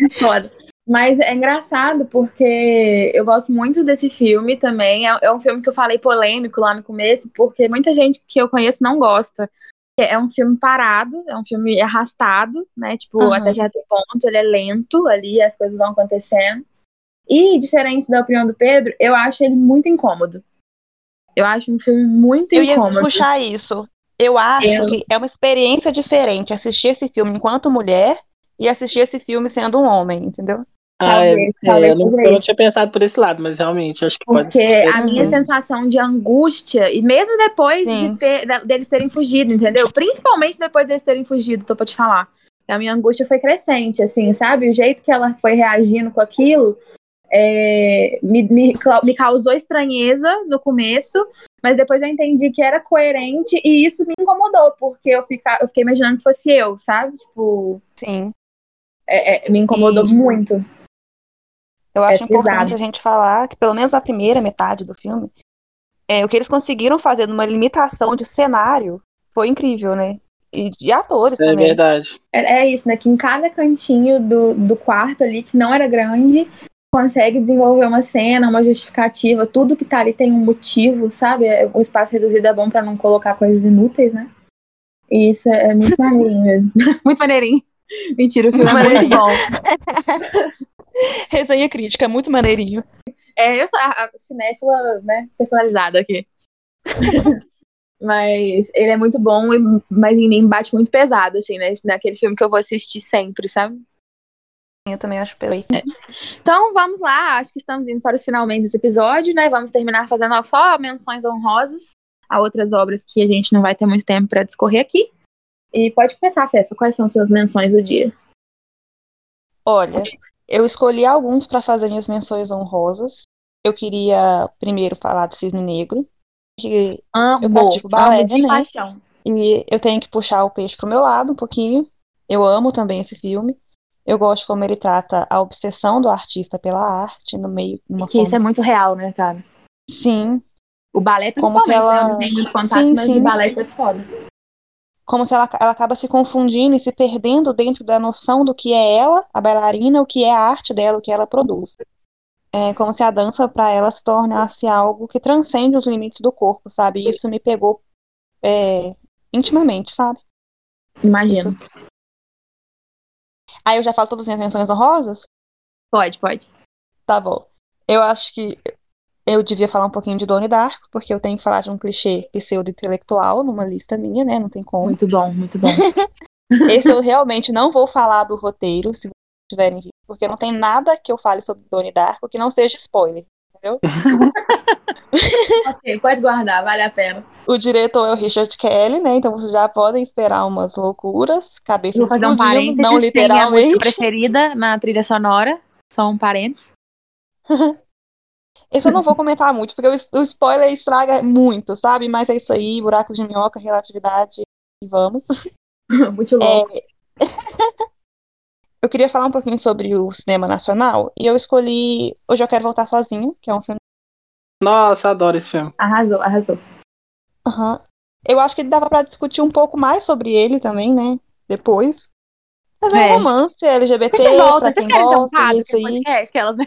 É 0.00 0.18
Foda. 0.18 0.50
Mas 0.86 1.20
é 1.20 1.34
engraçado 1.34 2.06
porque 2.06 3.12
eu 3.14 3.22
gosto 3.24 3.52
muito 3.52 3.84
desse 3.84 4.08
filme 4.08 4.56
também. 4.56 5.06
É, 5.06 5.18
é 5.22 5.32
um 5.32 5.38
filme 5.38 5.62
que 5.62 5.68
eu 5.68 5.72
falei 5.72 5.98
polêmico 5.98 6.60
lá 6.60 6.74
no 6.74 6.82
começo, 6.82 7.30
porque 7.34 7.68
muita 7.68 7.92
gente 7.92 8.22
que 8.26 8.40
eu 8.40 8.48
conheço 8.48 8.82
não 8.82 8.98
gosta. 8.98 9.50
É 9.98 10.18
um 10.18 10.30
filme 10.30 10.56
parado, 10.56 11.22
é 11.26 11.36
um 11.36 11.44
filme 11.44 11.80
arrastado, 11.80 12.66
né? 12.76 12.96
Tipo, 12.96 13.20
Aham. 13.20 13.36
até 13.36 13.52
certo 13.52 13.78
ponto, 13.88 14.24
ele 14.24 14.36
é 14.36 14.42
lento 14.42 15.06
ali, 15.08 15.42
as 15.42 15.58
coisas 15.58 15.76
vão 15.76 15.90
acontecendo. 15.90 16.64
E, 17.28 17.58
diferente 17.58 18.08
da 18.10 18.20
opinião 18.20 18.46
do 18.46 18.54
Pedro, 18.54 18.92
eu 18.98 19.14
acho 19.14 19.44
ele 19.44 19.54
muito 19.56 19.88
incômodo. 19.88 20.42
Eu 21.36 21.44
acho 21.44 21.72
um 21.72 21.78
filme 21.78 22.04
muito 22.04 22.52
Eu 22.54 22.62
ia 22.64 22.74
incômodo. 22.74 23.00
puxar 23.00 23.38
isso. 23.40 23.86
Eu 24.18 24.36
acho 24.36 24.66
Eu- 24.68 24.86
que 24.86 25.04
é 25.08 25.16
uma 25.16 25.26
experiência 25.26 25.92
diferente 25.92 26.52
assistir 26.52 26.88
esse 26.88 27.08
filme 27.08 27.32
enquanto 27.36 27.70
mulher 27.70 28.18
e 28.58 28.68
assistir 28.68 29.00
esse 29.00 29.20
filme 29.20 29.48
sendo 29.48 29.78
um 29.78 29.84
homem, 29.84 30.24
entendeu? 30.24 30.64
Ah, 31.00 31.24
é, 31.24 31.28
Talvez, 31.28 31.54
é, 31.62 31.66
talvez 31.68 31.98
eu, 32.00 32.10
não, 32.10 32.20
eu 32.24 32.30
não 32.30 32.36
isso. 32.38 32.42
tinha 32.46 32.56
pensado 32.56 32.90
por 32.90 33.00
esse 33.04 33.20
lado, 33.20 33.40
mas 33.40 33.58
realmente 33.58 34.04
acho 34.04 34.18
que 34.18 34.24
pode 34.24 34.50
Porque 34.50 34.66
ser. 34.66 34.88
a 34.92 35.00
minha 35.00 35.22
Uhum. 35.22 35.30
sensação 35.30 35.88
de 35.88 35.96
angústia, 35.96 36.92
e 36.92 37.00
mesmo 37.00 37.36
depois 37.36 37.86
Sim. 37.86 38.12
de 38.14 38.18
ter, 38.18 38.44
da- 38.46 38.58
deles 38.58 38.88
terem 38.88 39.08
fugido, 39.08 39.52
entendeu? 39.52 39.88
Principalmente 39.92 40.58
depois 40.58 40.88
deles 40.88 41.02
terem 41.02 41.24
fugido, 41.24 41.64
tô 41.64 41.76
pra 41.76 41.86
te 41.86 41.94
falar. 41.94 42.28
A 42.66 42.76
minha 42.76 42.92
angústia 42.92 43.24
foi 43.28 43.38
crescente, 43.38 44.02
assim, 44.02 44.32
sabe? 44.32 44.68
O 44.68 44.74
jeito 44.74 45.00
que 45.04 45.12
ela 45.12 45.32
foi 45.34 45.54
reagindo 45.54 46.10
com 46.10 46.20
aquilo 46.20 46.76
é, 47.30 48.18
me, 48.22 48.42
me, 48.44 48.74
me 49.04 49.14
causou 49.14 49.52
estranheza 49.52 50.44
no 50.46 50.58
começo, 50.58 51.26
mas 51.62 51.76
depois 51.76 52.00
eu 52.02 52.08
entendi 52.08 52.50
que 52.50 52.62
era 52.62 52.80
coerente 52.80 53.60
e 53.64 53.84
isso 53.84 54.06
me 54.06 54.14
incomodou, 54.18 54.72
porque 54.78 55.10
eu, 55.10 55.26
fica, 55.26 55.58
eu 55.60 55.68
fiquei 55.68 55.82
imaginando 55.82 56.16
se 56.16 56.22
fosse 56.22 56.50
eu, 56.52 56.76
sabe? 56.78 57.16
Tipo. 57.16 57.80
Sim. 57.96 58.32
É, 59.06 59.46
é, 59.46 59.50
me 59.50 59.58
incomodou 59.58 60.04
Isso. 60.04 60.14
muito. 60.14 60.64
Eu 61.94 62.04
É 62.04 62.12
acho 62.14 62.24
importante 62.24 62.52
pesado. 62.58 62.74
a 62.74 62.76
gente 62.76 63.00
falar 63.00 63.48
que, 63.48 63.56
pelo 63.56 63.74
menos 63.74 63.94
a 63.94 64.00
primeira 64.00 64.40
metade 64.40 64.84
do 64.84 64.94
filme, 64.94 65.30
é, 66.06 66.24
o 66.24 66.28
que 66.28 66.36
eles 66.36 66.48
conseguiram 66.48 66.98
fazer 66.98 67.26
numa 67.26 67.46
limitação 67.46 68.14
de 68.14 68.24
cenário 68.24 69.02
foi 69.30 69.48
incrível, 69.48 69.96
né? 69.96 70.18
E 70.52 70.70
de 70.70 70.92
atores 70.92 71.38
É 71.40 71.44
também. 71.46 71.66
verdade. 71.66 72.20
É, 72.32 72.60
é 72.60 72.66
isso, 72.68 72.86
né? 72.88 72.96
Que 72.96 73.08
em 73.08 73.16
cada 73.16 73.50
cantinho 73.50 74.20
do, 74.20 74.54
do 74.54 74.76
quarto 74.76 75.22
ali, 75.24 75.42
que 75.42 75.56
não 75.56 75.72
era 75.72 75.86
grande, 75.88 76.46
consegue 76.92 77.40
desenvolver 77.40 77.86
uma 77.86 78.02
cena, 78.02 78.48
uma 78.48 78.62
justificativa, 78.64 79.46
tudo 79.46 79.76
que 79.76 79.84
tá 79.84 80.00
ali 80.00 80.12
tem 80.12 80.32
um 80.32 80.44
motivo, 80.44 81.10
sabe? 81.10 81.46
É- 81.46 81.70
O 81.72 81.80
espaço 81.80 82.12
reduzido 82.12 82.46
é 82.46 82.52
bom 82.54 82.68
pra 82.70 82.82
não 82.82 82.96
colocar 82.96 83.34
coisas 83.34 83.64
inúteis, 83.64 84.14
né? 84.14 84.30
E 85.10 85.30
isso 85.30 85.48
é, 85.48 85.70
é 85.70 85.74
muito 85.74 85.96
maneirinho 85.98 86.42
mesmo. 86.42 86.72
muito 87.04 87.18
maneirinho. 87.18 87.62
Mentira, 88.16 88.48
o 88.48 88.52
filme 88.52 88.70
é 88.70 88.88
muito 88.88 89.08
bom. 89.08 89.28
Resenha 91.30 91.68
crítica, 91.68 92.04
é 92.04 92.08
muito 92.08 92.30
maneirinho. 92.30 92.82
É, 93.36 93.62
eu 93.62 93.68
sou 93.68 93.78
a, 93.78 93.84
a 94.04 94.10
cinéfila, 94.18 95.00
né, 95.02 95.28
personalizada 95.38 96.00
aqui. 96.00 96.24
Mas 98.00 98.70
ele 98.74 98.90
é 98.90 98.96
muito 98.96 99.18
bom, 99.18 99.52
e- 99.52 99.82
mas 99.90 100.16
em 100.16 100.28
mim 100.28 100.46
bate 100.46 100.72
muito 100.72 100.88
pesado, 100.88 101.38
assim, 101.38 101.58
né? 101.58 101.72
Naquele 101.84 102.14
filme 102.14 102.36
que 102.36 102.44
eu 102.44 102.48
vou 102.48 102.58
assistir 102.58 103.00
sempre, 103.00 103.48
sabe? 103.48 103.76
Eu 104.92 104.98
também 104.98 105.18
acho 105.18 105.36
perfeito. 105.36 105.68
Então 106.40 106.72
vamos 106.72 107.00
lá, 107.00 107.38
acho 107.38 107.52
que 107.52 107.58
estamos 107.58 107.88
indo 107.88 108.00
para 108.00 108.16
os 108.16 108.24
finalmente 108.24 108.62
desse 108.62 108.76
episódio, 108.76 109.34
né? 109.34 109.48
Vamos 109.48 109.70
terminar 109.70 110.08
fazendo 110.08 110.34
só 110.44 110.78
menções 110.78 111.24
honrosas 111.24 111.92
a 112.28 112.40
outras 112.40 112.72
obras 112.72 113.04
que 113.06 113.22
a 113.22 113.26
gente 113.26 113.52
não 113.52 113.62
vai 113.62 113.74
ter 113.74 113.86
muito 113.86 114.04
tempo 114.04 114.28
para 114.28 114.42
discorrer 114.42 114.80
aqui. 114.80 115.10
E 115.72 115.90
pode 115.90 116.18
começar, 116.18 116.48
Fefa, 116.48 116.74
quais 116.74 116.96
são 116.96 117.08
suas 117.08 117.30
menções 117.30 117.72
do 117.72 117.82
dia? 117.82 118.12
Olha, 119.64 120.02
eu 120.48 120.64
escolhi 120.64 121.04
alguns 121.04 121.46
para 121.46 121.60
fazer 121.60 121.88
minhas 121.88 122.08
menções 122.08 122.50
honrosas. 122.50 123.22
Eu 123.64 123.74
queria 123.74 124.48
primeiro 124.58 124.96
falar 124.96 125.26
do 125.26 125.34
Cisne 125.34 125.60
Negro, 125.60 126.08
que 126.58 127.02
Amo, 127.14 127.44
Eu 127.44 127.50
pratico 127.50 127.88
balé, 127.88 128.20
amo 128.20 128.26
de 128.26 128.42
né? 128.42 128.48
paixão. 128.48 129.00
E 129.26 129.64
eu 129.70 129.78
tenho 129.78 130.00
que 130.00 130.08
puxar 130.08 130.44
o 130.44 130.50
peixe 130.50 130.76
pro 130.76 130.88
meu 130.88 131.00
lado 131.00 131.32
um 131.32 131.36
pouquinho. 131.36 131.86
Eu 132.28 132.44
amo 132.44 132.72
também 132.72 133.00
esse 133.00 133.14
filme. 133.14 133.58
Eu 134.08 134.18
gosto 134.18 134.46
como 134.46 134.64
ele 134.64 134.74
trata 134.74 135.26
a 135.28 135.38
obsessão 135.38 136.00
do 136.00 136.08
artista 136.08 136.58
pela 136.58 136.80
arte 136.80 137.36
no 137.36 137.46
meio 137.48 137.78
numa 137.86 138.08
Que 138.08 138.16
isso 138.22 138.28
é 138.34 138.38
forma- 138.38 138.44
muito 138.44 138.62
real, 138.62 138.96
né, 138.96 139.12
cara? 139.12 139.44
Sim, 139.90 140.42
O 140.94 141.00
balé, 141.00 141.30
principalmente, 141.30 141.76
ela- 141.76 141.94
né? 141.94 142.00
Eu 142.00 142.08
não 142.08 142.18
tenho 142.18 142.32
muito 142.32 142.52
contato, 142.52 142.86
Sim, 142.86 142.94
mas 142.94 143.04
sim. 143.04 143.18
o 143.20 143.22
balé 143.22 143.52
foi 143.52 143.64
foda. 143.66 144.00
como 145.04 145.24
se 145.26 145.34
ela, 145.34 145.48
ela 145.60 145.70
acaba 145.70 145.94
se 145.94 146.06
confundindo 146.08 146.74
e 146.76 146.78
se 146.78 146.92
perdendo 146.92 147.52
dentro 147.54 147.82
da 147.84 147.98
noção 147.98 148.44
do 148.44 148.54
que 148.54 148.72
é 148.74 148.96
ela, 148.96 149.26
a 149.32 149.40
bailarina, 149.40 150.02
o 150.02 150.06
que 150.06 150.22
é 150.24 150.34
a 150.34 150.38
arte 150.38 150.74
dela, 150.74 150.98
o 150.98 151.00
que 151.00 151.10
ela 151.12 151.26
produz. 151.26 151.76
É 152.52 152.74
como 152.74 152.92
se 152.92 153.02
a 153.02 153.10
dança 153.10 153.48
para 153.48 153.70
ela 153.70 153.90
se 153.90 154.02
tornasse 154.04 154.66
algo 154.66 155.08
que 155.08 155.18
transcende 155.20 155.76
os 155.78 155.86
limites 155.86 156.20
do 156.20 156.30
corpo, 156.32 156.68
sabe? 156.70 157.00
E 157.00 157.08
Isso 157.10 157.26
me 157.28 157.40
pegou 157.40 157.80
é, 158.42 158.94
intimamente, 159.32 159.92
sabe? 159.94 160.18
Imagino. 161.02 161.56
Aí 163.64 163.78
eu 163.78 163.82
já 163.82 163.92
falo 163.92 164.08
todas 164.08 164.22
as 164.22 164.26
minhas 164.28 164.40
menções 164.40 164.70
honrosas? 164.70 165.22
Pode, 165.90 166.18
pode. 166.18 166.50
Tá 167.06 167.20
bom. 167.20 167.46
Eu 167.86 168.02
acho 168.02 168.34
que 168.34 168.58
eu 169.26 169.42
devia 169.42 169.68
falar 169.68 169.86
um 169.86 169.90
pouquinho 169.90 170.18
de 170.18 170.26
Donnie 170.26 170.48
Darko, 170.48 170.88
porque 170.90 171.12
eu 171.12 171.20
tenho 171.20 171.36
que 171.36 171.42
falar 171.42 171.60
de 171.60 171.70
um 171.70 171.78
clichê 171.78 172.28
pseudo-intelectual 172.32 173.44
numa 173.44 173.64
lista 173.64 173.96
minha, 173.96 174.24
né? 174.24 174.38
Não 174.38 174.48
tem 174.48 174.62
como. 174.62 174.86
Muito 174.86 175.06
bom, 175.06 175.32
muito 175.32 175.58
bom. 175.58 175.68
Esse 176.70 176.90
eu 176.90 177.00
realmente 177.00 177.52
não 177.52 177.70
vou 177.70 177.86
falar 177.86 178.24
do 178.24 178.36
roteiro, 178.36 178.94
se 178.94 179.02
vocês 179.02 179.12
tiverem 179.50 179.80
visto, 179.80 179.90
porque 180.06 180.26
não 180.26 180.36
tem 180.36 180.50
nada 180.50 180.96
que 180.96 181.12
eu 181.12 181.18
fale 181.18 181.42
sobre 181.42 181.64
Donnie 181.70 181.92
Darko 181.92 182.28
que 182.28 182.38
não 182.38 182.50
seja 182.50 182.76
spoiler, 182.76 183.26
entendeu? 183.54 183.78
ok, 185.68 186.00
pode 186.00 186.20
guardar, 186.20 186.62
vale 186.64 186.82
a 186.82 186.90
pena. 186.90 187.24
O 187.46 187.56
diretor 187.56 188.06
é 188.08 188.12
o 188.12 188.14
Richard 188.14 188.56
Kelly, 188.56 189.00
né? 189.00 189.16
Então 189.16 189.32
vocês 189.32 189.52
já 189.52 189.68
podem 189.68 190.02
esperar 190.02 190.46
umas 190.46 190.76
loucuras, 190.76 191.58
cabeças 191.58 191.98
Vou 191.98 192.08
fazer 192.08 192.26
um 192.26 192.36
parênteses. 192.36 192.76
não 192.76 192.88
Tem 192.88 192.88
a 192.88 192.92
música 192.92 193.20
literalmente. 193.20 193.78
preferida 193.78 194.54
na 194.54 194.78
trilha 194.78 195.02
sonora. 195.02 195.58
Só 195.92 196.08
um 196.08 196.18
parênteses. 196.18 196.70
Esse 198.70 198.88
eu 198.88 198.92
não 198.92 199.02
vou 199.02 199.14
comentar 199.16 199.52
muito, 199.54 199.74
porque 199.74 199.88
o, 199.88 200.18
o 200.18 200.22
spoiler 200.22 200.70
estraga 200.70 201.22
muito, 201.22 201.74
sabe? 201.74 202.08
Mas 202.08 202.28
é 202.28 202.36
isso 202.36 202.52
aí, 202.52 202.82
buraco 202.82 203.14
de 203.14 203.26
minhoca, 203.26 203.58
relatividade, 203.58 204.42
e 204.82 204.86
vamos. 204.86 205.24
muito 206.14 206.36
louco. 206.36 206.76
É, 206.76 207.24
Eu 208.80 208.88
queria 208.88 209.08
falar 209.08 209.26
um 209.26 209.32
pouquinho 209.32 209.58
sobre 209.58 209.96
o 209.96 210.12
cinema 210.12 210.46
nacional, 210.46 211.12
e 211.18 211.26
eu 211.26 211.34
escolhi 211.34 212.16
Hoje 212.28 212.44
Eu 212.44 212.48
Quero 212.48 212.62
Voltar 212.62 212.86
Sozinho, 212.86 213.36
que 213.40 213.50
é 213.50 213.54
um 213.54 213.60
filme. 213.60 213.80
Nossa, 214.62 215.10
adoro 215.10 215.36
esse 215.36 215.50
filme. 215.50 215.72
Arrasou, 215.78 216.20
arrasou. 216.20 216.58
Aham. 217.46 217.80
Eu 218.28 218.40
acho 218.40 218.56
que 218.56 218.64
dava 218.64 218.88
pra 218.88 219.02
discutir 219.02 219.40
um 219.40 219.50
pouco 219.50 219.78
mais 219.78 220.04
sobre 220.04 220.34
ele 220.34 220.58
também, 220.58 220.92
né? 220.92 221.18
Depois. 221.48 222.10
Mas 222.80 222.92
é, 222.92 223.08
É. 223.10 223.12
um 223.12 223.18
romance 223.18 223.64
LGBT, 223.64 224.16
A 224.16 224.20
gente 224.20 224.36
volta. 224.36 224.72
Vocês 224.72 224.86
querem 224.86 225.08
ter 225.08 225.16
um 225.16 225.28
quadro 225.28 225.64
podcast? 225.70 226.28
Aquelas, 226.28 226.56
né? 226.56 226.64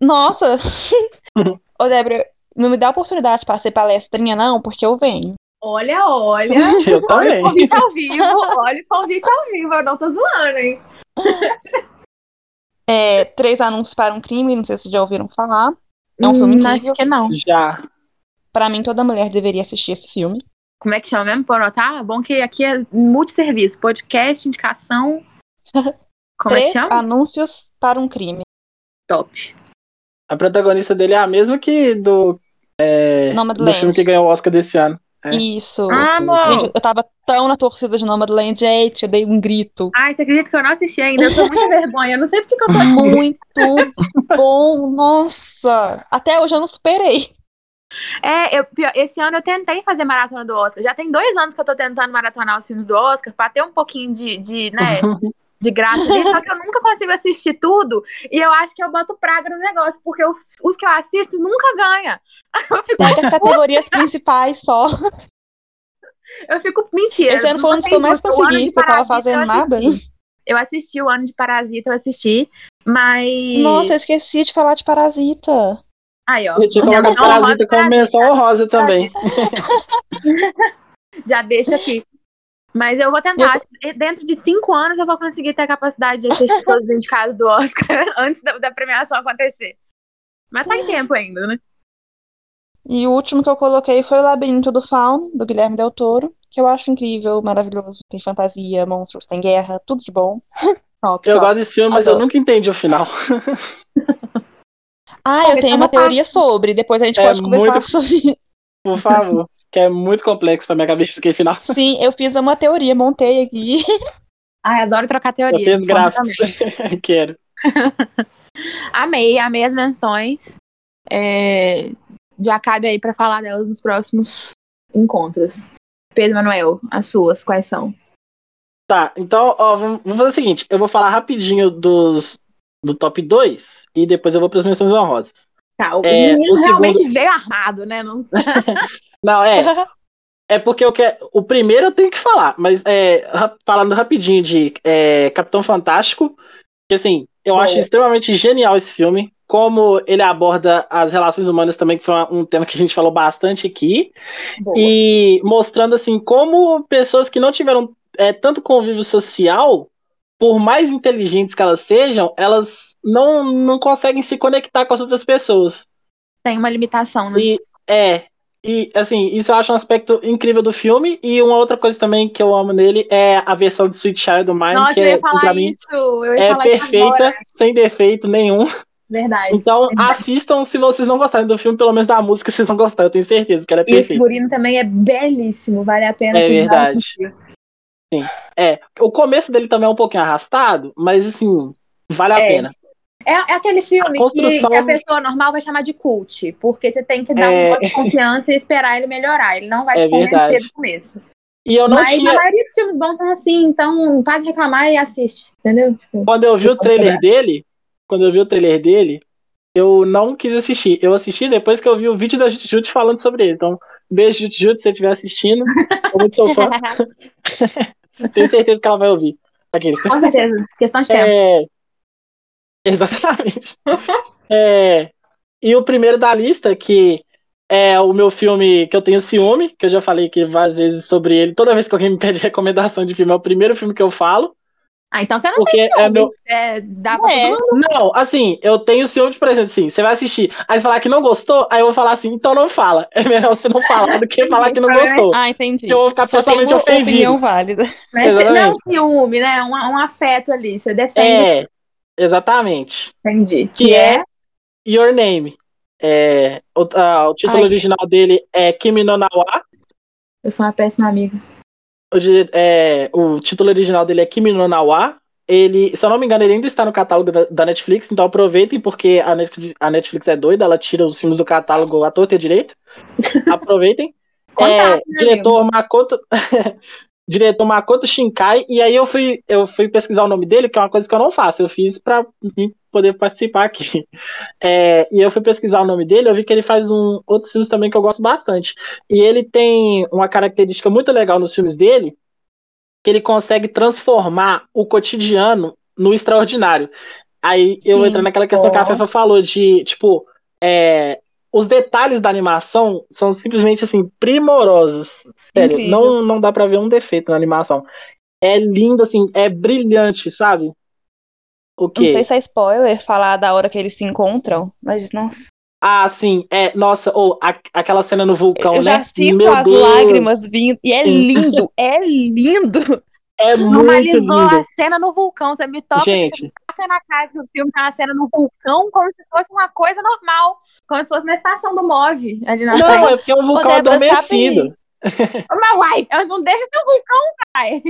Nossa! 0.00 0.56
Ô, 1.80 1.84
Débora, 1.88 2.24
não 2.56 2.68
me 2.68 2.76
dá 2.76 2.90
oportunidade 2.90 3.46
pra 3.46 3.58
ser 3.58 3.70
palestrinha, 3.70 4.34
não, 4.36 4.60
porque 4.60 4.84
eu 4.84 4.96
venho. 4.96 5.34
Olha, 5.62 6.04
olha. 6.06 6.52
Eu 6.86 7.00
Olha 7.10 7.40
também. 7.40 7.40
o 7.40 7.44
convite 7.48 7.74
ao 7.74 7.90
vivo. 7.92 8.24
Olha 8.58 8.80
o 8.82 8.86
convite 8.88 9.28
ao 9.28 9.44
vivo. 9.50 9.74
Eu 9.74 9.82
não 9.84 9.96
tô 9.96 10.10
zoando, 10.10 10.58
hein? 10.58 10.80
É, 12.88 13.24
Três 13.24 13.60
Anúncios 13.60 13.94
para 13.94 14.14
um 14.14 14.20
Crime, 14.20 14.54
não 14.54 14.64
sei 14.64 14.76
se 14.78 14.90
já 14.90 15.00
ouviram 15.00 15.28
falar. 15.28 15.72
É 16.20 16.26
um 16.26 16.34
filme 16.34 16.56
Hum, 16.56 16.58
incrível. 16.60 16.92
Acho 16.92 16.94
que 16.94 17.04
não. 17.04 17.28
Já. 17.32 17.82
Pra 18.52 18.68
mim, 18.68 18.82
toda 18.82 19.04
mulher 19.04 19.28
deveria 19.28 19.62
assistir 19.62 19.92
esse 19.92 20.08
filme. 20.08 20.38
Como 20.80 20.94
é 20.94 21.00
que 21.00 21.08
chama 21.08 21.24
mesmo? 21.24 21.44
Pra 21.44 21.56
anotar? 21.56 22.04
Bom 22.04 22.22
que 22.22 22.40
aqui 22.40 22.64
é 22.64 22.84
multisserviço. 22.92 23.78
Podcast, 23.78 24.48
indicação. 24.48 25.24
Como 26.38 26.54
é 26.54 26.60
Três 26.60 26.72
que 26.72 26.78
chama? 26.78 27.00
Anúncios 27.00 27.68
para 27.80 27.98
um 27.98 28.08
Crime. 28.08 28.42
Top. 29.08 29.54
A 30.28 30.36
protagonista 30.36 30.94
dele 30.94 31.14
é 31.14 31.18
a 31.18 31.26
mesma 31.26 31.58
que 31.58 31.94
do, 31.94 32.40
é, 32.78 33.32
do 33.32 33.72
filme 33.72 33.94
que 33.94 34.04
ganhou 34.04 34.26
o 34.26 34.28
Oscar 34.28 34.52
desse 34.52 34.76
ano. 34.76 35.00
É. 35.24 35.34
Isso. 35.34 35.88
Amo! 35.90 36.34
Gente, 36.52 36.72
eu 36.74 36.80
tava 36.80 37.04
tão 37.26 37.48
na 37.48 37.56
torcida 37.56 37.98
de 37.98 38.04
Nomadland, 38.04 38.58
gente, 38.58 39.02
eu 39.02 39.08
dei 39.08 39.24
um 39.24 39.40
grito. 39.40 39.90
Ai, 39.94 40.14
você 40.14 40.22
acredita 40.22 40.48
que 40.48 40.56
eu 40.56 40.62
não 40.62 40.70
assisti 40.70 41.00
ainda? 41.00 41.24
Eu 41.24 41.34
tô 41.34 41.40
muita 41.40 41.68
vergonha. 41.68 42.14
Eu 42.14 42.18
não 42.18 42.26
sei 42.26 42.40
porque 42.40 42.56
que 42.56 42.62
eu 42.62 42.68
tô 42.68 42.78
aqui. 42.78 43.10
Muito 43.10 43.38
bom, 44.36 44.90
nossa! 44.90 46.06
Até 46.10 46.40
hoje 46.40 46.54
eu 46.54 46.60
não 46.60 46.68
superei. 46.68 47.34
É, 48.22 48.58
eu, 48.58 48.64
pior, 48.64 48.92
esse 48.94 49.20
ano 49.20 49.38
eu 49.38 49.42
tentei 49.42 49.82
fazer 49.82 50.04
maratona 50.04 50.44
do 50.44 50.54
Oscar. 50.54 50.82
Já 50.82 50.94
tem 50.94 51.10
dois 51.10 51.36
anos 51.36 51.54
que 51.54 51.60
eu 51.60 51.64
tô 51.64 51.74
tentando 51.74 52.12
maratonar 52.12 52.58
os 52.58 52.66
filmes 52.66 52.86
do 52.86 52.94
Oscar 52.94 53.32
pra 53.32 53.48
ter 53.48 53.62
um 53.62 53.72
pouquinho 53.72 54.12
de, 54.12 54.36
de, 54.36 54.70
né, 54.72 55.00
de 55.66 55.70
graça 55.72 56.02
ali, 56.02 56.22
só 56.22 56.40
que 56.40 56.50
eu 56.50 56.58
nunca 56.58 56.80
consigo 56.80 57.12
assistir 57.12 57.54
tudo 57.54 58.02
e 58.30 58.38
eu 58.38 58.50
acho 58.52 58.74
que 58.74 58.82
eu 58.82 58.90
boto 58.90 59.16
praga 59.20 59.50
no 59.50 59.58
negócio, 59.58 60.00
porque 60.04 60.24
os, 60.24 60.54
os 60.62 60.76
que 60.76 60.86
eu 60.86 60.90
assisto 60.90 61.38
nunca 61.38 61.74
ganha. 61.76 62.20
Eu 62.70 62.82
fico, 62.84 62.96
Pega 62.96 63.26
as 63.26 63.30
categorias 63.30 63.88
principais 63.88 64.60
só. 64.60 64.88
eu 66.48 66.60
fico 66.60 66.88
mentira. 66.92 67.34
Esse 67.34 67.46
ano 67.46 67.60
foi 67.60 67.74
um 67.74 67.78
dos 67.78 67.86
que 67.86 67.94
eu 67.94 68.00
mais 68.00 68.18
O 68.18 68.22
consegui, 68.22 68.72
porque 68.72 68.90
eu 68.90 68.94
tava 68.94 69.06
fazendo 69.06 69.42
eu 69.42 69.46
nada. 69.46 69.78
Eu 70.46 70.56
assisti 70.56 71.02
o 71.02 71.08
ano 71.08 71.26
de 71.26 71.34
Parasita, 71.34 71.90
eu 71.90 71.94
assisti, 71.94 72.48
mas. 72.84 73.58
Nossa, 73.58 73.92
eu 73.92 73.96
esqueci 73.96 74.44
de 74.44 74.52
falar 74.52 74.74
de 74.74 74.84
Parasita. 74.84 75.52
Aí, 76.28 76.48
ó. 76.48 76.56
Eu 76.56 76.68
tinha 76.68 76.82
colocado 76.82 77.14
Parasita 77.14 77.66
como 77.66 77.68
Parasita. 77.68 77.88
menção 77.88 78.20
honrosa 78.22 78.68
também. 78.68 79.12
Já 81.26 81.42
deixa 81.42 81.76
aqui. 81.76 82.04
Mas 82.76 83.00
eu 83.00 83.10
vou 83.10 83.22
tentar. 83.22 83.52
Acho 83.54 83.66
que 83.80 83.92
dentro 83.94 84.26
de 84.26 84.36
cinco 84.36 84.74
anos 84.74 84.98
eu 84.98 85.06
vou 85.06 85.16
conseguir 85.18 85.54
ter 85.54 85.62
a 85.62 85.66
capacidade 85.66 86.20
de 86.22 86.28
assistir 86.28 86.46
todos 86.64 86.84
os 86.84 86.90
indicados 86.90 87.34
do 87.34 87.46
Oscar 87.46 88.04
antes 88.18 88.42
da, 88.42 88.58
da 88.58 88.70
premiação 88.70 89.16
acontecer. 89.18 89.76
Mas 90.52 90.66
tá 90.66 90.76
em 90.76 90.86
tempo 90.86 91.14
ainda, 91.14 91.46
né? 91.46 91.58
E 92.88 93.06
o 93.06 93.10
último 93.12 93.42
que 93.42 93.48
eu 93.48 93.56
coloquei 93.56 94.02
foi 94.02 94.18
o 94.18 94.22
Labirinto 94.22 94.70
do 94.70 94.80
Fauno, 94.80 95.30
do 95.34 95.44
Guilherme 95.44 95.74
Del 95.74 95.90
Toro, 95.90 96.32
que 96.50 96.60
eu 96.60 96.66
acho 96.68 96.90
incrível, 96.90 97.42
maravilhoso. 97.42 98.00
Tem 98.08 98.20
fantasia, 98.20 98.86
monstros, 98.86 99.26
tem 99.26 99.40
guerra, 99.40 99.80
tudo 99.84 100.02
de 100.04 100.12
bom. 100.12 100.40
Top, 101.02 101.28
Eu 101.28 101.34
top. 101.34 101.46
gosto 101.46 101.54
desse 101.58 101.74
filme, 101.74 101.90
mas 101.90 102.06
eu 102.06 102.18
nunca 102.18 102.38
entendi 102.38 102.70
o 102.70 102.74
final. 102.74 103.06
Ah, 105.24 105.50
eu 105.50 105.56
tenho 105.60 105.76
uma 105.76 105.84
uma 105.86 105.88
teoria 105.88 106.24
sobre, 106.24 106.72
depois 106.74 107.02
a 107.02 107.06
gente 107.06 107.20
É 107.20 107.26
pode 107.26 107.42
conversar 107.42 107.72
muito- 107.72 107.90
sobre. 107.90 108.38
Por 108.84 108.98
favor. 108.98 109.48
Que 109.70 109.78
é 109.80 109.88
muito 109.88 110.22
complexo 110.24 110.66
pra 110.66 110.76
minha 110.76 110.86
cabeça 110.86 111.18
aquele 111.20 111.34
final. 111.34 111.54
Sim, 111.56 111.96
eu 112.02 112.12
fiz 112.12 112.34
uma 112.36 112.56
teoria, 112.56 112.94
montei 112.94 113.42
aqui. 113.44 113.82
Ai, 114.64 114.82
adoro 114.82 115.06
trocar 115.06 115.30
Eu 115.30 115.34
teoria. 115.50 115.64
fiz 115.64 115.80
Conta 115.80 115.86
gráficos. 115.92 116.58
também. 116.76 117.00
Quero. 117.00 117.36
Amei, 118.92 119.38
amei 119.38 119.64
as 119.64 119.74
menções. 119.74 120.56
É, 121.10 121.90
já 122.42 122.58
cabe 122.58 122.88
aí 122.88 122.98
pra 122.98 123.14
falar 123.14 123.42
delas 123.42 123.68
nos 123.68 123.80
próximos 123.80 124.52
encontros. 124.94 125.70
Pedro 126.14 126.36
Manuel, 126.36 126.80
as 126.90 127.06
suas, 127.06 127.44
quais 127.44 127.66
são? 127.66 127.94
Tá, 128.88 129.12
então, 129.16 129.54
ó, 129.58 129.76
vamos 129.76 130.00
vamos 130.02 130.16
fazer 130.18 130.28
o 130.30 130.32
seguinte: 130.32 130.66
eu 130.70 130.78
vou 130.78 130.88
falar 130.88 131.10
rapidinho 131.10 131.70
dos, 131.70 132.38
do 132.84 132.94
top 132.94 133.20
2 133.20 133.84
e 133.94 134.06
depois 134.06 134.34
eu 134.34 134.40
vou 134.40 134.48
para 134.48 134.60
as 134.60 134.64
menções 134.66 134.92
honrosas. 134.92 135.32
Tá, 135.76 135.94
o 135.96 136.04
É, 136.04 136.32
menino 136.32 136.54
o 136.54 136.56
realmente 136.64 136.96
segundo- 136.98 137.12
veio 137.12 137.30
armado, 137.30 137.84
né? 137.84 138.02
Não... 138.02 138.24
Não, 139.22 139.42
é. 139.44 139.64
É 140.48 140.60
porque 140.60 140.84
eu 140.84 140.92
quero. 140.92 141.16
O 141.32 141.42
primeiro 141.42 141.86
eu 141.86 141.92
tenho 141.92 142.08
que 142.08 142.16
falar, 142.16 142.54
mas 142.56 142.80
é, 142.86 143.28
falando 143.64 143.96
rapidinho 143.96 144.40
de 144.40 144.72
é, 144.84 145.28
Capitão 145.30 145.60
Fantástico, 145.60 146.36
que 146.88 146.94
assim, 146.94 147.26
eu 147.44 147.58
acho 147.58 147.78
extremamente 147.78 148.34
genial 148.36 148.76
esse 148.76 148.92
filme. 148.92 149.32
Como 149.48 150.00
ele 150.08 150.22
aborda 150.22 150.86
as 150.90 151.12
relações 151.12 151.46
humanas 151.46 151.76
também, 151.76 151.98
que 151.98 152.04
foi 152.04 152.14
um 152.32 152.44
tema 152.44 152.66
que 152.66 152.76
a 152.76 152.78
gente 152.78 152.94
falou 152.94 153.12
bastante 153.12 153.66
aqui. 153.66 154.12
Boa. 154.60 154.76
E 154.76 155.40
mostrando 155.44 155.94
assim 155.94 156.18
como 156.18 156.84
pessoas 156.84 157.28
que 157.28 157.38
não 157.38 157.52
tiveram 157.52 157.94
é, 158.18 158.32
tanto 158.32 158.60
convívio 158.60 159.04
social, 159.04 159.88
por 160.38 160.58
mais 160.58 160.90
inteligentes 160.90 161.54
que 161.54 161.62
elas 161.62 161.80
sejam, 161.80 162.34
elas 162.36 162.96
não, 163.02 163.52
não 163.52 163.78
conseguem 163.78 164.22
se 164.22 164.36
conectar 164.36 164.84
com 164.84 164.94
as 164.94 165.00
outras 165.00 165.24
pessoas. 165.24 165.86
Tem 166.42 166.58
uma 166.58 166.70
limitação, 166.70 167.30
né? 167.30 167.40
E 167.40 167.60
é. 167.86 168.24
E 168.66 168.90
assim, 168.94 169.26
isso 169.26 169.52
eu 169.52 169.56
acho 169.56 169.72
um 169.72 169.76
aspecto 169.76 170.18
incrível 170.22 170.60
do 170.60 170.72
filme. 170.72 171.20
E 171.22 171.40
uma 171.40 171.56
outra 171.56 171.76
coisa 171.76 171.96
também 171.98 172.28
que 172.28 172.42
eu 172.42 172.54
amo 172.54 172.72
nele 172.72 173.06
é 173.10 173.40
a 173.46 173.54
versão 173.54 173.88
de 173.88 173.94
Sweet 173.94 174.18
Child 174.18 174.50
of 174.50 174.58
Mine, 174.60 174.74
Nossa, 174.74 174.94
que 174.94 175.00
eu 175.00 175.04
é, 175.04 175.10
ia 175.10 175.18
falar 175.18 175.40
pra 175.40 175.54
mim 175.54 175.68
isso. 175.68 175.78
Eu 175.92 176.34
ia 176.34 176.42
é 176.42 176.50
falar 176.50 176.66
isso 176.66 176.90
perfeita, 176.90 177.34
sem 177.46 177.72
defeito 177.72 178.26
nenhum. 178.26 178.66
Verdade. 179.08 179.54
Então 179.54 179.86
verdade. 179.86 180.10
assistam 180.10 180.64
se 180.64 180.78
vocês 180.78 181.06
não 181.06 181.16
gostarem 181.16 181.46
do 181.46 181.56
filme, 181.56 181.78
pelo 181.78 181.92
menos 181.92 182.08
da 182.08 182.20
música 182.20 182.50
vocês 182.50 182.66
vão 182.66 182.76
gostar, 182.76 183.04
eu 183.04 183.10
tenho 183.10 183.24
certeza 183.24 183.64
que 183.64 183.72
ela 183.72 183.82
é 183.82 183.84
E 183.84 183.92
o 183.92 183.96
perfeita. 183.96 184.12
figurino 184.14 184.48
também 184.48 184.78
é 184.78 184.84
belíssimo, 184.84 185.84
vale 185.84 186.04
a 186.04 186.12
pena. 186.12 186.38
É 186.38 186.48
verdade. 186.48 186.98
assistir. 186.98 187.32
É, 188.56 188.80
o 189.00 189.10
começo 189.10 189.52
dele 189.52 189.68
também 189.68 189.86
é 189.86 189.90
um 189.92 189.96
pouquinho 189.96 190.22
arrastado, 190.22 190.92
mas 190.96 191.26
assim, 191.26 191.72
vale 192.10 192.34
a 192.34 192.40
É. 192.40 192.48
pena. 192.48 192.74
É, 193.26 193.32
é 193.32 193.54
aquele 193.54 193.82
filme 193.82 194.08
A 194.08 194.12
que, 194.12 194.18
construção- 194.18 194.70
que 194.70 194.76
a 194.76 194.84
pessoa 194.84 195.20
normal 195.20 195.50
vai 195.52 195.60
chamar 195.60 195.82
de 195.82 195.92
cult, 195.92 196.52
porque 196.60 196.90
você 196.92 197.02
tem 197.02 197.24
que 197.24 197.34
dar 197.34 197.50
É. 197.52 197.66
um 197.66 197.68
voto 197.70 197.80
de 197.80 197.90
confiança 197.92 198.52
e 198.52 198.56
esperar 198.56 198.96
ele 198.96 199.06
melhorar. 199.08 199.56
Ele 199.56 199.66
não 199.66 199.84
vai 199.84 199.98
É 199.98 200.00
te 200.02 200.08
convencer 200.10 200.38
verdade. 200.38 200.64
do 200.64 200.72
começo. 200.72 201.20
E 201.66 201.74
eu 201.74 201.88
não 201.88 201.96
Mas 201.96 202.10
tinha. 202.10 202.30
a 202.30 202.34
maioria 202.34 202.62
dos 202.62 202.72
filmes 202.74 202.96
bons 202.96 203.18
são 203.18 203.28
assim, 203.32 203.64
então 203.64 204.22
para 204.22 204.38
de 204.38 204.46
reclamar 204.46 204.88
e 204.88 204.96
assiste, 204.96 205.50
entendeu? 205.58 205.94
Tipo, 205.94 206.24
Quando 206.24 206.44
eu 206.44 206.56
vi 206.56 206.68
o 206.68 206.76
trailer 206.76 207.18
dele, 207.18 207.64
quando 208.06 208.24
eu 208.24 208.30
vi 208.30 208.38
o 208.38 208.46
trailer 208.46 208.80
dele, 208.80 209.18
eu 209.74 210.06
não 210.06 210.36
quis 210.36 210.54
assistir. 210.54 210.98
Eu 211.02 211.12
assisti 211.12 211.48
depois 211.48 211.80
que 211.80 211.88
eu 211.88 211.96
vi 211.98 212.08
o 212.08 212.16
vídeo 212.16 212.38
da 212.38 212.48
Jut 212.48 212.88
falando 212.92 213.18
sobre 213.20 213.42
ele. 213.42 213.52
Então, 213.54 213.76
beijo, 214.08 214.42
Jut, 214.44 214.56
Jut, 214.56 214.76
se 214.76 214.82
você 214.84 214.90
estiver 214.90 215.10
assistindo. 215.10 215.64
Eu 216.14 216.20
muito 216.20 216.36
sou 216.36 216.48
fã. 216.50 216.70
Tenho 218.32 218.48
certeza 218.48 218.80
que 218.80 218.86
ela 218.88 218.96
vai 218.98 219.08
ouvir. 219.10 219.36
Aqueles. 219.72 220.00
com 220.00 220.20
certeza, 220.20 220.64
questão 220.78 221.02
de 221.02 221.08
tempo. 221.08 221.24
É... 221.26 221.64
Exatamente. 222.90 223.76
É... 224.48 225.10
E 225.62 225.74
o 225.74 225.82
primeiro 225.82 226.16
da 226.18 226.32
lista, 226.34 226.74
que 226.76 227.24
é 227.68 227.98
o 228.00 228.12
meu 228.12 228.30
filme 228.30 228.86
que 228.86 228.96
eu 228.96 229.02
tenho 229.02 229.20
ciúme, 229.20 229.70
que 229.70 229.86
eu 229.86 229.90
já 229.90 230.00
falei 230.00 230.26
aqui 230.26 230.44
várias 230.44 230.76
vezes 230.76 231.06
sobre 231.06 231.36
ele. 231.36 231.54
Toda 231.54 231.74
vez 231.74 231.88
que 231.88 231.94
alguém 231.94 232.10
me 232.10 232.18
pede 232.18 232.38
recomendação 232.40 233.04
de 233.04 233.14
filme, 233.14 233.32
é 233.32 233.34
o 233.34 233.40
primeiro 233.40 233.74
filme 233.74 233.94
que 233.94 234.02
eu 234.02 234.10
falo. 234.10 234.54
Ah, 235.10 235.22
então 235.22 235.38
você 235.38 235.48
não 235.48 235.56
Porque 235.56 235.76
tem 235.76 235.86
é 235.86 235.90
ciúme. 235.90 236.10
meu. 236.10 236.30
É, 236.46 236.80
dá 236.80 237.18
pra 237.18 237.32
É. 237.32 237.50
Não, 237.90 238.12
assim, 238.14 238.58
eu 238.60 238.78
tenho 238.78 239.06
ciúme 239.06 239.30
de, 239.30 239.38
por 239.38 239.48
exemplo, 239.48 239.70
assim, 239.70 239.88
você 239.88 240.02
vai 240.02 240.12
assistir, 240.12 240.52
aí 240.68 240.78
você 240.78 240.82
falar 240.82 241.00
que 241.00 241.08
não 241.08 241.22
gostou, 241.22 241.66
aí 241.70 241.80
eu 241.80 241.86
vou 241.86 241.94
falar 241.94 242.10
assim, 242.12 242.28
então 242.28 242.54
não 242.54 242.68
fala. 242.68 243.08
É 243.14 243.26
melhor 243.26 243.56
você 243.56 243.68
não 243.68 243.80
falar 243.82 244.18
do 244.18 244.28
que 244.28 244.46
falar 244.46 244.72
que 244.72 244.80
não 244.80 244.92
gostou. 244.92 245.32
Ah, 245.34 245.48
entendi. 245.48 245.88
Eu 245.88 245.98
vou 245.98 246.10
ficar 246.10 246.26
Só 246.26 246.38
uma 246.40 246.62
ofendido. 246.62 246.76
opinião 246.76 247.40
válida. 247.40 247.84
Né? 248.12 248.30
Não 248.32 248.74
ciúme, 248.74 249.40
né? 249.40 249.62
Um, 249.62 249.70
um 249.70 249.98
afeto 249.98 250.52
ali. 250.52 250.78
Você 250.78 250.92
defende. 250.92 251.26
É, 251.28 251.68
exatamente. 252.16 253.12
Entendi. 253.24 253.68
Que 253.74 253.94
é 253.94 254.22
Your 254.86 255.12
Name. 255.12 255.56
É, 256.00 256.62
o, 256.76 256.86
ah, 256.94 257.30
o 257.30 257.34
título 257.34 257.58
Ai. 257.58 257.64
original 257.64 258.06
dele 258.06 258.44
é 258.52 258.72
Kimi 258.72 259.02
no 259.02 259.16
Nawa. 259.16 259.44
Eu 260.44 260.50
sou 260.50 260.64
uma 260.66 260.72
péssima 260.72 261.08
amiga. 261.08 261.36
O, 262.14 262.18
é, 262.52 263.10
o 263.12 263.40
título 263.40 263.70
original 263.70 264.04
dele 264.04 264.20
é 264.20 264.26
Kimi 264.26 264.52
no 264.52 264.68
Nawa. 264.68 265.16
Ele, 265.48 265.96
se 265.96 266.04
eu 266.04 266.10
não 266.10 266.18
me 266.18 266.26
engano, 266.26 266.42
ele 266.42 266.54
ainda 266.54 266.66
está 266.66 266.84
no 266.84 266.92
catálogo 266.92 267.30
da, 267.30 267.44
da 267.44 267.66
Netflix, 267.66 268.10
então 268.10 268.24
aproveitem, 268.24 268.80
porque 268.80 269.22
a 269.24 269.32
Netflix, 269.34 269.74
a 269.78 269.90
Netflix 269.90 270.26
é 270.26 270.36
doida, 270.36 270.64
ela 270.64 270.76
tira 270.76 271.06
os 271.06 271.20
filmes 271.20 271.38
do 271.38 271.44
catálogo 271.44 272.02
à 272.02 272.10
torta 272.10 272.34
e 272.34 272.38
direito. 272.38 272.74
Aproveitem. 273.48 274.12
É, 274.58 275.00
diretor 275.18 275.68
Makoto. 275.70 276.18
diretor 277.28 277.64
Makoto 277.64 278.06
Shinkai, 278.06 278.64
e 278.68 278.80
aí 278.80 278.94
eu 278.94 279.04
fui, 279.04 279.42
eu 279.48 279.66
fui 279.66 279.88
pesquisar 279.88 280.24
o 280.24 280.28
nome 280.28 280.46
dele, 280.46 280.68
que 280.68 280.78
é 280.78 280.82
uma 280.82 280.90
coisa 280.90 281.08
que 281.08 281.14
eu 281.14 281.18
não 281.18 281.30
faço, 281.30 281.62
eu 281.62 281.68
fiz 281.68 281.98
pra 281.98 282.24
mim 282.56 282.72
poder 282.90 283.14
participar 283.14 283.64
aqui. 283.64 284.06
É, 284.62 285.06
e 285.12 285.20
eu 285.20 285.30
fui 285.30 285.42
pesquisar 285.42 285.82
o 285.82 285.86
nome 285.86 286.04
dele, 286.04 286.28
eu 286.28 286.34
vi 286.34 286.42
que 286.42 286.52
ele 286.52 286.62
faz 286.62 286.90
um, 286.90 287.20
outros 287.26 287.52
filmes 287.52 287.68
também 287.68 287.90
que 287.90 287.96
eu 287.96 288.02
gosto 288.02 288.22
bastante. 288.22 288.74
E 289.08 289.20
ele 289.20 289.44
tem 289.44 290.06
uma 290.10 290.28
característica 290.28 290.88
muito 290.88 291.12
legal 291.12 291.38
nos 291.38 291.54
filmes 291.54 291.76
dele, 291.76 292.16
que 293.04 293.10
ele 293.10 293.20
consegue 293.20 293.68
transformar 293.68 294.64
o 294.72 294.86
cotidiano 294.86 295.76
no 295.96 296.14
extraordinário. 296.14 296.90
Aí 297.42 297.78
eu 297.84 298.00
Sim. 298.00 298.06
entro 298.06 298.22
naquela 298.22 298.46
questão 298.46 298.70
que 298.70 298.76
a 298.76 298.82
Ó. 298.82 298.86
Fefa 298.86 299.06
falou 299.06 299.40
de, 299.42 299.84
tipo, 299.84 300.26
é, 300.60 301.20
os 301.52 301.66
detalhes 301.66 302.20
da 302.20 302.28
animação 302.28 303.04
são 303.10 303.32
simplesmente 303.32 303.84
assim 303.84 304.10
primorosos. 304.20 305.22
Sério, 305.56 305.78
Incrível. 305.78 305.90
não 305.90 306.22
não 306.24 306.40
dá 306.40 306.52
pra 306.52 306.66
ver 306.66 306.78
um 306.78 306.88
defeito 306.88 307.30
na 307.30 307.36
animação. 307.36 307.84
É 308.40 308.58
lindo 308.58 309.02
assim, 309.02 309.26
é 309.34 309.48
brilhante, 309.48 310.30
sabe? 310.30 310.72
O 311.76 311.88
Não 311.88 311.92
quê? 311.92 312.12
sei 312.12 312.24
se 312.24 312.34
é 312.34 312.38
spoiler 312.38 313.04
falar 313.04 313.36
da 313.36 313.52
hora 313.52 313.68
que 313.68 313.78
eles 313.78 313.96
se 313.96 314.04
encontram, 314.04 314.72
mas 314.82 315.10
nossa. 315.12 315.48
Ah, 315.80 316.08
sim, 316.08 316.46
é, 316.50 316.74
nossa, 316.76 317.12
ou 317.14 317.38
a- 317.42 317.58
aquela 317.72 318.02
cena 318.02 318.24
no 318.24 318.34
vulcão, 318.34 318.76
eu 318.76 318.82
né? 318.82 318.98
já 318.98 319.02
sinto 319.04 319.36
Meu 319.36 319.54
as 319.54 319.64
Deus, 319.64 319.82
lágrimas 319.82 320.42
vindo. 320.42 320.78
E 320.82 320.92
é 320.92 321.04
lindo, 321.04 321.70
é 321.76 322.00
lindo. 322.00 323.02
É 323.38 323.56
muito 323.56 323.72
Normalizou 323.72 324.38
lindo. 324.38 324.56
a 324.56 324.62
cena 324.62 324.98
no 324.98 325.12
vulcão. 325.12 325.54
Você 325.54 325.66
me 325.66 325.82
toca, 325.82 326.04
Gente, 326.04 326.50
taca 326.76 326.86
na 326.88 327.00
cara 327.00 327.28
que 327.28 327.38
o 327.38 327.46
filme 327.52 327.70
tem 327.72 327.82
uma 327.82 327.90
cena 327.90 328.14
no 328.14 328.28
vulcão 328.32 328.90
como 328.92 329.08
se 329.14 329.24
fosse 329.30 329.52
uma 329.52 329.68
coisa 329.68 330.00
normal. 330.02 330.58
Como 330.88 331.02
se 331.02 331.08
fosse 331.08 331.26
na 331.26 331.34
estação 331.34 331.74
do 331.74 331.82
MOV. 331.82 332.42
Ali 332.46 332.64
na 332.64 332.76
não, 332.78 332.86
frente. 332.86 333.04
é 333.12 333.16
porque 333.16 333.32
é 333.32 333.34
um 333.36 333.42
vulcão 333.46 333.70
sabe- 333.72 333.88
adormecido. 333.88 334.76
Mas 335.02 335.78
uai, 335.78 336.06
eu 336.12 336.26
não 336.28 336.42
deixo 336.42 336.64
seu 336.72 336.84
vulcão, 336.84 337.18
pai. 337.52 337.82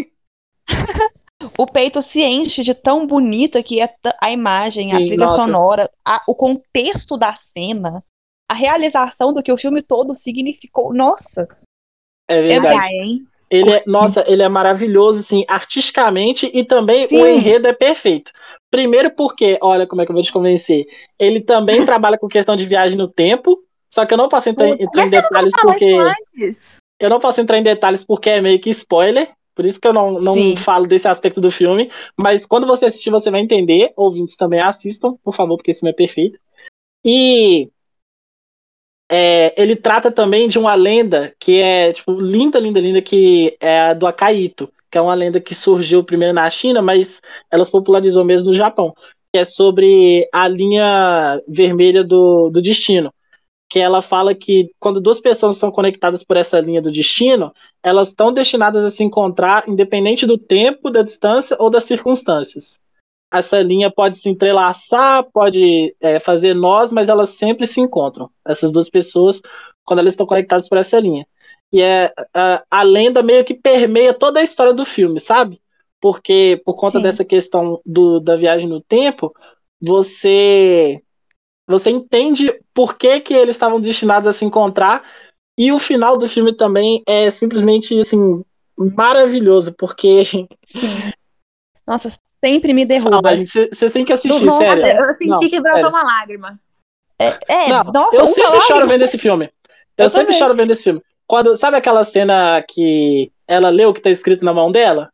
O 1.59 1.67
peito 1.67 2.01
se 2.01 2.23
enche 2.25 2.63
de 2.63 2.75
tão 2.75 3.07
bonita 3.07 3.63
que 3.63 3.81
é 3.81 3.95
a 4.21 4.31
imagem, 4.31 4.93
a 4.93 4.97
Sim, 4.97 5.07
trilha 5.07 5.27
nossa. 5.27 5.45
sonora, 5.45 5.91
a- 6.05 6.23
o 6.27 6.35
contexto 6.35 7.17
da 7.19 7.35
cena, 7.37 8.03
a 8.51 8.55
realização 8.55 9.33
do 9.33 9.43
que 9.43 9.53
o 9.53 9.57
filme 9.57 9.83
todo 9.83 10.15
significou. 10.15 10.95
Nossa, 10.95 11.47
É 12.29 12.41
verdade. 12.43 12.93
Hein? 12.95 13.27
Ele 13.49 13.71
é, 13.75 13.85
nossa, 13.87 14.25
ele 14.27 14.43
é 14.43 14.49
maravilhoso, 14.49 15.21
assim, 15.21 15.45
artisticamente 15.47 16.51
e 16.53 16.65
também 16.65 17.07
Sim. 17.09 17.23
o 17.23 17.27
enredo 17.27 17.69
é 17.69 17.73
perfeito. 17.73 18.33
Primeiro 18.77 19.11
porque, 19.11 19.57
olha 19.63 19.87
como 19.87 20.03
é 20.03 20.05
que 20.05 20.11
eu 20.11 20.15
vou 20.15 20.23
te 20.23 20.31
convencer, 20.31 20.85
ele 21.19 21.41
também 21.41 21.81
trabalha 21.87 22.19
com 22.19 22.29
questão 22.29 22.55
de 22.55 22.67
viagem 22.67 22.99
no 22.99 23.09
tempo, 23.09 23.59
só 23.89 24.05
que 24.05 24.13
eu 24.13 24.19
não 24.19 24.29
posso 24.29 24.51
entrar, 24.51 24.69
entrar 24.69 25.07
em 25.07 25.09
detalhes 25.09 25.55
porque 25.59 25.97
eu 27.01 27.09
não 27.09 27.19
posso 27.19 27.41
entrar 27.41 27.57
em 27.57 27.63
detalhes 27.63 28.05
porque 28.05 28.29
é 28.29 28.41
meio 28.43 28.61
que 28.61 28.69
spoiler, 28.69 29.31
por 29.55 29.65
isso 29.65 29.81
que 29.81 29.89
eu 29.89 29.95
não, 29.95 30.13
não 30.21 30.35
Sim. 30.35 30.57
falo 30.57 30.87
desse 30.87 31.09
aspecto 31.09 31.41
do 31.41 31.51
filme, 31.51 31.91
mas 32.15 32.45
quando 32.45 32.67
você 32.67 32.85
assistir 32.85 33.09
você 33.09 33.31
vai 33.31 33.41
entender, 33.41 33.95
ouvintes 33.97 34.37
também 34.37 34.61
assistam, 34.61 35.17
por 35.25 35.35
favor, 35.35 35.57
porque 35.57 35.71
esse 35.71 35.81
filme 35.81 35.93
é 35.93 35.97
perfeito. 35.97 36.39
E 37.03 37.71
é, 39.11 39.55
ele 39.57 39.75
trata 39.75 40.11
também 40.11 40.49
de 40.49 40.59
uma 40.59 40.75
lenda 40.75 41.35
que 41.39 41.63
é 41.63 41.95
tipo 41.95 42.13
linda, 42.13 42.59
linda, 42.59 42.79
linda, 42.79 43.01
que 43.01 43.57
é 43.59 43.81
a 43.81 43.95
do 43.95 44.07
Akaito, 44.07 44.71
que 44.97 44.99
é 44.99 45.03
uma 45.03 45.13
lenda 45.13 45.39
que 45.39 45.55
surgiu 45.55 46.03
primeiro 46.03 46.33
na 46.33 46.49
China, 46.49 46.81
mas 46.81 47.21
ela 47.51 47.67
se 47.67 47.71
popularizou 47.71 48.25
mesmo 48.25 48.49
no 48.49 48.55
Japão, 48.57 48.95
que 49.31 49.39
é 49.39 49.45
sobre 49.45 50.27
a 50.33 50.49
linha 50.49 51.39
vermelha 51.47 52.03
do, 52.03 52.49
do 52.49 52.63
destino. 52.63 53.13
Que 53.69 53.79
ela 53.79 54.01
fala 54.01 54.35
que 54.35 54.71
quando 54.81 54.99
duas 54.99 55.21
pessoas 55.21 55.59
são 55.59 55.71
conectadas 55.71 56.25
por 56.25 56.39
essa 56.39 56.59
linha 56.61 56.81
do 56.81 56.91
destino, 56.91 57.53
elas 57.83 58.09
estão 58.09 58.33
destinadas 58.33 58.83
a 58.87 58.91
se 58.91 59.05
encontrar 59.05 59.69
independente 59.69 60.25
do 60.25 60.39
tempo, 60.39 60.91
da 60.91 61.03
distância 61.03 61.59
ou 61.61 61.69
das 61.69 61.85
circunstâncias. 61.85 62.79
Essa 63.31 63.61
linha 63.61 63.91
pode 63.91 64.19
se 64.19 64.31
entrelaçar, 64.31 65.25
pode 65.31 65.95
é, 66.01 66.19
fazer 66.21 66.55
nós, 66.55 66.91
mas 66.91 67.11
elas 67.11 67.31
sempre 67.31 67.67
se 67.67 67.83
encontram. 67.83 68.31
Essas 68.47 68.73
duas 68.73 68.89
pessoas, 68.89 69.43
quando 69.85 69.99
elas 69.99 70.15
estão 70.15 70.25
conectadas 70.25 70.71
por 70.71 70.79
essa 70.79 70.99
linha. 70.99 71.27
E 71.73 71.83
é, 71.83 72.13
a, 72.33 72.65
a 72.71 72.83
lenda 72.83 73.23
meio 73.23 73.45
que 73.45 73.55
permeia 73.55 74.15
toda 74.15 74.41
a 74.41 74.43
história 74.43 74.73
do 74.73 74.85
filme, 74.85 75.19
sabe? 75.21 75.61
Porque 76.01 76.61
por 76.65 76.75
conta 76.75 76.99
Sim. 76.99 77.03
dessa 77.03 77.25
questão 77.25 77.81
do, 77.85 78.21
da 78.21 78.37
viagem 78.37 78.69
no 78.69 78.81
tempo, 78.81 79.35
você 79.81 81.01
você 81.69 81.91
entende 81.91 82.57
por 82.73 82.95
que, 82.95 83.19
que 83.21 83.35
eles 83.35 83.57
estavam 83.57 83.81
destinados 83.81 84.29
a 84.29 84.33
se 84.33 84.45
encontrar 84.45 85.03
e 85.59 85.73
o 85.73 85.79
final 85.81 86.17
do 86.17 86.29
filme 86.29 86.53
também 86.55 87.03
é 87.07 87.29
simplesmente 87.31 87.99
assim 87.99 88.45
maravilhoso 88.77 89.75
porque 89.77 90.25
Sim. 90.25 90.47
Nossa, 91.87 92.11
sempre 92.45 92.73
me 92.73 92.85
derruba. 92.85 93.31
Você 93.45 93.91
tem 93.91 94.05
que 94.05 94.13
assistir, 94.13 94.45
Nossa, 94.45 94.77
sério. 94.77 95.05
eu 95.05 95.15
senti 95.15 95.29
Não, 95.31 95.41
que 95.41 95.61
brotou 95.61 95.73
sério. 95.83 95.89
uma 95.89 96.03
lágrima. 96.03 96.61
É, 97.19 97.39
é 97.49 97.69
Não, 97.69 97.85
nossa, 97.85 98.17
eu 98.17 98.27
sempre 98.27 98.43
lágrima. 98.43 98.67
choro 98.67 98.89
vendo 98.89 99.03
esse 99.03 99.19
filme. 99.19 99.51
Eu, 99.97 100.05
Eu 100.05 100.11
sempre 100.11 100.27
também. 100.27 100.39
choro 100.39 100.55
vendo 100.55 100.71
esse 100.73 100.83
filme. 100.83 101.03
Quando, 101.27 101.57
sabe 101.57 101.77
aquela 101.77 102.05
cena 102.05 102.63
que 102.63 103.33
ela 103.49 103.69
lê 103.69 103.85
o 103.85 103.93
que 103.93 104.01
tá 104.01 104.11
escrito 104.11 104.45
na 104.45 104.55
mão 104.55 104.71
dela? 104.71 105.11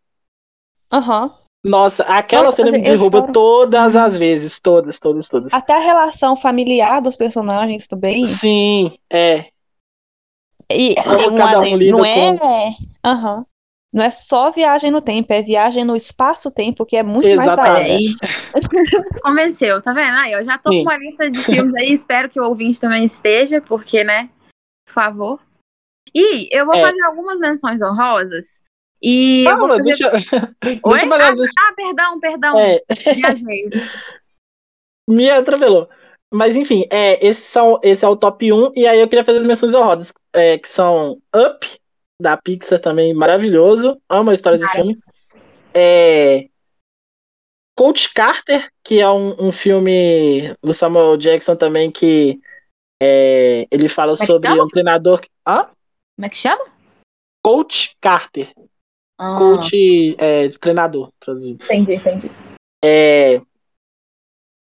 Aham. 0.91 1.35
Nossa, 1.65 2.03
aquela 2.05 2.45
Nossa, 2.45 2.57
cena 2.57 2.73
me 2.73 2.83
derruba 2.83 3.33
todas 3.33 3.95
as 3.95 4.19
vezes. 4.19 4.59
Todas, 4.59 4.99
todas, 4.99 5.29
todas. 5.29 5.53
Até 5.53 5.75
a 5.75 5.81
relação 5.81 6.37
familiar 6.37 7.01
dos 7.01 7.17
personagens 7.17 7.87
também. 7.87 8.25
Sim, 8.27 8.99
é. 9.11 9.47
E, 10.71 10.95
Como 10.97 11.21
e 11.21 11.29
um 11.29 11.37
cada 11.37 11.61
um 11.61 11.63
adendo, 11.63 11.77
lida 11.77 11.97
não 11.97 12.05
é, 12.05 12.73
aham. 13.05 13.47
Não 13.93 14.03
é 14.03 14.11
só 14.11 14.51
viagem 14.51 14.91
no 14.91 15.03
tempo, 15.03 15.33
é 15.35 15.43
viagem 15.43 15.85
no 15.85 15.95
espaço-tempo, 15.95 16.87
que 16.87 16.97
é 16.97 17.03
muito 17.03 17.29
mais 17.37 17.55
da 17.55 17.63
hora. 17.63 17.89
Exatamente. 17.89 18.17
Convenceu, 19.23 19.83
tá 19.83 19.93
vendo? 19.93 20.17
Aí, 20.17 20.33
eu 20.33 20.43
já 20.43 20.57
tô 20.57 20.71
Sim. 20.71 20.83
com 20.83 20.91
uma 20.91 20.97
lista 20.97 21.29
de 21.29 21.43
filmes 21.45 21.75
aí, 21.75 21.93
espero 21.93 22.29
que 22.31 22.41
o 22.41 22.45
ouvinte 22.45 22.81
também 22.81 23.05
esteja, 23.05 23.61
porque, 23.61 24.03
né? 24.03 24.31
Por 24.87 24.95
favor. 24.95 25.41
E 26.15 26.49
eu 26.51 26.67
vou 26.67 26.75
É. 26.75 26.81
fazer 26.81 27.01
algumas 27.03 27.39
menções 27.39 27.83
honrosas. 27.83 28.63
E 29.03 29.45
Calma, 29.45 29.69
fazer... 29.69 29.83
deixa, 29.83 30.11
Oi? 30.13 30.13
deixa 30.63 31.07
eu 31.07 31.09
fazer 31.09 31.43
as 31.43 31.51
Ah, 31.59 31.73
perdão, 31.75 32.21
perdão. 32.21 32.59
É, 32.59 32.81
me 35.09 35.31
atropelou. 35.31 35.89
Mas 36.33 36.57
enfim, 36.57 36.87
é, 36.91 37.25
esses 37.27 37.45
são, 37.45 37.79
esse 37.83 38.05
é 38.05 38.09
o 38.09 38.17
top 38.17 38.51
1. 38.53 38.73
E 38.75 38.87
aí 38.87 39.01
eu 39.01 39.09
queria 39.09 39.25
fazer 39.25 39.39
as 39.39 39.45
menções 39.45 39.75
honrosas, 39.75 40.13
é, 40.33 40.57
que 40.57 40.69
são 40.69 41.21
Up, 41.35 41.67
da 42.21 42.37
Pixar 42.37 42.81
também, 42.81 43.13
maravilhoso. 43.13 44.01
Amo 44.09 44.31
a 44.31 44.35
história 44.35 44.59
desse 44.59 44.73
filme. 44.73 44.99
É, 45.75 46.49
Coach 47.77 48.15
Carter, 48.15 48.71
que 48.85 49.01
é 49.01 49.11
um, 49.11 49.49
um 49.49 49.53
filme 49.53 50.55
do 50.63 50.73
Samuel 50.73 51.17
Jackson 51.17 51.57
também, 51.57 51.91
que 51.91 52.41
é, 53.03 53.67
ele 53.71 53.89
fala 53.89 54.17
que 54.17 54.25
sobre 54.25 54.51
um 54.51 54.69
treinador. 54.69 55.21
que-? 55.21 55.31
Como 56.17 56.27
é 56.27 56.29
que 56.29 56.37
chama? 56.37 56.65
Coach 57.45 57.97
Carter. 58.01 58.53
Ah, 59.19 59.37
Coach 59.37 60.15
é, 60.19 60.49
treinador, 60.51 61.11
traduzido. 61.21 61.63
Entendi, 61.65 61.95
entendi. 61.95 62.31
É, 62.85 63.41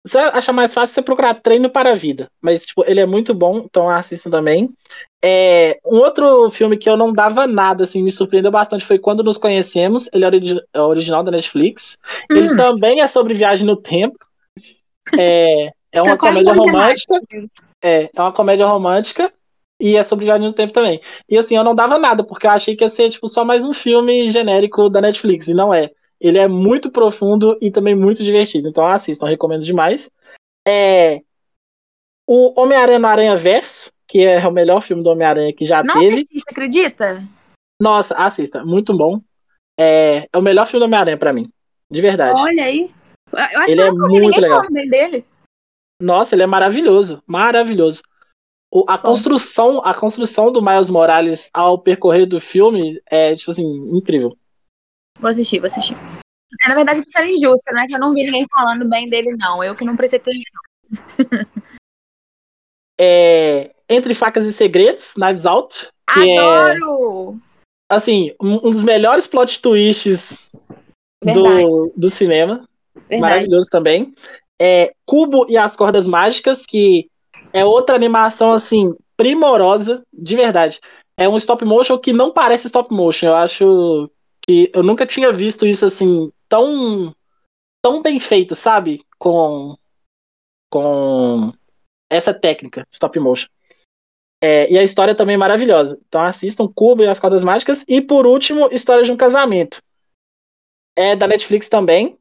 você 0.07 0.19
acha 0.19 0.53
mais 0.53 0.73
fácil 0.73 0.95
você 0.95 1.03
procurar 1.03 1.35
treino 1.35 1.69
para 1.69 1.93
a 1.93 1.97
vida. 1.97 2.31
Mas, 2.41 2.65
tipo, 2.65 2.85
ele 2.87 3.01
é 3.01 3.07
muito 3.07 3.35
bom, 3.35 3.59
então 3.59 3.91
assistam 3.91 4.31
também. 4.31 4.73
É, 5.23 5.81
um 5.85 5.97
outro 5.97 6.49
filme 6.51 6.77
que 6.77 6.89
eu 6.89 6.97
não 6.97 7.13
dava 7.13 7.47
nada, 7.47 7.83
assim, 7.83 8.03
me 8.03 8.13
surpreendeu 8.13 8.53
bastante 8.53 8.85
foi 8.85 8.99
Quando 8.99 9.25
Nos 9.25 9.37
Conhecemos. 9.37 10.09
Ele 10.13 10.25
é, 10.25 10.27
origi- 10.29 10.63
é 10.73 10.81
original 10.81 11.25
da 11.25 11.33
Netflix. 11.33 11.99
Ele 12.31 12.53
Hum. 12.53 12.57
também 12.57 13.01
é 13.01 13.09
sobre 13.09 13.35
viagem 13.35 13.67
no 13.67 13.77
tempo. 13.77 14.17
É, 15.19 15.73
é 15.91 16.03
uma 16.03 16.13
Tá 16.13 16.19
quase 16.19 16.45
comédia 16.45 16.53
uma 16.53 16.63
romântica. 16.63 17.21
É, 17.83 18.11
é 18.15 18.21
uma 18.21 18.33
comédia 18.33 18.67
romântica. 18.67 19.33
E 19.81 19.97
é 19.97 20.03
sobre 20.03 20.25
viagem 20.25 20.47
no 20.47 20.55
tempo 20.55 20.73
também. 20.73 21.01
E 21.29 21.37
assim, 21.37 21.57
eu 21.57 21.63
não 21.65 21.75
dava 21.75 21.99
nada, 21.99 22.25
porque 22.25 22.47
eu 22.47 22.51
achei 22.51 22.75
que 22.75 22.83
ia 22.85 22.91
ser, 22.91 23.11
tipo, 23.11 23.29
só 23.29 23.45
mais 23.45 23.65
um 23.65 23.75
filme 23.75 24.29
genérico 24.31 24.89
da 24.89 25.01
Netflix. 25.01 25.49
E 25.49 25.55
não 25.55 25.73
é. 25.73 25.91
Ele 26.21 26.39
é 26.39 26.49
muito 26.49 26.91
profundo 26.91 27.59
e 27.61 27.71
também 27.71 27.95
muito 27.95 28.23
divertido. 28.23 28.69
Então 28.69 28.87
assistam, 28.87 29.27
recomendo 29.27 29.65
demais. 29.65 30.11
É, 30.67 31.21
o 32.27 32.59
Homem-Aranha 32.61 32.99
no 32.99 33.07
Aranha 33.07 33.37
Verso, 33.37 33.91
que 34.09 34.21
é 34.21 34.47
o 34.49 34.53
melhor 34.53 34.83
filme 34.83 35.03
do 35.03 35.11
Homem-Aranha 35.11 35.53
que 35.53 35.65
já 35.67 35.83
Não 35.83 36.01
teve. 36.01 36.15
assisti, 36.15 36.41
você 36.41 36.51
acredita? 36.51 37.23
Nossa, 37.81 38.15
assista, 38.15 38.65
muito 38.65 38.97
bom. 38.97 39.21
É, 39.79 40.27
é 40.33 40.39
o 40.39 40.43
melhor 40.43 40.67
filme 40.67 40.81
do 40.81 40.87
Homem-Aranha 40.87 41.19
pra 41.19 41.33
mim. 41.33 41.47
De 41.91 42.01
verdade. 42.01 42.41
Olha 42.41 42.65
aí. 42.65 42.91
Eu 43.33 43.61
acho 43.61 43.71
Ele 43.71 43.83
que 43.83 43.89
é 43.89 43.93
não 43.93 44.09
muito 44.09 44.41
legal. 44.41 44.63
dele. 44.71 45.25
Nossa, 46.01 46.35
ele 46.35 46.43
é 46.43 46.47
maravilhoso, 46.47 47.23
maravilhoso. 47.27 48.03
A 48.89 48.99
construção, 48.99 49.81
a 49.85 49.95
construção 49.95 50.51
do 50.51 50.63
Miles 50.63 50.91
Morales 50.91 51.49
ao 51.53 51.79
percorrer 51.79 52.27
do 52.27 52.41
filme 52.41 53.01
é 53.07 53.35
tipo 53.35 53.51
assim 53.51 53.65
incrível. 53.97 54.37
Vou 55.19 55.31
assistir, 55.31 55.59
vou 55.61 55.67
assistir. 55.67 55.97
É, 56.63 56.69
na 56.69 56.75
verdade, 56.75 57.01
isso 57.01 57.17
era 57.17 57.31
injusto, 57.31 57.73
né? 57.73 57.87
Que 57.87 57.95
eu 57.95 58.01
não 58.01 58.13
vi 58.13 58.25
ninguém 58.25 58.47
falando 58.51 58.89
bem 58.89 59.09
dele, 59.09 59.35
não. 59.39 59.63
Eu 59.63 59.75
que 59.75 59.85
não 59.85 59.97
prestei 59.97 60.19
atenção. 60.19 60.61
É, 62.99 63.75
Entre 63.91 64.15
facas 64.15 64.47
e 64.47 64.53
segredos, 64.55 65.13
Knives 65.15 65.45
Out, 65.45 65.91
é 66.17 66.39
Adoro! 66.39 67.39
assim 67.91 68.35
um 68.41 68.55
um 68.55 68.71
dos 68.71 68.83
melhores 68.83 69.27
plot 69.27 69.61
twists 69.61 70.51
Verdade, 71.23 71.63
do, 71.63 71.93
do 71.97 72.11
cinema, 72.11 72.69
verdade. 72.95 73.21
maravilhoso 73.21 73.69
também. 73.71 74.15
É 74.61 74.93
Cubo 75.05 75.47
e 75.49 75.57
as 75.59 75.77
cordas 75.77 76.07
mágicas, 76.07 76.65
que 76.65 77.11
é 77.57 77.65
outra 77.65 77.97
animação 77.97 78.53
assim 78.53 78.95
primorosa, 79.17 80.05
de 80.13 80.37
verdade. 80.37 80.79
É 81.17 81.27
um 81.27 81.39
stop 81.39 81.65
motion 81.65 81.99
que 81.99 82.13
não 82.13 82.31
parece 82.31 82.67
stop 82.67 82.93
motion. 82.93 83.29
Eu 83.29 83.35
acho 83.35 84.11
que 84.47 84.71
eu 84.75 84.83
nunca 84.83 85.07
tinha 85.07 85.33
visto 85.33 85.67
isso 85.67 85.87
assim 85.87 86.31
tão 86.51 87.15
tão 87.83 88.03
bem 88.03 88.21
feito, 88.21 88.55
sabe? 88.55 89.03
Com 89.19 89.75
com 90.71 91.51
essa 92.11 92.35
técnica 92.35 92.87
stop 92.91 93.19
motion. 93.19 93.49
É, 94.43 94.71
e 94.71 94.79
a 94.79 94.83
história 94.83 95.15
também 95.15 95.35
é 95.35 95.39
maravilhosa. 95.39 95.99
Então 96.07 96.21
assistam 96.21 96.69
Cubo 96.69 97.05
e 97.05 97.09
as 97.09 97.19
cordas 97.19 97.43
mágicas 97.43 97.87
e 97.89 98.03
por 98.03 98.27
último 98.27 98.69
História 98.71 99.03
de 99.03 99.11
um 99.11 99.17
casamento. 99.17 99.81
É 100.95 101.17
da 101.17 101.27
Netflix 101.27 101.71
também. 101.71 102.19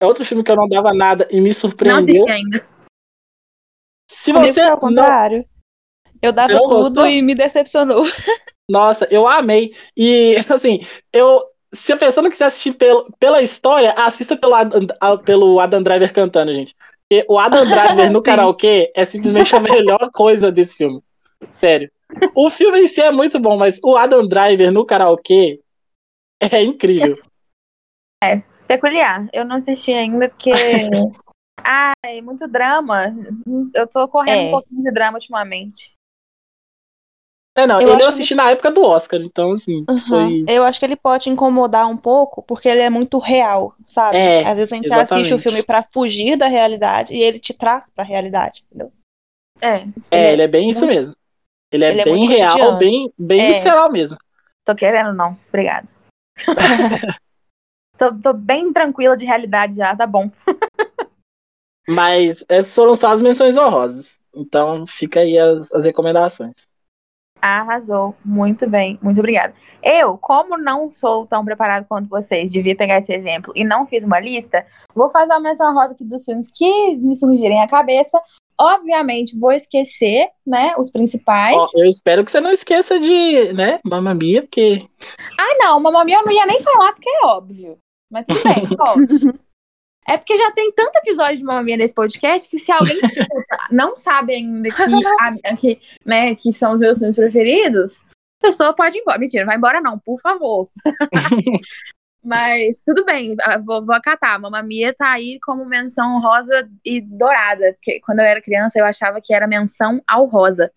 É 0.00 0.06
outro 0.06 0.24
filme 0.24 0.42
que 0.42 0.50
eu 0.50 0.56
não 0.56 0.66
dava 0.66 0.94
nada 0.94 1.28
e 1.30 1.38
me 1.38 1.50
Não 1.50 1.54
surpreendeu. 1.54 1.98
assisti 1.98 2.30
ainda. 2.30 2.79
Se 4.10 4.32
Comigo 4.32 4.52
você 4.52 4.60
ao 4.60 4.70
não 4.70 4.76
contrário. 4.78 5.46
Eu 6.20 6.32
dava 6.32 6.52
não 6.52 6.62
tudo 6.62 6.82
gostou? 6.82 7.06
e 7.06 7.22
me 7.22 7.32
decepcionou. 7.32 8.04
Nossa, 8.68 9.06
eu 9.08 9.26
amei. 9.26 9.72
E, 9.96 10.34
assim, 10.50 10.80
eu. 11.12 11.40
Se 11.72 11.92
a 11.92 11.96
pessoa 11.96 12.24
não 12.24 12.30
quiser 12.30 12.46
assistir 12.46 12.72
pelo, 12.72 13.08
pela 13.20 13.40
história, 13.40 13.94
assista 13.96 14.36
pelo 14.36 14.54
Adam, 14.54 14.80
pelo 15.24 15.60
Adam 15.60 15.80
Driver 15.80 16.12
cantando, 16.12 16.52
gente. 16.52 16.74
Porque 17.08 17.24
o 17.28 17.38
Adam 17.38 17.64
Driver 17.64 18.10
no 18.10 18.20
karaokê 18.20 18.90
é 18.96 19.04
simplesmente 19.04 19.54
a 19.54 19.60
melhor 19.60 20.10
coisa 20.12 20.50
desse 20.50 20.76
filme. 20.76 21.00
Sério. 21.60 21.88
O 22.34 22.50
filme 22.50 22.80
em 22.80 22.86
si 22.86 23.00
é 23.00 23.12
muito 23.12 23.38
bom, 23.38 23.56
mas 23.56 23.78
o 23.84 23.96
Adam 23.96 24.26
Driver 24.26 24.72
no 24.72 24.84
karaokê 24.84 25.60
é 26.40 26.60
incrível. 26.60 27.16
Peculiar. 28.66 29.28
Eu 29.32 29.44
não 29.44 29.56
assisti 29.56 29.92
ainda 29.92 30.28
porque. 30.28 30.50
Ai, 31.64 32.20
muito 32.22 32.46
drama. 32.48 33.14
Eu 33.74 33.86
tô 33.88 34.06
correndo 34.08 34.40
É. 34.42 34.46
um 34.48 34.50
pouquinho 34.50 34.82
de 34.82 34.90
drama 34.92 35.16
ultimamente. 35.18 35.92
É, 37.56 37.66
não, 37.66 37.80
Eu 37.80 37.90
ele 37.90 38.02
eu 38.02 38.08
assisti 38.08 38.34
na 38.34 38.50
época 38.50 38.70
do 38.70 38.82
Oscar, 38.82 39.20
então, 39.20 39.52
assim, 39.52 39.84
Uhum. 39.88 39.98
foi. 40.08 40.44
Eu 40.48 40.62
acho 40.64 40.78
que 40.78 40.86
ele 40.86 40.96
pode 40.96 41.28
incomodar 41.28 41.88
um 41.88 41.96
pouco, 41.96 42.42
porque 42.42 42.68
ele 42.68 42.80
é 42.80 42.88
muito 42.88 43.18
real, 43.18 43.74
sabe? 43.84 44.18
É, 44.18 44.46
Às 44.48 44.56
vezes 44.56 44.72
a 44.72 44.76
gente 44.76 44.86
exatamente. 44.86 45.12
assiste 45.12 45.34
o 45.34 45.38
filme 45.38 45.62
pra 45.62 45.82
fugir 45.92 46.38
da 46.38 46.46
realidade 46.46 47.12
e 47.12 47.20
ele 47.20 47.38
te 47.40 47.52
traz 47.52 47.90
pra 47.90 48.04
realidade, 48.04 48.64
entendeu? 48.66 48.92
É, 49.60 49.84
É, 50.10 50.32
ele 50.32 50.42
é 50.42 50.48
bem 50.48 50.70
isso 50.70 50.86
mesmo. 50.86 51.14
Ele 51.72 51.84
é 51.84 51.90
ele 51.90 52.00
é 52.00 52.04
bem 52.04 52.16
muito 52.18 52.30
real, 52.30 52.52
cotidiano. 52.52 52.78
bem, 52.78 53.12
bem 53.18 53.40
É. 53.42 53.46
visceral 53.48 53.90
mesmo. 53.90 54.16
tô 54.64 54.74
querendo 54.74 55.12
não. 55.12 55.36
Obrigada. 55.48 55.88
tô, 57.98 58.14
tô 58.20 58.32
bem 58.32 58.72
tranquila 58.72 59.16
de 59.16 59.26
realidade 59.26 59.74
já, 59.74 59.94
tá 59.94 60.06
bom. 60.06 60.30
Mas 61.90 62.44
essas 62.48 62.74
foram 62.74 62.94
só 62.94 63.08
as 63.08 63.20
menções 63.20 63.56
honrosas. 63.56 64.20
Então 64.34 64.86
fica 64.86 65.20
aí 65.20 65.36
as, 65.36 65.70
as 65.72 65.82
recomendações. 65.82 66.54
Arrasou. 67.40 68.14
Muito 68.24 68.68
bem. 68.68 68.98
Muito 69.02 69.18
obrigada. 69.18 69.54
Eu, 69.82 70.16
como 70.18 70.56
não 70.56 70.90
sou 70.90 71.26
tão 71.26 71.44
preparado 71.44 71.86
quanto 71.88 72.08
vocês, 72.08 72.52
devia 72.52 72.76
pegar 72.76 72.98
esse 72.98 73.12
exemplo 73.12 73.52
e 73.56 73.64
não 73.64 73.86
fiz 73.86 74.04
uma 74.04 74.20
lista, 74.20 74.64
vou 74.94 75.08
fazer 75.08 75.32
uma 75.32 75.40
menção 75.40 75.74
rosa 75.74 75.94
aqui 75.94 76.04
dos 76.04 76.24
filmes 76.24 76.50
que 76.54 76.96
me 76.98 77.16
surgirem 77.16 77.62
à 77.62 77.66
cabeça. 77.66 78.20
Obviamente, 78.60 79.38
vou 79.38 79.52
esquecer, 79.52 80.28
né, 80.46 80.74
os 80.76 80.90
principais. 80.90 81.56
Ó, 81.56 81.66
eu 81.76 81.86
espero 81.86 82.22
que 82.22 82.30
você 82.30 82.42
não 82.42 82.52
esqueça 82.52 83.00
de, 83.00 83.54
né, 83.54 83.80
Mamma 83.82 84.14
Mia, 84.14 84.42
porque 84.42 84.86
Ai, 85.38 85.54
não, 85.58 85.80
Mamma 85.80 86.04
Mia 86.04 86.18
eu 86.18 86.24
não 86.26 86.30
ia 86.30 86.44
nem 86.44 86.60
falar 86.60 86.92
porque 86.92 87.08
é 87.08 87.26
óbvio. 87.26 87.78
Mas 88.10 88.26
tudo 88.26 88.42
bem, 88.44 88.68
posso. 88.76 89.49
É 90.12 90.16
porque 90.18 90.36
já 90.36 90.50
tem 90.52 90.72
tanto 90.72 90.96
episódio 90.96 91.38
de 91.38 91.44
Mamma 91.44 91.62
Mia 91.62 91.76
nesse 91.76 91.94
podcast 91.94 92.48
que 92.48 92.58
se 92.58 92.70
alguém 92.72 92.98
não 93.70 93.96
sabe 93.96 94.34
ainda 94.34 94.68
que, 94.70 94.82
a- 94.82 95.56
que, 95.56 95.80
né, 96.04 96.34
que 96.34 96.52
são 96.52 96.72
os 96.72 96.80
meus 96.80 96.98
filmes 96.98 97.16
preferidos, 97.16 98.02
a 98.42 98.46
pessoa 98.46 98.72
pode 98.74 98.98
ir 98.98 99.00
embora. 99.02 99.18
Mentira, 99.18 99.44
vai 99.46 99.56
embora 99.56 99.80
não, 99.80 99.98
por 99.98 100.20
favor. 100.20 100.68
Mas 102.22 102.80
tudo 102.84 103.04
bem, 103.04 103.34
vou, 103.64 103.84
vou 103.84 103.94
acatar. 103.94 104.38
Mamma 104.38 104.62
Mia 104.62 104.92
tá 104.92 105.10
aí 105.12 105.38
como 105.40 105.64
menção 105.64 106.20
rosa 106.20 106.68
e 106.84 107.00
dourada. 107.00 107.72
Porque 107.74 107.98
quando 108.00 108.18
eu 108.20 108.26
era 108.26 108.42
criança 108.42 108.78
eu 108.78 108.84
achava 108.84 109.20
que 109.22 109.32
era 109.32 109.46
menção 109.46 110.02
ao 110.06 110.26
rosa. 110.26 110.70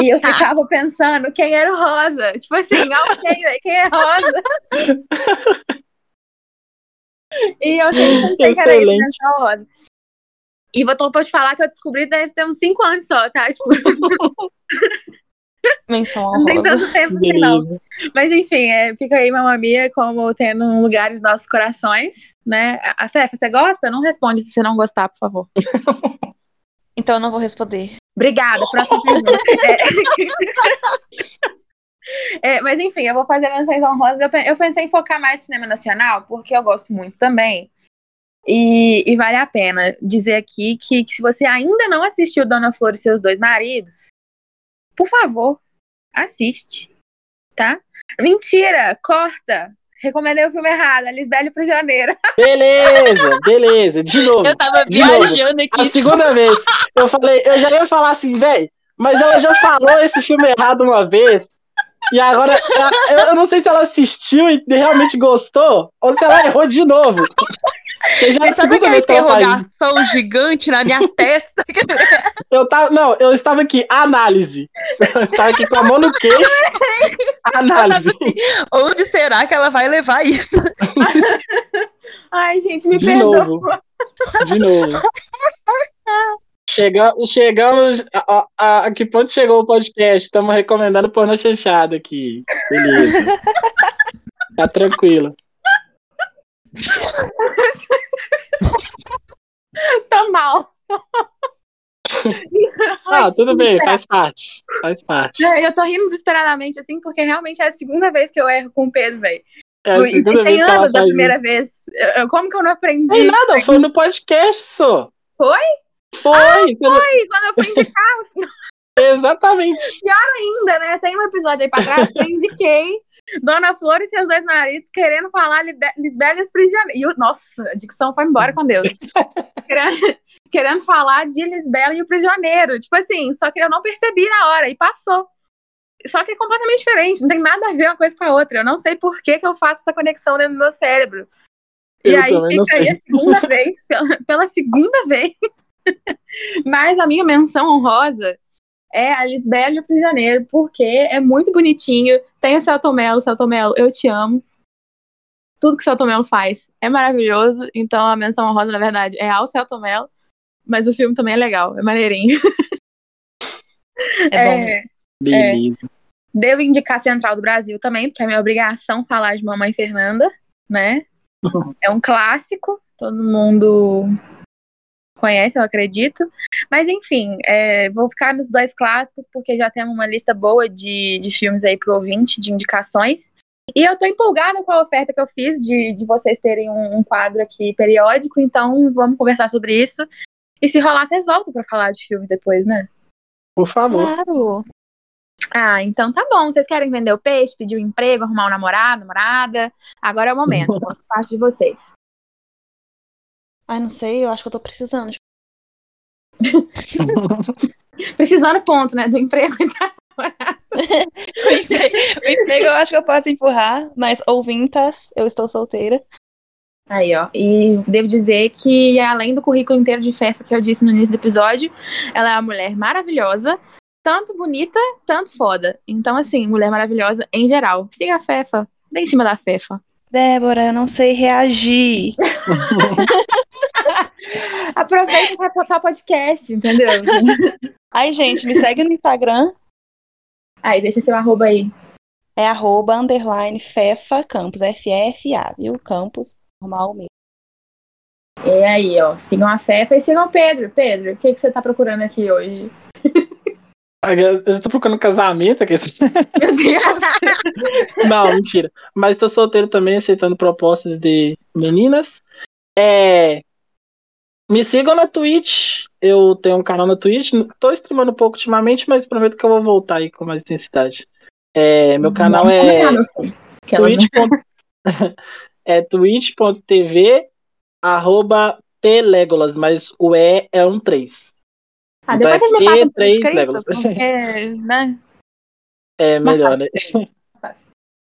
e 0.00 0.08
eu 0.10 0.18
ficava 0.20 0.64
pensando 0.66 1.32
quem 1.32 1.54
era 1.54 1.72
o 1.72 1.76
rosa. 1.76 2.32
Tipo 2.34 2.54
assim, 2.56 2.76
quem, 3.22 3.58
quem 3.62 3.72
é 3.76 3.88
rosa? 3.88 4.42
E 7.60 7.82
eu 7.82 7.92
sempre 7.92 8.36
pensei 8.36 8.54
que 8.54 8.60
era 8.60 8.76
isso, 8.76 8.86
menção 8.86 9.32
rosa. 9.38 9.66
E 10.74 10.84
vou 10.84 11.10
pra 11.10 11.24
te 11.24 11.30
falar 11.30 11.56
que 11.56 11.62
eu 11.62 11.68
descobri 11.68 12.06
deve 12.06 12.32
ter 12.32 12.44
uns 12.44 12.58
5 12.58 12.82
anos 12.84 13.06
só, 13.06 13.28
tá? 13.30 13.48
Tipo. 13.48 13.64
Menção 15.90 16.32
não 16.32 16.44
tem 16.46 16.62
tanto 16.62 16.90
tempo 16.90 17.18
assim, 17.18 17.38
não. 17.38 17.58
Mas 18.14 18.32
enfim, 18.32 18.70
é, 18.70 18.96
fica 18.96 19.16
aí 19.16 19.30
Mamma 19.30 19.58
Mia 19.58 19.90
como 19.92 20.32
tendo 20.32 20.64
um 20.64 20.80
lugar 20.80 21.10
nos 21.10 21.20
nossos 21.20 21.46
corações, 21.46 22.34
né? 22.46 22.78
A 22.96 23.08
Fefa, 23.08 23.36
você 23.36 23.50
gosta? 23.50 23.90
Não 23.90 24.00
responde 24.00 24.42
se 24.42 24.52
você 24.52 24.62
não 24.62 24.74
gostar, 24.76 25.08
por 25.10 25.18
favor. 25.18 25.48
então 26.96 27.16
eu 27.16 27.20
não 27.20 27.30
vou 27.30 27.40
responder. 27.40 27.96
Obrigada, 28.16 28.64
próxima 28.70 29.02
pergunta. 29.02 29.38
É... 29.66 29.76
é, 32.42 32.60
mas 32.60 32.78
enfim, 32.78 33.02
eu 33.02 33.14
vou 33.14 33.26
fazer 33.26 33.48
menções 33.48 33.82
honrosas. 33.82 34.20
Eu 34.46 34.56
pensei 34.56 34.84
em 34.84 34.90
focar 34.90 35.20
mais 35.20 35.40
no 35.40 35.46
cinema 35.46 35.66
nacional, 35.66 36.22
porque 36.22 36.56
eu 36.56 36.62
gosto 36.62 36.92
muito 36.92 37.16
também. 37.18 37.70
E, 38.46 39.04
e 39.10 39.16
vale 39.16 39.36
a 39.36 39.46
pena 39.46 39.96
dizer 40.00 40.34
aqui 40.34 40.76
que, 40.76 41.04
que, 41.04 41.12
se 41.12 41.22
você 41.22 41.44
ainda 41.44 41.88
não 41.88 42.02
assistiu 42.02 42.46
Dona 42.46 42.72
Flor 42.72 42.94
e 42.94 42.96
seus 42.96 43.20
dois 43.20 43.38
maridos, 43.38 44.08
por 44.96 45.06
favor, 45.08 45.60
assiste, 46.14 46.90
tá? 47.54 47.78
Mentira, 48.20 48.98
corta. 49.02 49.72
Recomendei 50.02 50.46
o 50.46 50.50
filme 50.50 50.70
errado, 50.70 51.08
a 51.08 51.12
Lisbela 51.12 51.50
Prisioneira. 51.50 52.16
Beleza, 52.34 53.38
beleza, 53.44 54.02
de 54.02 54.22
novo. 54.22 54.48
Eu 54.48 54.56
tava 54.56 54.84
viajando 54.88 55.60
aqui. 55.60 55.78
A 55.78 55.90
segunda 55.90 56.32
vez. 56.32 56.56
Eu 56.96 57.06
falei, 57.06 57.42
eu 57.44 57.58
já 57.58 57.70
ia 57.70 57.86
falar 57.86 58.12
assim, 58.12 58.32
velho, 58.38 58.70
mas 58.96 59.20
ela 59.20 59.38
já 59.38 59.54
falou 59.56 59.98
esse 59.98 60.22
filme 60.22 60.54
errado 60.58 60.82
uma 60.82 61.06
vez. 61.06 61.59
E 62.12 62.18
agora, 62.20 62.58
eu 63.28 63.34
não 63.34 63.46
sei 63.46 63.60
se 63.60 63.68
ela 63.68 63.80
assistiu 63.80 64.48
e 64.48 64.62
realmente 64.68 65.16
gostou, 65.16 65.92
ou 66.00 66.16
se 66.16 66.24
ela 66.24 66.46
errou 66.46 66.66
de 66.66 66.84
novo. 66.84 67.24
Eu 68.22 68.32
já 68.32 68.52
sabe 68.52 68.76
aquela 68.76 68.96
interrogação 68.96 70.06
gigante 70.06 70.70
na 70.70 70.82
minha 70.82 71.06
testa? 71.16 71.64
Eu 72.50 72.68
tava, 72.68 72.90
não, 72.90 73.14
eu 73.20 73.32
estava 73.32 73.62
aqui, 73.62 73.86
análise. 73.88 74.68
Eu 75.14 75.22
estava 75.22 75.50
aqui 75.50 75.64
com 75.68 75.76
a 75.76 75.84
mão 75.84 76.00
no 76.00 76.10
queixo, 76.10 76.50
análise. 77.54 78.10
Onde 78.72 79.04
será 79.04 79.46
que 79.46 79.54
ela 79.54 79.70
vai 79.70 79.86
levar 79.86 80.26
isso? 80.26 80.56
Ai, 82.32 82.60
gente, 82.60 82.88
me 82.88 82.96
De 82.96 83.06
perdoa. 83.06 83.44
novo. 83.44 83.60
De 84.46 84.58
novo. 84.58 85.00
Chega, 86.70 87.12
chegamos. 87.26 88.00
A, 88.14 88.46
a, 88.56 88.86
a, 88.86 88.92
que 88.92 89.04
ponto 89.04 89.32
chegou 89.32 89.60
o 89.60 89.66
podcast? 89.66 90.26
Estamos 90.26 90.54
recomendando 90.54 91.10
porno 91.10 91.36
chanchado 91.36 91.96
aqui. 91.96 92.44
Beleza. 92.70 93.18
Tá 94.56 94.66
tranquilo. 94.66 95.34
tá 100.10 100.28
mal. 100.28 100.74
ah, 103.06 103.30
tudo 103.30 103.56
bem, 103.56 103.78
faz 103.78 104.04
parte. 104.04 104.64
Faz 104.82 105.02
parte. 105.04 105.42
Eu 105.42 105.72
tô 105.72 105.84
rindo 105.84 106.04
desesperadamente, 106.06 106.80
assim, 106.80 107.00
porque 107.00 107.22
realmente 107.22 107.62
é 107.62 107.68
a 107.68 107.70
segunda 107.70 108.10
vez 108.10 108.30
que 108.30 108.40
eu 108.40 108.48
erro 108.48 108.72
com 108.74 108.86
o 108.86 108.92
Pedro, 108.92 109.20
velho. 109.20 109.42
É 109.86 109.92
a 109.92 110.02
segunda 110.02 110.44
tem 110.44 110.56
vez 110.56 110.64
que 110.64 110.70
anos 110.70 110.92
da 110.92 111.02
primeira 111.02 111.34
isso. 111.34 111.42
vez. 111.42 111.68
Eu- 112.16 112.28
como 112.28 112.50
que 112.50 112.56
eu 112.56 112.62
não 112.62 112.72
aprendi? 112.72 113.24
Não 113.24 113.32
nada, 113.32 113.60
foi 113.60 113.78
no 113.78 113.92
podcast, 113.92 114.62
só. 114.62 115.10
Foi? 115.38 115.58
Foi, 116.16 116.32
não- 116.80 116.96
Foi, 116.96 117.26
quando 117.28 117.44
eu 117.44 117.54
fui 117.54 117.68
indicar 117.68 118.04
exatamente. 118.98 120.00
ainda, 120.10 120.78
né? 120.78 120.98
Tem 120.98 121.16
um 121.16 121.22
episódio 121.22 121.62
aí 121.64 121.70
pra 121.70 121.82
trás 121.82 122.12
que 122.12 122.18
eu 122.18 122.24
indiquei 122.24 123.00
Dona 123.42 123.74
Flor 123.74 124.00
e 124.02 124.06
seus 124.06 124.28
dois 124.28 124.44
maridos 124.44 124.90
querendo 124.92 125.30
falar 125.30 125.62
Lisbela 125.96 126.38
e 126.38 126.42
os 126.42 126.50
prisioneiros. 126.50 127.14
E 127.14 127.18
nossa, 127.18 127.62
a 127.70 127.74
dicção 127.74 128.14
foi 128.14 128.24
embora 128.24 128.52
com 128.52 128.66
Deus. 128.66 128.88
querendo, 129.66 130.18
querendo 130.50 130.80
falar 130.84 131.26
de 131.26 131.44
Lisbela 131.44 131.94
e 131.94 132.02
o 132.02 132.06
prisioneiro. 132.06 132.78
Tipo 132.80 132.96
assim, 132.96 133.32
só 133.32 133.50
que 133.50 133.60
eu 133.60 133.70
não 133.70 133.80
percebi 133.80 134.28
na 134.28 134.48
hora 134.48 134.68
e 134.68 134.76
passou. 134.76 135.26
Só 136.06 136.24
que 136.24 136.32
é 136.32 136.36
completamente 136.36 136.78
diferente, 136.78 137.20
não 137.20 137.28
tem 137.28 137.38
nada 137.38 137.68
a 137.68 137.72
ver 137.74 137.86
uma 137.88 137.96
coisa 137.96 138.16
com 138.16 138.24
a 138.24 138.32
outra. 138.32 138.60
Eu 138.60 138.64
não 138.64 138.78
sei 138.78 138.96
por 138.96 139.22
que, 139.22 139.38
que 139.38 139.46
eu 139.46 139.54
faço 139.54 139.82
essa 139.82 139.92
conexão 139.92 140.38
dentro 140.38 140.54
do 140.54 140.58
meu 140.58 140.70
cérebro. 140.70 141.28
E 142.02 142.14
Eu 142.14 142.22
aí 142.22 142.32
também 142.32 142.56
não 142.56 142.64
fica 142.64 142.76
aí 142.78 142.88
a 142.88 142.96
segunda 142.96 143.40
vez, 143.46 143.76
pela, 143.86 144.18
pela 144.26 144.46
segunda 144.46 145.06
vez. 145.06 145.34
Mas 146.64 146.98
a 146.98 147.06
minha 147.06 147.24
menção 147.24 147.68
honrosa 147.68 148.38
é 148.92 149.12
a 149.12 149.24
Lisbela 149.24 149.76
e 149.76 149.80
o 149.80 149.86
Prisioneiro, 149.86 150.46
porque 150.50 150.82
é 150.82 151.20
muito 151.20 151.52
bonitinho. 151.52 152.20
Tem 152.40 152.56
o 152.56 152.60
Celton 152.60 152.92
Mello, 152.92 153.20
Celton 153.20 153.46
Mello, 153.46 153.74
eu 153.76 153.90
te 153.90 154.08
amo. 154.08 154.42
Tudo 155.60 155.76
que 155.76 155.82
o 155.82 155.84
Celton 155.84 156.06
Mello 156.06 156.24
faz 156.24 156.68
é 156.80 156.88
maravilhoso. 156.88 157.68
Então 157.74 158.04
a 158.04 158.16
menção 158.16 158.46
honrosa, 158.46 158.72
na 158.72 158.78
verdade, 158.78 159.16
é 159.18 159.28
ao 159.30 159.46
Celton 159.46 159.80
Mello. 159.80 160.08
Mas 160.66 160.86
o 160.86 160.94
filme 160.94 161.14
também 161.14 161.34
é 161.34 161.36
legal, 161.36 161.78
é 161.78 161.82
maneirinho. 161.82 162.38
É 164.32 164.44
bom. 164.44 164.62
É, 164.62 164.84
Beleza. 165.22 165.76
devo 166.32 166.62
indicar 166.62 167.02
Central 167.02 167.36
do 167.36 167.42
Brasil 167.42 167.78
também, 167.78 168.08
porque 168.08 168.22
é 168.22 168.26
minha 168.26 168.40
obrigação 168.40 169.04
falar 169.04 169.36
de 169.36 169.44
Mamãe 169.44 169.74
Fernanda, 169.74 170.30
né? 170.68 171.04
É 171.84 171.90
um 171.90 172.00
clássico, 172.00 172.80
todo 172.96 173.22
mundo 173.22 174.06
conhece, 175.20 175.58
eu 175.58 175.62
acredito. 175.62 176.24
Mas 176.70 176.88
enfim, 176.88 177.36
é, 177.44 177.90
vou 177.90 178.08
ficar 178.08 178.34
nos 178.34 178.48
dois 178.48 178.74
clássicos, 178.74 179.26
porque 179.32 179.56
já 179.56 179.70
temos 179.70 179.94
uma 179.94 180.06
lista 180.06 180.34
boa 180.34 180.68
de, 180.68 181.18
de 181.18 181.30
filmes 181.30 181.64
aí 181.64 181.76
pro 181.76 181.94
ouvinte, 181.94 182.40
de 182.40 182.52
indicações. 182.52 183.32
E 183.74 183.84
eu 183.84 183.96
tô 183.96 184.06
empolgada 184.06 184.62
com 184.64 184.72
a 184.72 184.82
oferta 184.82 185.12
que 185.12 185.20
eu 185.20 185.26
fiz 185.26 185.58
de, 185.58 185.94
de 185.94 186.04
vocês 186.06 186.40
terem 186.40 186.68
um, 186.68 186.98
um 186.98 187.04
quadro 187.04 187.40
aqui 187.40 187.72
periódico, 187.74 188.40
então 188.40 188.92
vamos 188.92 189.16
conversar 189.16 189.48
sobre 189.48 189.80
isso. 189.80 190.02
E 190.60 190.68
se 190.68 190.80
rolar, 190.80 191.06
vocês 191.06 191.24
voltam 191.24 191.52
pra 191.52 191.62
falar 191.64 191.90
de 191.90 192.06
filme 192.06 192.26
depois, 192.26 192.66
né? 192.66 192.88
Por 193.54 193.66
favor. 193.66 194.02
Claro. 194.24 194.64
Ah, 195.54 195.82
então 195.82 196.12
tá 196.12 196.26
bom. 196.30 196.52
Vocês 196.52 196.66
querem 196.66 196.90
vender 196.90 197.12
o 197.12 197.18
peixe, 197.18 197.56
pedir 197.56 197.76
um 197.76 197.86
emprego, 197.86 198.24
arrumar 198.24 198.46
um 198.46 198.50
namorado, 198.50 199.00
namorada? 199.00 199.72
Agora 200.00 200.30
é 200.30 200.32
o 200.32 200.36
momento. 200.36 200.78
Parte 201.08 201.30
de 201.30 201.38
vocês. 201.38 201.80
Ai, 203.70 203.78
não 203.78 203.88
sei, 203.88 204.24
eu 204.24 204.30
acho 204.30 204.42
que 204.42 204.48
eu 204.48 204.52
tô 204.52 204.58
precisando. 204.58 205.14
Precisando, 208.16 208.60
ponto, 208.62 208.96
né? 208.96 209.06
Do 209.06 209.16
emprego. 209.16 209.54
O 210.20 211.52
emprego, 211.52 211.96
o 212.24 212.28
emprego 212.28 212.64
eu 212.66 212.72
acho 212.72 212.90
que 212.90 212.96
eu 212.96 213.02
posso 213.02 213.28
empurrar, 213.28 213.90
mas 213.96 214.20
ouvintas, 214.26 215.10
eu 215.16 215.24
estou 215.24 215.46
solteira. 215.46 216.02
Aí, 216.88 217.14
ó. 217.14 217.28
E 217.32 217.78
devo 217.86 218.08
dizer 218.08 218.50
que, 218.50 218.98
além 218.98 219.34
do 219.34 219.42
currículo 219.42 219.78
inteiro 219.78 220.02
de 220.02 220.12
Fefa 220.12 220.42
que 220.42 220.54
eu 220.54 220.60
disse 220.60 220.84
no 220.84 220.90
início 220.90 221.12
do 221.12 221.20
episódio, 221.20 221.72
ela 222.12 222.30
é 222.30 222.34
uma 222.34 222.42
mulher 222.42 222.76
maravilhosa, 222.76 223.58
tanto 224.02 224.36
bonita, 224.36 224.80
tanto 225.06 225.30
foda. 225.36 225.78
Então, 225.86 226.16
assim, 226.16 226.46
mulher 226.46 226.70
maravilhosa 226.70 227.26
em 227.32 227.46
geral. 227.46 227.88
Siga 227.92 228.16
a 228.16 228.20
Fefa. 228.20 228.68
Dê 228.90 229.00
em 229.00 229.06
cima 229.06 229.24
da 229.24 229.36
Fefa. 229.36 229.80
Débora, 230.10 230.66
eu 230.66 230.72
não 230.72 230.88
sei 230.88 231.12
reagir. 231.12 232.16
Aproveita 234.74 235.36
pra 235.36 235.50
botar 235.50 235.80
podcast, 235.80 236.52
entendeu? 236.52 236.88
Ai, 237.92 238.12
gente, 238.12 238.46
me 238.46 238.54
segue 238.54 238.84
no 238.84 238.92
Instagram. 238.92 239.52
Aí, 240.62 240.80
deixa 240.80 241.00
seu 241.00 241.14
arroba 241.14 241.46
aí. 241.46 241.70
É 242.36 242.46
arroba 242.46 242.96
underline 242.96 243.58
fefa 243.58 244.22
campus, 244.24 244.62
F-F-A, 244.62 245.54
viu? 245.58 245.78
Campus, 245.78 246.36
normal 246.62 246.94
mesmo. 246.94 247.10
E 248.44 248.64
aí, 248.64 249.00
ó. 249.00 249.16
Sigam 249.18 249.48
a 249.48 249.58
Fefa 249.58 249.96
e 249.96 250.00
sigam 250.00 250.26
o 250.26 250.30
Pedro. 250.30 250.70
Pedro, 250.70 251.12
o 251.12 251.16
que, 251.16 251.34
que 251.34 251.40
você 251.40 251.50
tá 251.50 251.60
procurando 251.60 252.02
aqui 252.02 252.30
hoje? 252.30 252.70
Eu 254.02 254.54
já 254.54 254.60
tô 254.62 254.70
procurando 254.70 254.98
casamento 254.98 255.62
aqui. 255.62 255.74
Meu 256.40 256.56
Deus! 256.56 256.84
Não, 258.08 258.34
mentira. 258.34 258.72
Mas 258.94 259.18
tô 259.18 259.28
solteiro 259.28 259.68
também, 259.68 259.98
aceitando 259.98 260.36
propostas 260.36 260.98
de 260.98 261.36
meninas. 261.54 262.22
É... 262.78 263.42
Me 264.50 264.64
sigam 264.64 264.96
na 264.96 265.06
Twitch. 265.06 265.84
Eu 266.00 266.34
tenho 266.34 266.56
um 266.58 266.62
canal 266.62 266.86
na 266.86 266.96
Twitch. 266.96 267.32
Tô 267.60 267.70
streamando 267.72 268.10
um 268.10 268.14
pouco 268.14 268.36
ultimamente, 268.36 268.88
mas 268.88 269.06
prometo 269.06 269.36
que 269.36 269.44
eu 269.44 269.50
vou 269.50 269.62
voltar 269.62 269.96
aí 269.96 270.10
com 270.10 270.24
mais 270.24 270.42
intensidade. 270.42 271.06
É, 271.54 271.96
meu 271.98 272.12
canal 272.12 272.48
é 272.50 272.82
Aquelas, 272.82 272.94
né? 272.96 273.36
twitch. 273.76 274.08
é 275.64 275.82
twitch.tv 275.82 277.28
arroba 277.82 278.58
telegolas, 278.80 279.54
mas 279.54 279.92
o 279.98 280.14
E 280.16 280.48
é 280.52 280.66
um 280.66 280.80
3. 280.80 281.32
Ah, 282.06 282.16
Então 282.16 282.30
depois 282.30 282.52
é 282.52 282.64
passam 282.64 282.88
por 282.88 282.94
três 282.94 283.16
escrito, 283.18 283.34
Legolas. 283.36 283.64
porque, 283.64 283.88
né? 284.66 284.98
É 285.98 286.18
melhor, 286.18 286.58
né? 286.58 286.66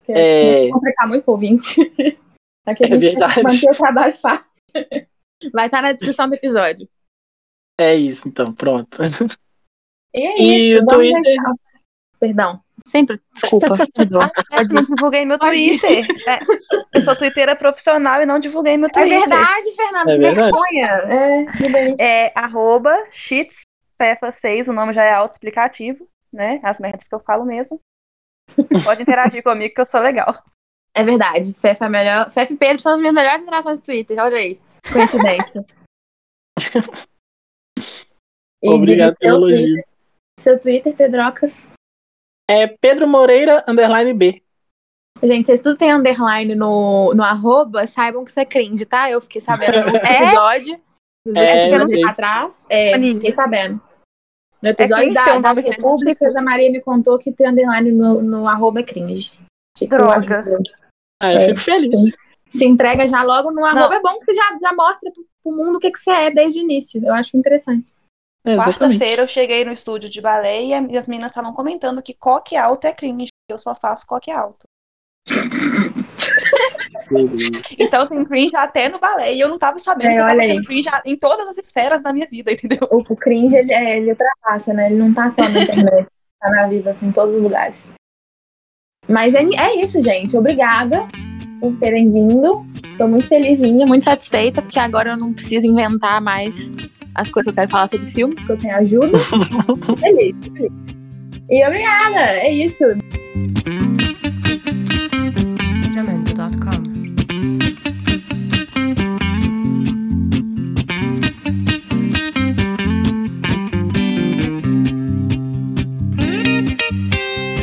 É. 0.08 0.64
não 0.64 0.70
complicar 0.72 1.08
muito 1.08 1.24
pro 1.24 1.32
ouvinte. 1.32 1.80
Aqui 2.66 2.84
a 2.84 2.86
É 2.86 2.90
gente 2.90 3.00
tem 3.00 3.00
que 3.00 3.18
verdade. 3.18 3.42
manter 3.42 3.70
o 3.70 3.76
trabalho 3.78 4.16
fácil. 4.16 4.60
Vai 5.52 5.66
estar 5.66 5.82
na 5.82 5.92
descrição 5.92 6.28
do 6.28 6.34
episódio. 6.34 6.88
É 7.80 7.94
isso, 7.94 8.28
então, 8.28 8.52
pronto. 8.52 8.98
E 10.14 10.20
é 10.26 10.38
E 10.40 10.72
isso. 10.74 10.82
o 10.82 10.86
vamos 10.86 10.94
Twitter? 11.10 11.36
Perdão. 12.20 12.60
Sempre. 12.86 13.20
Desculpa. 13.32 13.66
perdoa. 13.94 14.30
É, 14.52 14.62
não 14.64 14.84
divulguei 14.84 15.24
meu. 15.24 15.38
Twitter. 15.38 16.06
É, 16.28 16.38
eu 16.94 17.02
sou 17.02 17.16
twitteira 17.16 17.56
profissional 17.56 18.22
e 18.22 18.26
não 18.26 18.38
divulguei 18.38 18.76
meu 18.76 18.88
É 18.88 18.92
Twitter. 18.92 19.20
verdade, 19.20 19.72
Fernando. 19.74 20.08
É 20.08 20.14
que 20.14 20.18
verdade. 20.20 20.52
vergonha. 20.52 20.86
É, 20.86 21.44
tudo 21.56 21.72
bem. 21.72 21.96
É 21.98 22.32
arroba 22.34 22.94
cheatspefa6, 23.10 24.68
o 24.68 24.72
nome 24.72 24.92
já 24.92 25.02
é 25.04 25.12
autoexplicativo, 25.14 26.06
né? 26.32 26.60
As 26.62 26.78
merdas 26.78 27.08
que 27.08 27.14
eu 27.14 27.20
falo 27.20 27.44
mesmo. 27.44 27.80
Pode 28.84 29.02
interagir 29.02 29.42
comigo 29.44 29.74
que 29.74 29.80
eu 29.80 29.86
sou 29.86 30.00
legal. 30.00 30.42
É 30.94 31.02
verdade. 31.02 31.54
Fefa 31.54 31.86
é 31.86 31.88
melhor. 31.88 32.30
Fefa 32.30 32.52
e 32.52 32.56
Pedro 32.56 32.82
são 32.82 32.92
as 32.94 33.00
minhas 33.00 33.14
melhores 33.14 33.42
interações 33.42 33.80
do 33.80 33.84
Twitter. 33.86 34.18
Olha 34.18 34.36
aí. 34.36 34.60
Coincidência. 34.90 35.64
Obrigado 38.64 39.16
pelo 39.18 39.48
seu 39.48 39.48
elogio. 39.48 39.84
Seu 40.40 40.60
Twitter, 40.60 40.94
Pedrocas. 40.96 41.66
É 42.48 42.66
Pedro 42.66 43.06
Moreira, 43.06 43.64
underline 43.68 44.12
B. 44.12 44.42
Gente, 45.22 45.46
vocês 45.46 45.62
tudo 45.62 45.76
tem 45.76 45.92
underline 45.92 46.54
no, 46.54 47.14
no 47.14 47.22
arroba, 47.22 47.86
saibam 47.86 48.24
que 48.24 48.30
isso 48.30 48.40
é 48.40 48.44
cringe, 48.44 48.84
tá? 48.84 49.08
Eu 49.10 49.20
fiquei 49.20 49.40
sabendo 49.40 49.90
no 49.90 49.96
É? 50.02 50.16
episódio, 50.16 50.80
dos 51.24 51.36
É, 51.36 51.62
episódios 51.64 51.92
eu 51.92 51.98
sei. 51.98 52.08
atrás. 52.08 52.66
É, 52.68 52.92
fiquei 53.00 53.32
sabendo. 53.34 53.80
No 54.60 54.68
episódio 54.68 55.12
cringe 55.12 55.14
da, 55.14 55.38
nome 55.40 55.62
Repúblicas, 55.62 56.36
a 56.36 56.42
Maria 56.42 56.70
me 56.70 56.80
contou 56.80 57.18
que 57.18 57.32
ter 57.32 57.48
underline 57.48 57.90
no, 57.92 58.20
no 58.22 58.48
arroba 58.48 58.80
é 58.80 58.82
cringe. 58.82 59.32
Fica 59.78 59.96
Droga. 59.96 60.44
Ah, 61.22 61.32
eu 61.32 61.38
É. 61.40 61.46
fico 61.48 61.60
feliz. 61.60 62.16
Se 62.52 62.66
entrega 62.66 63.08
já 63.08 63.22
logo 63.22 63.50
no 63.50 63.64
arroba, 63.64 63.94
é 63.94 64.00
bom 64.00 64.18
que 64.18 64.26
você 64.26 64.34
já, 64.34 64.58
já 64.60 64.72
mostra 64.74 65.10
pro, 65.10 65.24
pro 65.42 65.52
mundo 65.56 65.76
o 65.76 65.80
que, 65.80 65.90
que 65.90 65.98
você 65.98 66.10
é 66.10 66.30
desde 66.30 66.60
o 66.60 66.62
início. 66.62 67.02
Eu 67.04 67.14
acho 67.14 67.36
interessante. 67.36 67.92
É. 68.44 68.56
Quarta-feira 68.56 69.22
eu 69.22 69.28
cheguei 69.28 69.64
no 69.64 69.72
estúdio 69.72 70.10
de 70.10 70.20
balé 70.20 70.64
e 70.64 70.96
as 70.96 71.08
meninas 71.08 71.30
estavam 71.30 71.52
comentando 71.54 72.02
que 72.02 72.12
coque 72.12 72.56
alto 72.56 72.86
é 72.86 72.92
cringe. 72.92 73.28
Eu 73.48 73.58
só 73.58 73.74
faço 73.74 74.06
coque 74.06 74.30
alto. 74.30 74.66
Então 77.78 78.06
tem 78.06 78.24
cringe 78.24 78.56
até 78.56 78.88
no 78.88 78.98
balé. 78.98 79.34
E 79.34 79.40
eu 79.40 79.48
não 79.48 79.58
tava 79.58 79.78
sabendo 79.78 80.08
É, 80.08 80.12
que 80.14 80.18
eu 80.18 80.22
tava 80.26 80.32
olha 80.32 80.52
aí. 80.52 80.62
cringe 80.62 80.88
em 81.04 81.16
todas 81.16 81.46
as 81.46 81.58
esferas 81.58 82.02
da 82.02 82.10
minha 82.12 82.26
vida, 82.26 82.52
entendeu? 82.52 82.88
O, 82.90 82.98
o 83.00 83.16
cringe, 83.16 83.54
ele, 83.54 83.72
é, 83.72 83.98
ele 83.98 84.10
ultrapassa, 84.10 84.72
né? 84.72 84.86
Ele 84.86 84.96
não 84.96 85.12
tá 85.12 85.30
só 85.30 85.42
na 85.42 85.60
internet, 85.62 86.08
tá 86.40 86.50
na 86.50 86.66
vida, 86.68 86.96
em 87.02 87.12
todos 87.12 87.34
os 87.34 87.42
lugares. 87.42 87.88
Mas 89.06 89.34
é, 89.34 89.42
é 89.42 89.82
isso, 89.82 90.00
gente. 90.00 90.36
Obrigada 90.36 91.06
por 91.62 91.76
terem 91.76 92.10
vindo. 92.12 92.66
Estou 92.90 93.06
muito 93.06 93.28
felizinha, 93.28 93.86
muito 93.86 94.04
satisfeita, 94.04 94.60
porque 94.60 94.80
agora 94.80 95.12
eu 95.12 95.16
não 95.16 95.32
preciso 95.32 95.68
inventar 95.68 96.20
mais 96.20 96.72
as 97.14 97.30
coisas 97.30 97.44
que 97.44 97.50
eu 97.50 97.54
quero 97.54 97.70
falar 97.70 97.86
sobre 97.86 98.06
o 98.06 98.08
filme, 98.08 98.34
porque 98.34 98.52
eu 98.52 98.58
tenho 98.58 98.74
ajuda. 98.74 99.18
feliz, 100.00 100.36
feliz. 100.42 100.72
E 101.48 101.66
obrigada, 101.66 102.18
é 102.18 102.52
isso. 102.52 102.84